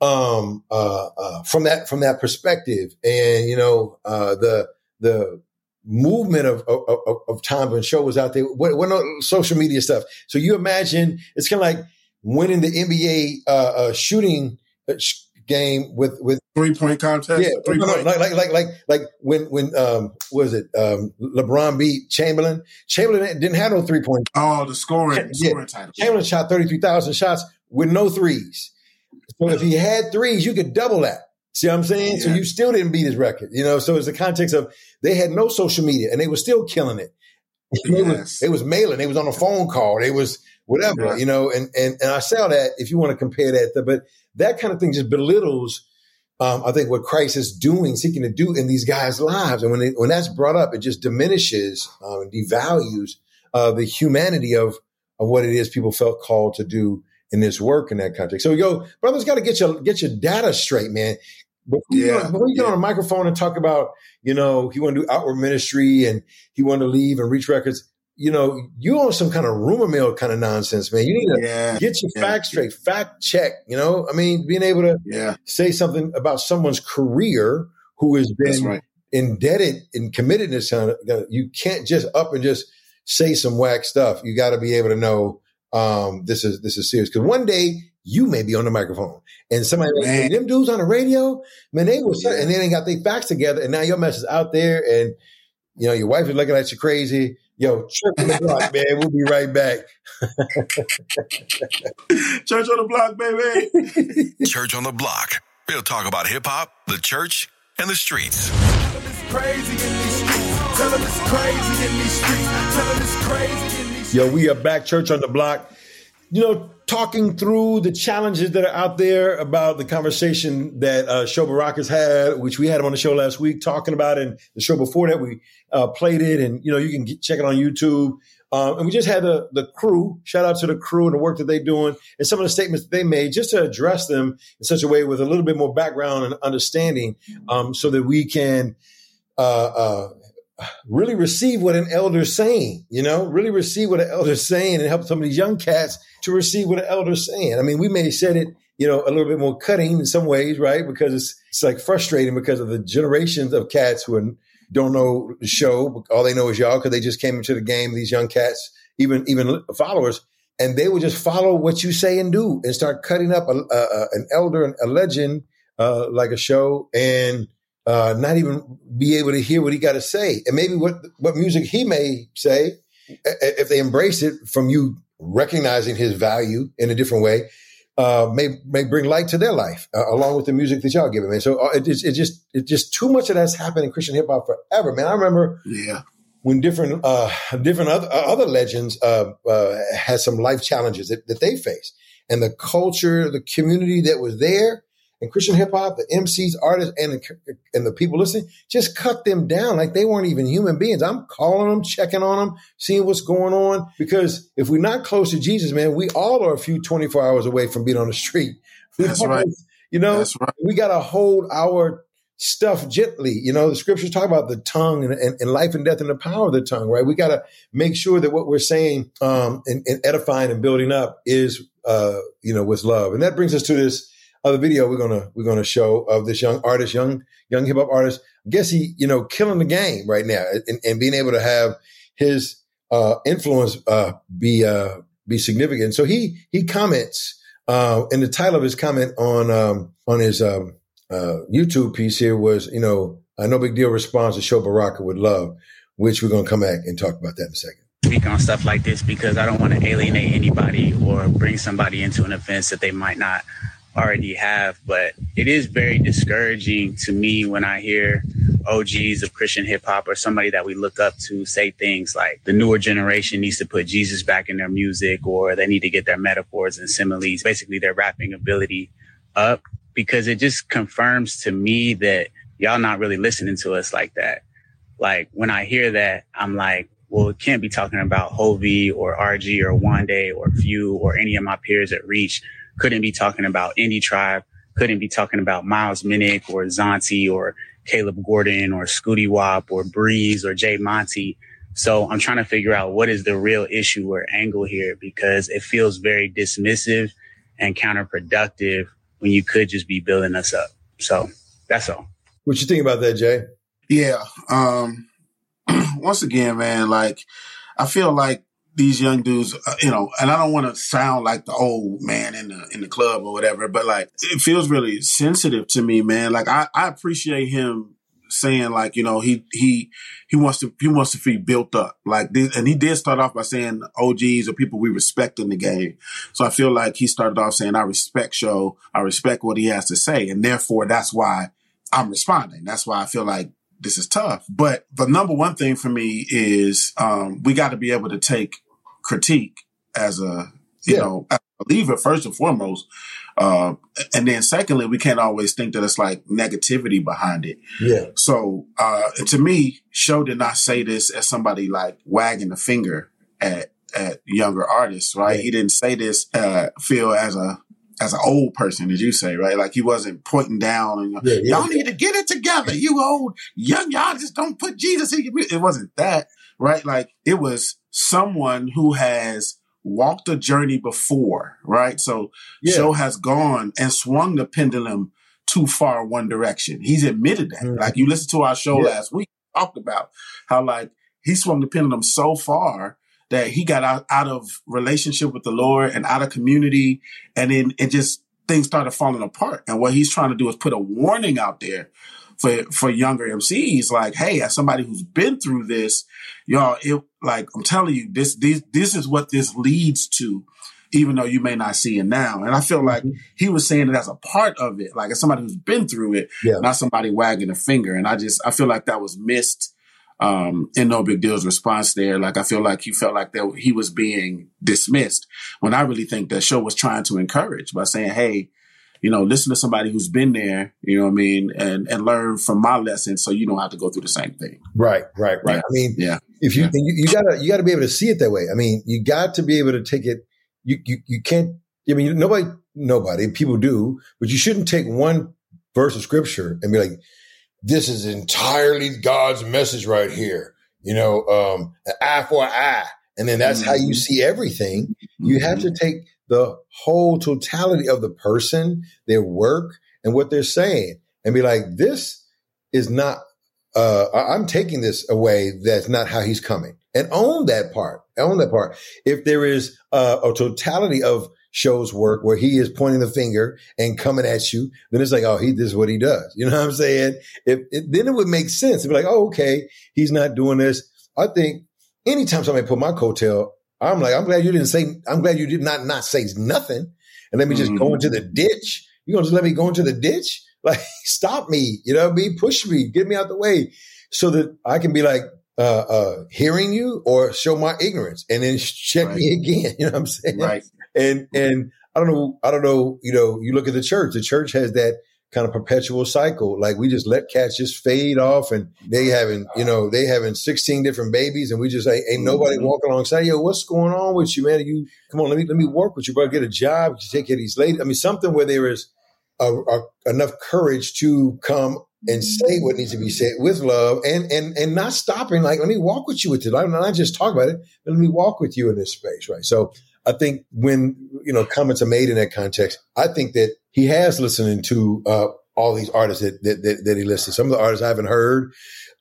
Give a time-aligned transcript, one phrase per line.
[0.00, 2.94] um uh, uh from that from that perspective.
[3.04, 4.68] And you know, uh the
[5.00, 5.42] the
[5.84, 9.80] movement of, of, of, of time when Sho was out there, What when social media
[9.80, 10.04] stuff.
[10.26, 11.86] So you imagine it's kind of like
[12.26, 14.58] winning the NBA uh, uh, shooting
[14.88, 14.94] uh,
[15.46, 17.40] game with with three point contest.
[17.40, 21.12] Yeah, three no, no, like like like like like when when um was it um
[21.20, 22.62] LeBron beat Chamberlain?
[22.88, 24.28] Chamberlain didn't have no three point.
[24.34, 25.50] Oh, the scoring, yeah.
[25.50, 25.92] scoring title.
[25.92, 28.72] Chamberlain shot thirty three thousand shots with no threes.
[29.40, 31.20] So if he had threes, you could double that.
[31.54, 32.16] See what I'm saying?
[32.16, 32.24] Yeah.
[32.24, 33.78] So you still didn't beat his record, you know.
[33.78, 36.98] So it's the context of they had no social media and they were still killing
[36.98, 37.14] it.
[37.72, 37.98] Yes.
[37.98, 39.00] It was it was mailing.
[39.00, 40.02] It was on a phone call.
[40.02, 41.16] It was whatever, yeah.
[41.16, 44.02] you know, and, and, and I sell that if you want to compare that, but
[44.34, 45.86] that kind of thing just belittles,
[46.38, 49.62] um, I think what Christ is doing, seeking to do in these guys' lives.
[49.62, 53.12] And when, it, when that's brought up, it just diminishes, um, devalues,
[53.54, 54.76] uh, the humanity of,
[55.18, 57.02] of what it is people felt called to do
[57.32, 58.44] in this work in that context.
[58.44, 61.16] So we go, brothers got to get your, get your data straight, man.
[61.68, 63.90] Before, yeah, you, before you get on a microphone and talk about,
[64.22, 67.48] you know, he want to do outward ministry and he want to leave and Reach
[67.48, 71.06] Records, you know, you on some kind of rumor mill kind of nonsense, man.
[71.06, 72.22] You need to yeah, get your yeah.
[72.22, 73.52] facts straight, fact check.
[73.68, 75.36] You know, I mean, being able to yeah.
[75.44, 78.82] say something about someone's career who has been right.
[79.12, 80.96] indebted and committed to something,
[81.28, 82.66] you can't just up and just
[83.04, 84.22] say some whack stuff.
[84.24, 85.40] You got to be able to know
[85.74, 89.20] um, this is this is serious because one day you may be on the microphone
[89.50, 92.40] and somebody like, them dudes on the radio, man, they was yeah.
[92.40, 95.14] and then they got their facts together, and now your mess is out there, and
[95.76, 98.84] you know your wife is looking at you crazy Yo, Church on the Block, man.
[98.98, 99.78] We'll be right back.
[102.44, 104.34] Church on the Block, baby.
[104.46, 105.42] Church on the Block.
[105.66, 108.50] We'll talk about hip hop, the church, and the streets.
[114.14, 115.72] Yo, we are back, Church on the Block.
[116.30, 121.26] You know, talking through the challenges that are out there about the conversation that uh,
[121.26, 124.38] Sho Baraka's had, which we had him on the show last week, talking about, and
[124.54, 125.40] the show before that we
[125.72, 128.18] uh, played it, and you know you can get, check it on YouTube.
[128.52, 130.20] Um, and we just had the the crew.
[130.24, 132.48] Shout out to the crew and the work that they're doing, and some of the
[132.48, 135.44] statements that they made, just to address them in such a way with a little
[135.44, 137.16] bit more background and understanding,
[137.48, 138.76] um, so that we can
[139.38, 140.08] uh, uh
[140.88, 144.88] really receive what an elder's saying, you know, really receive what an elder's saying and
[144.88, 147.58] help some of these young cats to receive what an elder's saying.
[147.58, 150.06] I mean, we may have said it, you know, a little bit more cutting in
[150.06, 150.86] some ways, right?
[150.86, 154.34] Because it's, it's like frustrating because of the generations of cats who are,
[154.72, 156.04] don't know the Sho.
[156.10, 158.70] All they know is y'all because they just came into the game, these young cats,
[158.98, 160.22] even, even followers.
[160.58, 163.52] And they will just follow what you say and do and start cutting up a,
[163.52, 165.44] a, an elder, and a legend,
[165.78, 167.48] uh, like a Sho and,
[167.86, 170.94] uh, not even be able to hear what he got to say, and maybe what
[171.18, 172.72] what music he may say,
[173.06, 177.48] if they embrace it from you recognizing his value in a different way,
[177.98, 181.08] uh, may may bring light to their life uh, along with the music that y'all
[181.08, 181.32] give them.
[181.32, 184.14] And so uh, it, it just it just too much of that's happened in Christian
[184.14, 185.06] hip hop forever, man.
[185.06, 186.02] I remember, yeah,
[186.42, 187.30] when different uh,
[187.62, 191.96] different other other legends uh, uh, had some life challenges that, that they faced,
[192.28, 194.82] and the culture, the community that was there
[195.20, 199.24] and Christian hip hop, the MCs, artists, and the, and the people listening, just cut
[199.24, 201.02] them down like they weren't even human beings.
[201.02, 203.86] I'm calling them, checking on them, seeing what's going on.
[203.98, 207.46] Because if we're not close to Jesus, man, we all are a few 24 hours
[207.46, 208.56] away from being on the street.
[208.98, 209.46] That's right.
[209.90, 210.50] You know, right.
[210.62, 212.04] we got to hold our
[212.38, 213.32] stuff gently.
[213.32, 216.10] You know, the scriptures talk about the tongue and, and, and life and death and
[216.10, 217.06] the power of the tongue, right?
[217.06, 217.42] We got to
[217.72, 222.18] make sure that what we're saying um, and, and edifying and building up is, uh,
[222.42, 223.14] you know, with love.
[223.14, 224.12] And that brings us to this
[224.44, 227.88] other video we're gonna we're gonna show of this young artist, young young hip hop
[227.90, 228.20] artist.
[228.46, 231.40] I guess he you know killing the game right now and, and being able to
[231.40, 231.76] have
[232.16, 235.94] his uh, influence uh, be uh, be significant.
[235.94, 240.40] So he he comments uh, in the title of his comment on um, on his
[240.40, 240.76] um,
[241.10, 245.56] uh, YouTube piece here was, you know, a nobigdyl response to Sho Baraka with love,
[245.96, 247.82] which we're to come back and talk about that in a second.
[248.04, 252.02] Speak on stuff like this because I don't want to alienate anybody or bring somebody
[252.02, 253.44] into an offense that they might not
[253.96, 254.78] already have.
[254.86, 258.22] But it is very discouraging to me when I hear
[258.66, 262.42] OGs of Christian hip hop or somebody that we look up to say things like
[262.44, 265.90] the newer generation needs to put Jesus back in their music or they need to
[265.90, 268.90] get their metaphors and similes, basically their rapping ability
[269.34, 269.62] up
[269.94, 272.28] because it just confirms to me that
[272.58, 274.42] y'all not really listening to us like that.
[274.98, 279.16] Like when I hear that, I'm like, well, it can't be talking about Hulvey or
[279.16, 282.42] RG or Wande or Phew or any of my peers at Reach.
[282.78, 284.44] Couldn't be talking about Indie Tribe.
[284.76, 287.54] Couldn't be talking about Miles Minnick or Zauntee or
[287.86, 291.38] Caleb Gordon or Scootie Wop or Breeze or Jay Monty.
[291.74, 295.48] So I'm trying to figure out what is the real issue or angle here because
[295.48, 297.12] it feels very dismissive
[297.58, 298.86] and counterproductive
[299.18, 300.70] when you could just be building us up.
[300.98, 301.28] So
[301.68, 302.08] that's all.
[302.44, 303.44] What you think about that, Jay?
[303.88, 304.24] Yeah.
[304.48, 305.08] Um,
[305.96, 307.20] once again, man, like
[307.78, 308.42] I feel like
[308.76, 312.02] these young dudes, uh, you know, and I don't want to sound like the old
[312.02, 315.82] man in the in the club or whatever, but like it feels really sensitive to
[315.82, 316.32] me, man.
[316.32, 317.96] Like I, I appreciate him
[318.28, 319.90] saying like you know he he
[320.28, 323.18] he wants to he wants to be built up like this, and he did start
[323.18, 325.96] off by saying OGs or people we respect in the game.
[326.34, 329.66] So I feel like he started off saying I respect Sho I respect what he
[329.66, 331.48] has to say, and therefore that's why
[331.92, 332.64] I'm responding.
[332.64, 334.44] That's why I feel like this is tough.
[334.50, 338.18] But the number one thing for me is um, we got to be able to
[338.18, 338.56] take
[339.06, 339.60] critique
[339.96, 340.52] as a
[340.84, 341.00] you yeah.
[341.00, 342.86] know as a believer first and foremost.
[343.38, 343.74] Uh,
[344.14, 347.58] and then secondly, we can't always think that it's like negativity behind it.
[347.80, 348.06] Yeah.
[348.14, 353.10] So, uh, to me, Sho did not say this as somebody like wagging the finger
[353.38, 355.36] at, at younger artists, right?
[355.36, 355.42] Yeah.
[355.42, 357.58] He didn't say this, uh, feel as a,
[358.00, 359.58] as an old person, as you say, right?
[359.58, 362.74] Like he wasn't pointing down and yeah, yeah, y'all need to get it together.
[362.74, 365.32] You old young, y'all just don't put Jesus in your.
[365.36, 366.28] It wasn't that,
[366.58, 366.84] right?
[366.84, 371.98] Like it was someone who has walked a journey before, right?
[371.98, 372.30] So
[372.60, 372.74] yeah.
[372.74, 375.12] Sho has gone and swung the pendulum
[375.46, 376.82] too far one direction.
[376.82, 377.62] He's admitted that.
[377.62, 377.80] Mm-hmm.
[377.80, 378.90] Like you listened to our show yeah.
[378.90, 380.10] last week, talked about
[380.46, 380.90] how like
[381.22, 382.98] he swung the pendulum so far
[383.30, 387.00] that he got out, out of relationship with the Lord and out of community.
[387.34, 389.64] And then it just things started falling apart.
[389.66, 391.90] And what he's trying to do is put a warning out there
[392.38, 396.04] for for younger MCs, like, hey, as somebody who's been through this,
[396.46, 400.44] y'all, it like I'm telling you, this this this is what this leads to,
[400.92, 402.42] even though you may not see it now.
[402.44, 403.18] And I feel like mm-hmm.
[403.36, 406.14] he was saying it as a part of it, like as somebody who's been through
[406.14, 406.58] it, yeah.
[406.60, 407.94] not somebody wagging a finger.
[407.94, 409.74] And I just I feel like that was missed
[410.20, 412.18] um, in nobigdyl's response there.
[412.18, 415.26] Like I feel like he felt like that he was being dismissed
[415.60, 418.50] when I really think that Sho was trying to encourage by saying, Hey,
[419.02, 422.04] you know, listen to somebody who's been there, you know what I mean, and and
[422.04, 424.60] learn from my lessons so you don't have to go through the same thing.
[424.74, 425.56] Right, right, right.
[425.56, 425.60] Yeah.
[425.60, 426.18] I mean, yeah.
[426.40, 426.70] If you, yeah.
[426.74, 428.46] you you gotta you gotta be able to see it that way.
[428.50, 430.26] I mean, you got to be able to take it.
[430.64, 431.56] You you you can't.
[431.88, 435.34] I mean, nobody nobody people do, but you shouldn't take one
[435.74, 437.00] verse of scripture and be like,
[437.62, 440.54] this is entirely God's message right here.
[440.82, 442.86] You know, um, an eye for an eye,
[443.18, 443.68] and then that's mm-hmm.
[443.68, 443.92] how you mm-hmm.
[443.92, 444.94] see everything.
[445.18, 445.74] You have to mm-hmm.
[445.74, 445.96] take
[446.28, 449.74] the whole totality of the person, their work,
[450.04, 452.24] and what they're saying, and be like, this
[452.72, 453.18] is not.
[453.74, 455.52] Uh, I'm taking this away.
[455.62, 458.00] That's not how he's coming, and own that part.
[458.18, 458.76] Own that part.
[459.04, 463.58] If there is uh, a totality of Sho's work where he is pointing the finger
[463.78, 466.30] and coming at you, then it's like, oh, he this is what he does.
[466.36, 467.18] You know what I'm saying?
[467.46, 468.82] If it, then it would make sense.
[468.82, 469.62] to be like, oh, okay,
[469.94, 470.82] he's not doing this.
[471.16, 471.62] I think
[472.04, 475.46] anytime somebody put my coattail, I'm like, I'm glad you didn't say, I'm glad you
[475.46, 476.92] did not not say nothing
[477.32, 477.78] and let me just mm-hmm.
[477.78, 478.86] go into the ditch.
[479.04, 480.42] You're gonna just let me go into the ditch?
[480.64, 482.36] Like, stop me, you know what I mean?
[482.40, 483.72] Push me, get me out the way
[484.10, 485.20] so that I can be like,
[485.58, 489.16] uh, uh, hearing you or show my ignorance and then check right.
[489.16, 489.74] me again.
[489.78, 490.38] You know what I'm saying?
[490.40, 490.64] Right.
[490.96, 494.14] And, and I don't know, I don't know, you know, you look at the church,
[494.14, 494.94] the church has that
[495.32, 496.58] kind of perpetual cycle.
[496.58, 500.34] Like we just let cats just fade off and they having, you know, they having
[500.34, 502.66] 16 different babies and we just ain't, ain't nobody mm-hmm.
[502.66, 503.26] walking alongside.
[503.26, 504.60] Yo, what's going on with you, man?
[504.60, 506.28] You come on, let me, let me work with you, bro.
[506.28, 507.80] Get a job, to take care of these ladies.
[507.80, 508.88] I mean, something where there is
[509.40, 513.98] a, a, enough courage to come and say what needs to be said with love
[514.06, 515.42] and, and, and not stopping.
[515.42, 516.54] Like, let me walk with you with it.
[516.54, 519.28] I'm not just talk about it, but let me walk with you in this space.
[519.28, 519.44] Right.
[519.44, 519.72] So
[520.06, 523.86] I think when, you know, comments are made in that context, I think that he
[523.88, 527.34] has listening to, uh, all these artists that, that, that, that, he listed.
[527.34, 528.52] Some of the artists I haven't heard,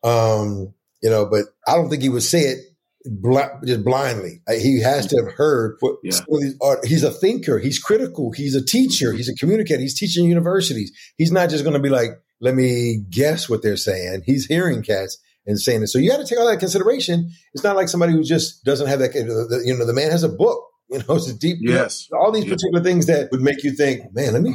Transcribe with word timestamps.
um, 0.03 0.73
you 1.01 1.09
know, 1.09 1.25
but 1.25 1.45
I 1.65 1.75
don't 1.75 1.89
think 1.89 2.01
he 2.01 2.09
would 2.09 2.23
say 2.23 2.41
it 2.41 2.59
bl- 3.05 3.39
just 3.65 3.85
blindly. 3.85 4.41
He 4.49 4.81
has 4.81 5.07
to 5.07 5.17
have 5.17 5.33
heard 5.33 5.77
what 5.79 5.97
yeah. 6.03 6.19
these 6.27 6.55
art. 6.61 6.85
He's 6.85 7.03
a 7.03 7.11
thinker. 7.11 7.59
He's 7.59 7.79
critical. 7.79 8.31
He's 8.31 8.55
a 8.55 8.63
teacher. 8.63 9.13
He's 9.13 9.29
a 9.29 9.35
communicator. 9.35 9.81
He's 9.81 9.97
teaching 9.97 10.25
universities. 10.25 10.91
He's 11.17 11.31
not 11.31 11.49
just 11.49 11.63
going 11.63 11.75
to 11.75 11.81
be 11.81 11.89
like, 11.89 12.11
let 12.41 12.55
me 12.55 13.03
guess 13.09 13.49
what 13.49 13.61
they're 13.61 13.77
saying. 13.77 14.23
He's 14.25 14.45
hearing 14.45 14.83
cats 14.83 15.17
and 15.45 15.59
saying 15.59 15.83
it. 15.83 15.87
So 15.87 15.99
you 15.99 16.09
got 16.09 16.17
to 16.17 16.25
take 16.25 16.39
all 16.39 16.49
that 16.49 16.59
consideration. 16.59 17.31
It's 17.53 17.63
not 17.63 17.75
like 17.75 17.87
somebody 17.87 18.13
who 18.13 18.23
just 18.23 18.63
doesn't 18.65 18.87
have 18.87 18.99
that. 18.99 19.13
You 19.13 19.77
know, 19.77 19.85
the 19.85 19.93
man 19.93 20.11
has 20.11 20.23
a 20.23 20.29
book. 20.29 20.63
You 20.95 21.03
know, 21.07 21.15
it's 21.15 21.29
a 21.29 21.37
deep. 21.37 21.57
Yes. 21.61 22.07
You 22.09 22.17
know, 22.17 22.23
all 22.23 22.31
these 22.31 22.45
particular 22.45 22.81
things 22.83 23.05
that 23.07 23.31
would 23.31 23.41
make 23.41 23.63
you 23.63 23.71
think, 23.71 24.13
man, 24.13 24.33
let 24.33 24.41
me 24.41 24.51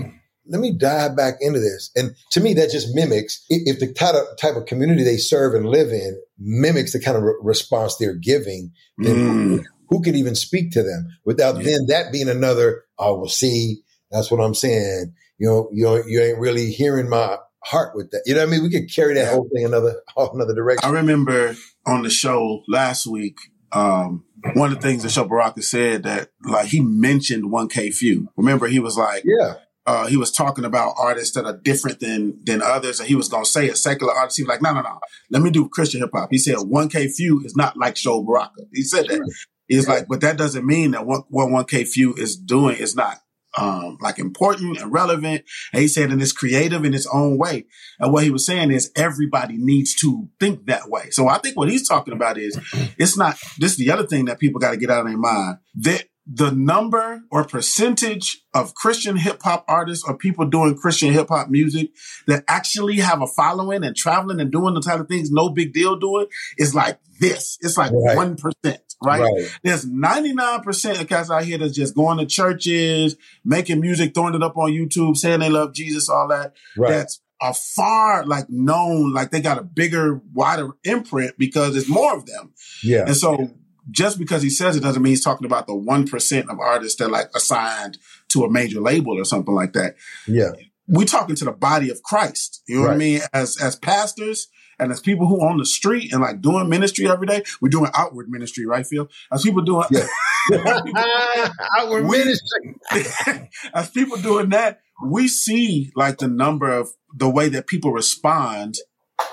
let 0.51 0.61
me 0.61 0.73
dive 0.73 1.17
back 1.17 1.35
into 1.41 1.61
this. 1.61 1.91
And 1.95 2.15
to 2.33 2.41
me, 2.41 2.55
that 2.55 2.71
just 2.71 2.95
mimics 2.95 3.45
if 3.49 3.79
the 3.79 3.93
type 3.93 4.15
of, 4.15 4.37
type 4.39 4.57
of 4.57 4.67
community 4.67 5.05
they 5.05 5.17
serve 5.17 5.55
and 5.55 5.67
live 5.67 5.91
in 5.91 6.21
mimics 6.39 6.93
the 6.93 7.01
kind 7.01 7.17
of 7.17 7.23
re- 7.23 7.35
response 7.43 7.97
they're 7.97 8.15
giving, 8.15 8.73
then 8.99 9.15
mm. 9.15 9.65
who, 9.89 10.03
can 10.03 10.17
even 10.17 10.35
speak 10.35 10.73
to 10.73 10.83
them 10.83 11.09
without 11.25 11.57
yeah. 11.59 11.63
then 11.63 11.87
that 11.89 12.13
being 12.13 12.29
another, 12.29 12.85
oh, 12.99 13.19
well, 13.19 13.29
see, 13.29 13.83
that's 14.11 14.31
what 14.31 14.41
I'm 14.41 14.55
saying. 14.55 15.15
You 15.39 15.49
know, 15.49 15.69
you 15.73 15.85
know, 15.85 16.03
you 16.07 16.21
ain't 16.21 16.39
really 16.39 16.71
hearing 16.73 17.09
my 17.09 17.39
heart 17.63 17.95
with 17.95 18.11
that. 18.11 18.23
You 18.27 18.35
know 18.35 18.41
what 18.41 18.49
I 18.49 18.51
mean? 18.51 18.63
We 18.63 18.71
could 18.71 18.93
carry 18.93 19.15
that 19.15 19.27
yeah. 19.27 19.31
whole 19.31 19.49
thing 19.55 19.65
another, 19.65 20.03
another 20.17 20.55
direction. 20.55 20.89
I 20.89 20.93
remember 20.93 21.55
on 21.87 22.03
the 22.03 22.11
show 22.11 22.63
last 22.67 23.07
week, 23.07 23.37
um, 23.73 24.25
one 24.55 24.73
of 24.73 24.81
the 24.81 24.87
things 24.87 25.03
that 25.03 25.11
Sho 25.11 25.25
Baraka 25.25 25.63
said 25.63 26.05
that 26.05 26.31
like 26.45 26.69
he 26.69 26.81
mentioned 26.81 27.45
1K 27.45 27.95
Phew. 27.95 28.29
Remember, 28.37 28.67
he 28.67 28.79
was 28.79 28.97
like, 28.97 29.23
yeah, 29.25 29.55
uh, 29.87 30.07
he 30.07 30.17
was 30.17 30.31
talking 30.31 30.65
about 30.65 30.95
artists 30.99 31.35
that 31.35 31.47
are 31.47 31.57
different 31.57 32.01
than 32.01 32.39
than 32.45 32.63
others, 32.63 33.01
and 33.01 33.09
he 33.09 33.15
was 33.15 33.29
gonna 33.29 33.45
say 33.45 33.69
a 33.69 33.77
secular 33.77 34.13
artist. 34.13 34.37
He 34.37 34.43
was 34.43 34.49
like, 34.49 34.63
no, 34.63 34.73
no, 34.73 34.83
no, 34.83 34.99
let 35.31 35.43
me 35.43 35.51
do 35.51 35.69
Christian 35.69 36.01
hip 36.01 36.11
hop. 36.13 36.29
He 36.31 36.39
said 36.39 36.57
1K 36.57 37.13
Phew 37.15 37.43
is 37.45 37.57
not 37.57 37.77
like 37.77 37.97
Sho 37.97 38.23
Baraka. 38.23 38.63
He 38.73 38.83
said 38.83 39.07
that. 39.09 39.21
He's 39.69 39.87
like, 39.87 40.09
but 40.09 40.21
that 40.23 40.37
doesn't 40.37 40.67
mean 40.67 40.91
that 40.91 41.07
what, 41.07 41.27
what 41.29 41.49
1K 41.49 41.87
Phew 41.87 42.15
is 42.15 42.37
doing 42.37 42.77
is 42.77 42.97
not 42.97 43.19
um, 43.57 43.99
like 44.01 44.19
important 44.19 44.79
and 44.81 44.93
relevant. 44.93 45.45
And 45.73 45.83
he 45.83 45.89
said, 45.89 46.11
and 46.11 46.23
it's 46.23 46.33
creative 46.33 46.85
in 46.85 46.95
its 46.95 47.07
own 47.13 47.39
way. 47.39 47.67
And 47.99 48.13
what 48.13 48.25
he 48.25 48.31
was 48.31 48.47
saying 48.47 48.71
is 48.71 48.93
everybody 48.97 49.57
needs 49.57 49.95
to 49.97 50.29
think 50.39 50.67
that 50.67 50.89
way. 50.89 51.11
So 51.11 51.29
I 51.29 51.39
think 51.39 51.57
what 51.57 51.71
he's 51.71 51.89
talking 51.89 52.15
about 52.15 52.39
is 52.39 52.59
it's 52.99 53.17
not, 53.17 53.39
this 53.59 53.73
is 53.73 53.79
the 53.79 53.91
other 53.91 54.07
thing 54.07 54.27
that 54.27 54.39
people 54.39 54.61
got 54.61 54.71
to 54.73 54.77
get 54.77 54.91
out 54.91 55.01
of 55.01 55.07
their 55.07 55.19
mind 55.19 55.59
that 55.77 56.05
the 56.33 56.53
number 56.53 57.23
or 57.33 57.45
percentage 57.45 58.45
of 58.55 58.75
Christian 58.75 59.17
hip 59.17 59.43
hop 59.43 59.65
artists 59.67 60.05
or 60.07 60.17
people 60.17 60.47
doing 60.47 60.77
Christian 60.77 61.13
hip 61.13 61.29
hop 61.29 61.49
music 61.49 61.91
that 62.29 62.45
actually 62.47 62.99
have 62.99 63.21
a 63.21 63.27
following 63.27 63.83
and 63.83 63.97
traveling 63.97 64.39
and 64.39 64.53
doing 64.53 64.75
the 64.75 64.81
type 64.81 65.01
of 65.01 65.09
things 65.09 65.33
nobigdyl 65.33 66.01
doing 66.01 66.27
is 66.57 66.73
like 66.73 67.01
this. 67.19 67.59
It's 67.63 67.77
like 67.77 67.91
right. 67.91 68.17
1%, 68.17 68.45
right? 68.65 68.79
right? 69.03 69.59
There's 69.65 69.85
99% 69.85 71.01
of 71.01 71.09
cats 71.09 71.33
out 71.33 71.45
here 71.45 71.59
that's 71.59 71.75
just 71.75 71.97
going 71.97 72.19
to 72.19 72.27
churches, 72.27 73.17
making 73.45 73.81
music, 73.81 74.15
throwing 74.15 74.35
it 74.37 74.43
up 74.43 74.57
on 74.57 74.71
YouTube, 74.71 75.17
saying 75.17 75.41
they 75.41 75.51
love 75.51 75.75
Jesus, 75.75 76.09
all 76.09 76.29
that. 76.29 76.55
Right. 76.77 76.91
That's 76.91 77.21
are 77.41 77.55
far 77.55 78.27
like 78.27 78.51
known, 78.51 79.13
like 79.13 79.31
they 79.31 79.41
got 79.41 79.59
a 79.59 79.63
bigger, 79.63 80.21
wider 80.33 80.73
imprint 80.85 81.39
because 81.39 81.73
there's 81.73 81.89
more 81.89 82.15
of 82.15 82.27
them. 82.27 82.53
Yeah. 82.83 83.07
And 83.07 83.17
so 83.17 83.51
just 83.91 84.19
because 84.19 84.43
he 84.43 84.51
says 84.51 84.77
it 84.77 84.83
doesn't 84.83 85.03
mean 85.03 85.11
he's 85.11 85.25
talking 85.25 85.47
about 85.47 85.67
the 85.67 85.73
1% 85.73 86.49
of 86.49 86.59
artists 86.59 86.99
that 86.99 87.11
like 87.11 87.31
assigned 87.35 87.99
to 88.29 88.45
a 88.45 88.51
major 88.51 88.81
label 88.81 89.19
or 89.19 89.25
something 89.25 89.55
like 89.55 89.73
that. 89.75 89.97
Yeah. 90.27 90.53
We're 90.87 91.07
talking 91.07 91.37
to 91.37 91.45
the 91.45 91.53
body 91.53 91.91
of 91.91 92.03
Christ. 92.03 92.63
You 92.67 92.77
know 92.77 92.83
right. 92.83 92.89
what 92.89 92.95
I 92.95 92.99
mean? 92.99 93.21
As, 93.33 93.61
as 93.61 93.77
pastors 93.77 94.49
and 94.81 94.91
as 94.91 95.01
people 95.01 95.27
who 95.27 95.41
on 95.47 95.59
the 95.59 95.67
street 95.67 96.13
and 96.13 96.23
like 96.23 96.41
doing 96.41 96.69
ministry 96.69 97.09
every 97.09 97.27
day, 97.27 97.43
we're 97.61 97.69
doing 97.69 97.91
outward 97.95 98.29
ministry, 98.29 98.67
right, 98.67 98.87
Phil? 98.87 99.09
As 99.31 99.43
people 99.43 99.63
doing 99.63 99.87
yeah. 99.91 100.07
outward 101.79 102.07
we, 102.07 102.19
ministry. 102.19 102.77
as 103.75 103.91
people 103.91 104.17
doing 104.17 104.49
that, 104.51 104.81
we 105.05 105.29
see 105.29 105.93
like 105.95 106.19
the 106.19 106.29
number 106.29 106.71
of 106.71 106.91
the 107.15 107.29
way 107.29 107.49
that 107.51 107.67
people 107.67 107.93
respond 107.93 108.77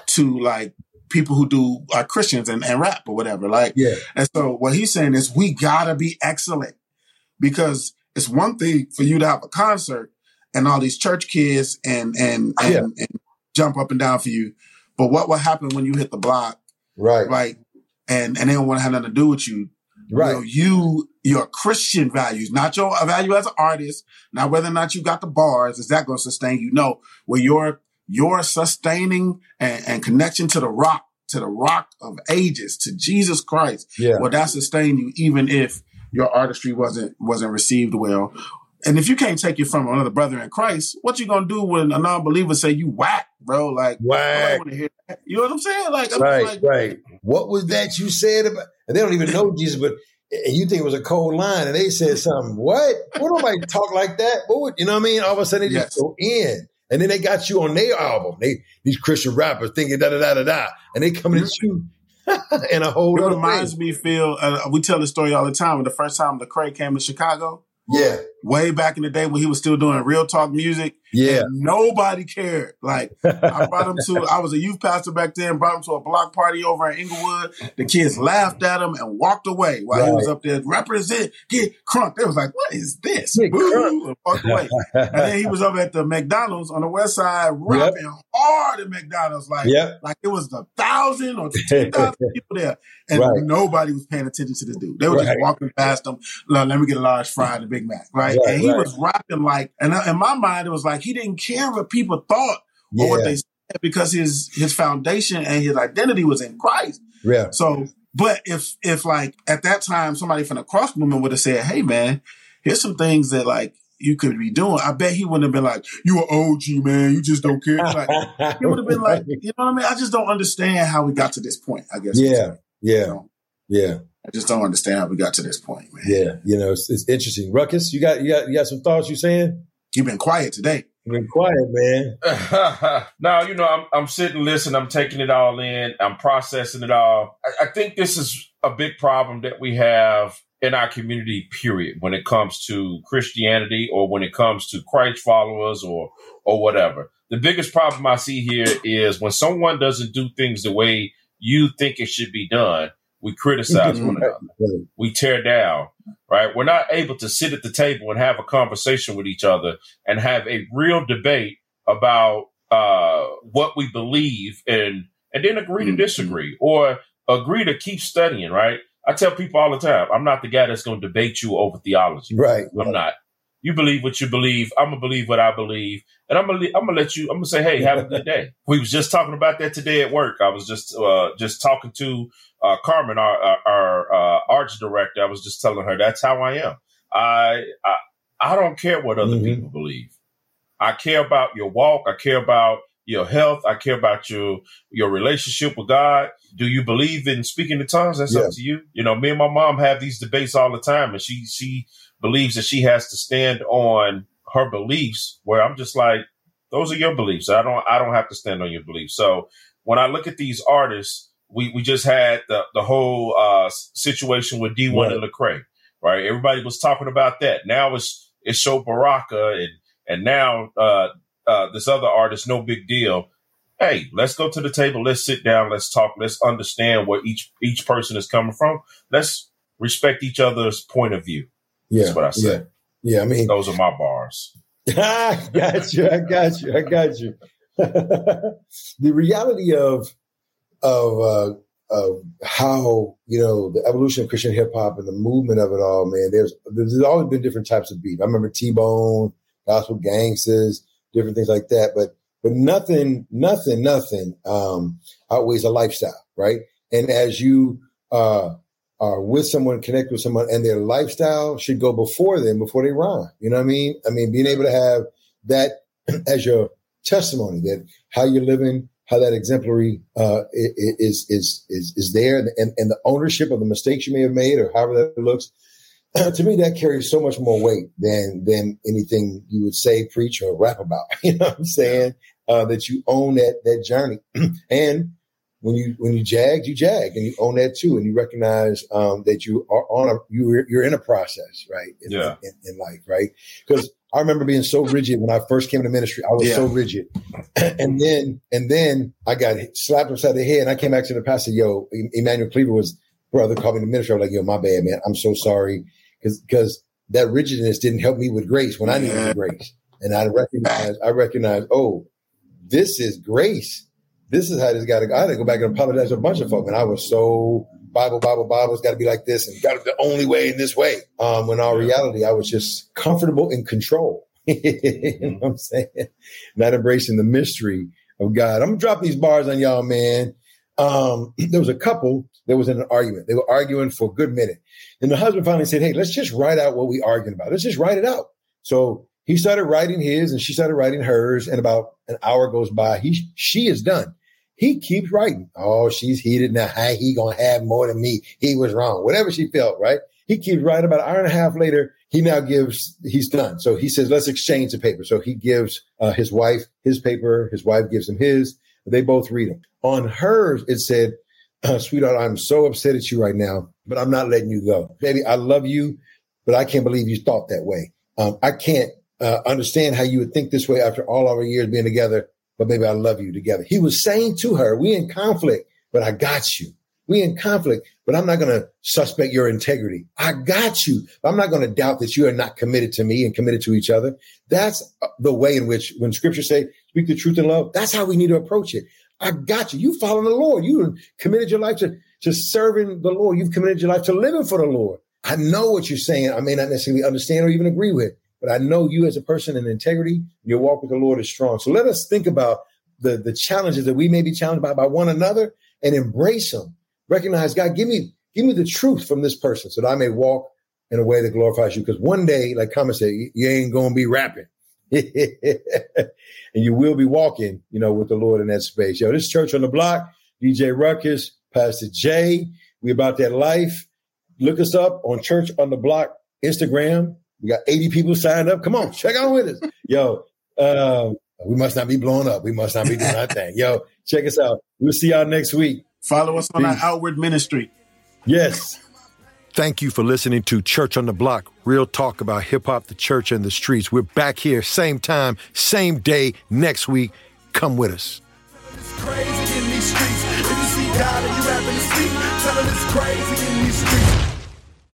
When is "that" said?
25.90-26.06, 34.32-34.46, 47.68-47.98, 54.18-54.42, 109.64-109.82, 113.32-113.46, 139.42-139.62, 179.60-179.74, 202.56-202.64, 217.42-217.62, 251.70-251.92, 265.46-265.72, 267.62-267.86, 269.20-269.34, 275.16-275.22, 276.56-276.78, 282.66-282.88, 283.36-283.62, 283.64-283.84, 287.56-287.76, 289.26-289.46, 307.10-307.30, 332.48-332.58, 367.50-367.64, 382.00-382.18, 403.86-403.94, 409.82-409.88, 411.22-411.32, 418.48-418.62, 423.18-423.34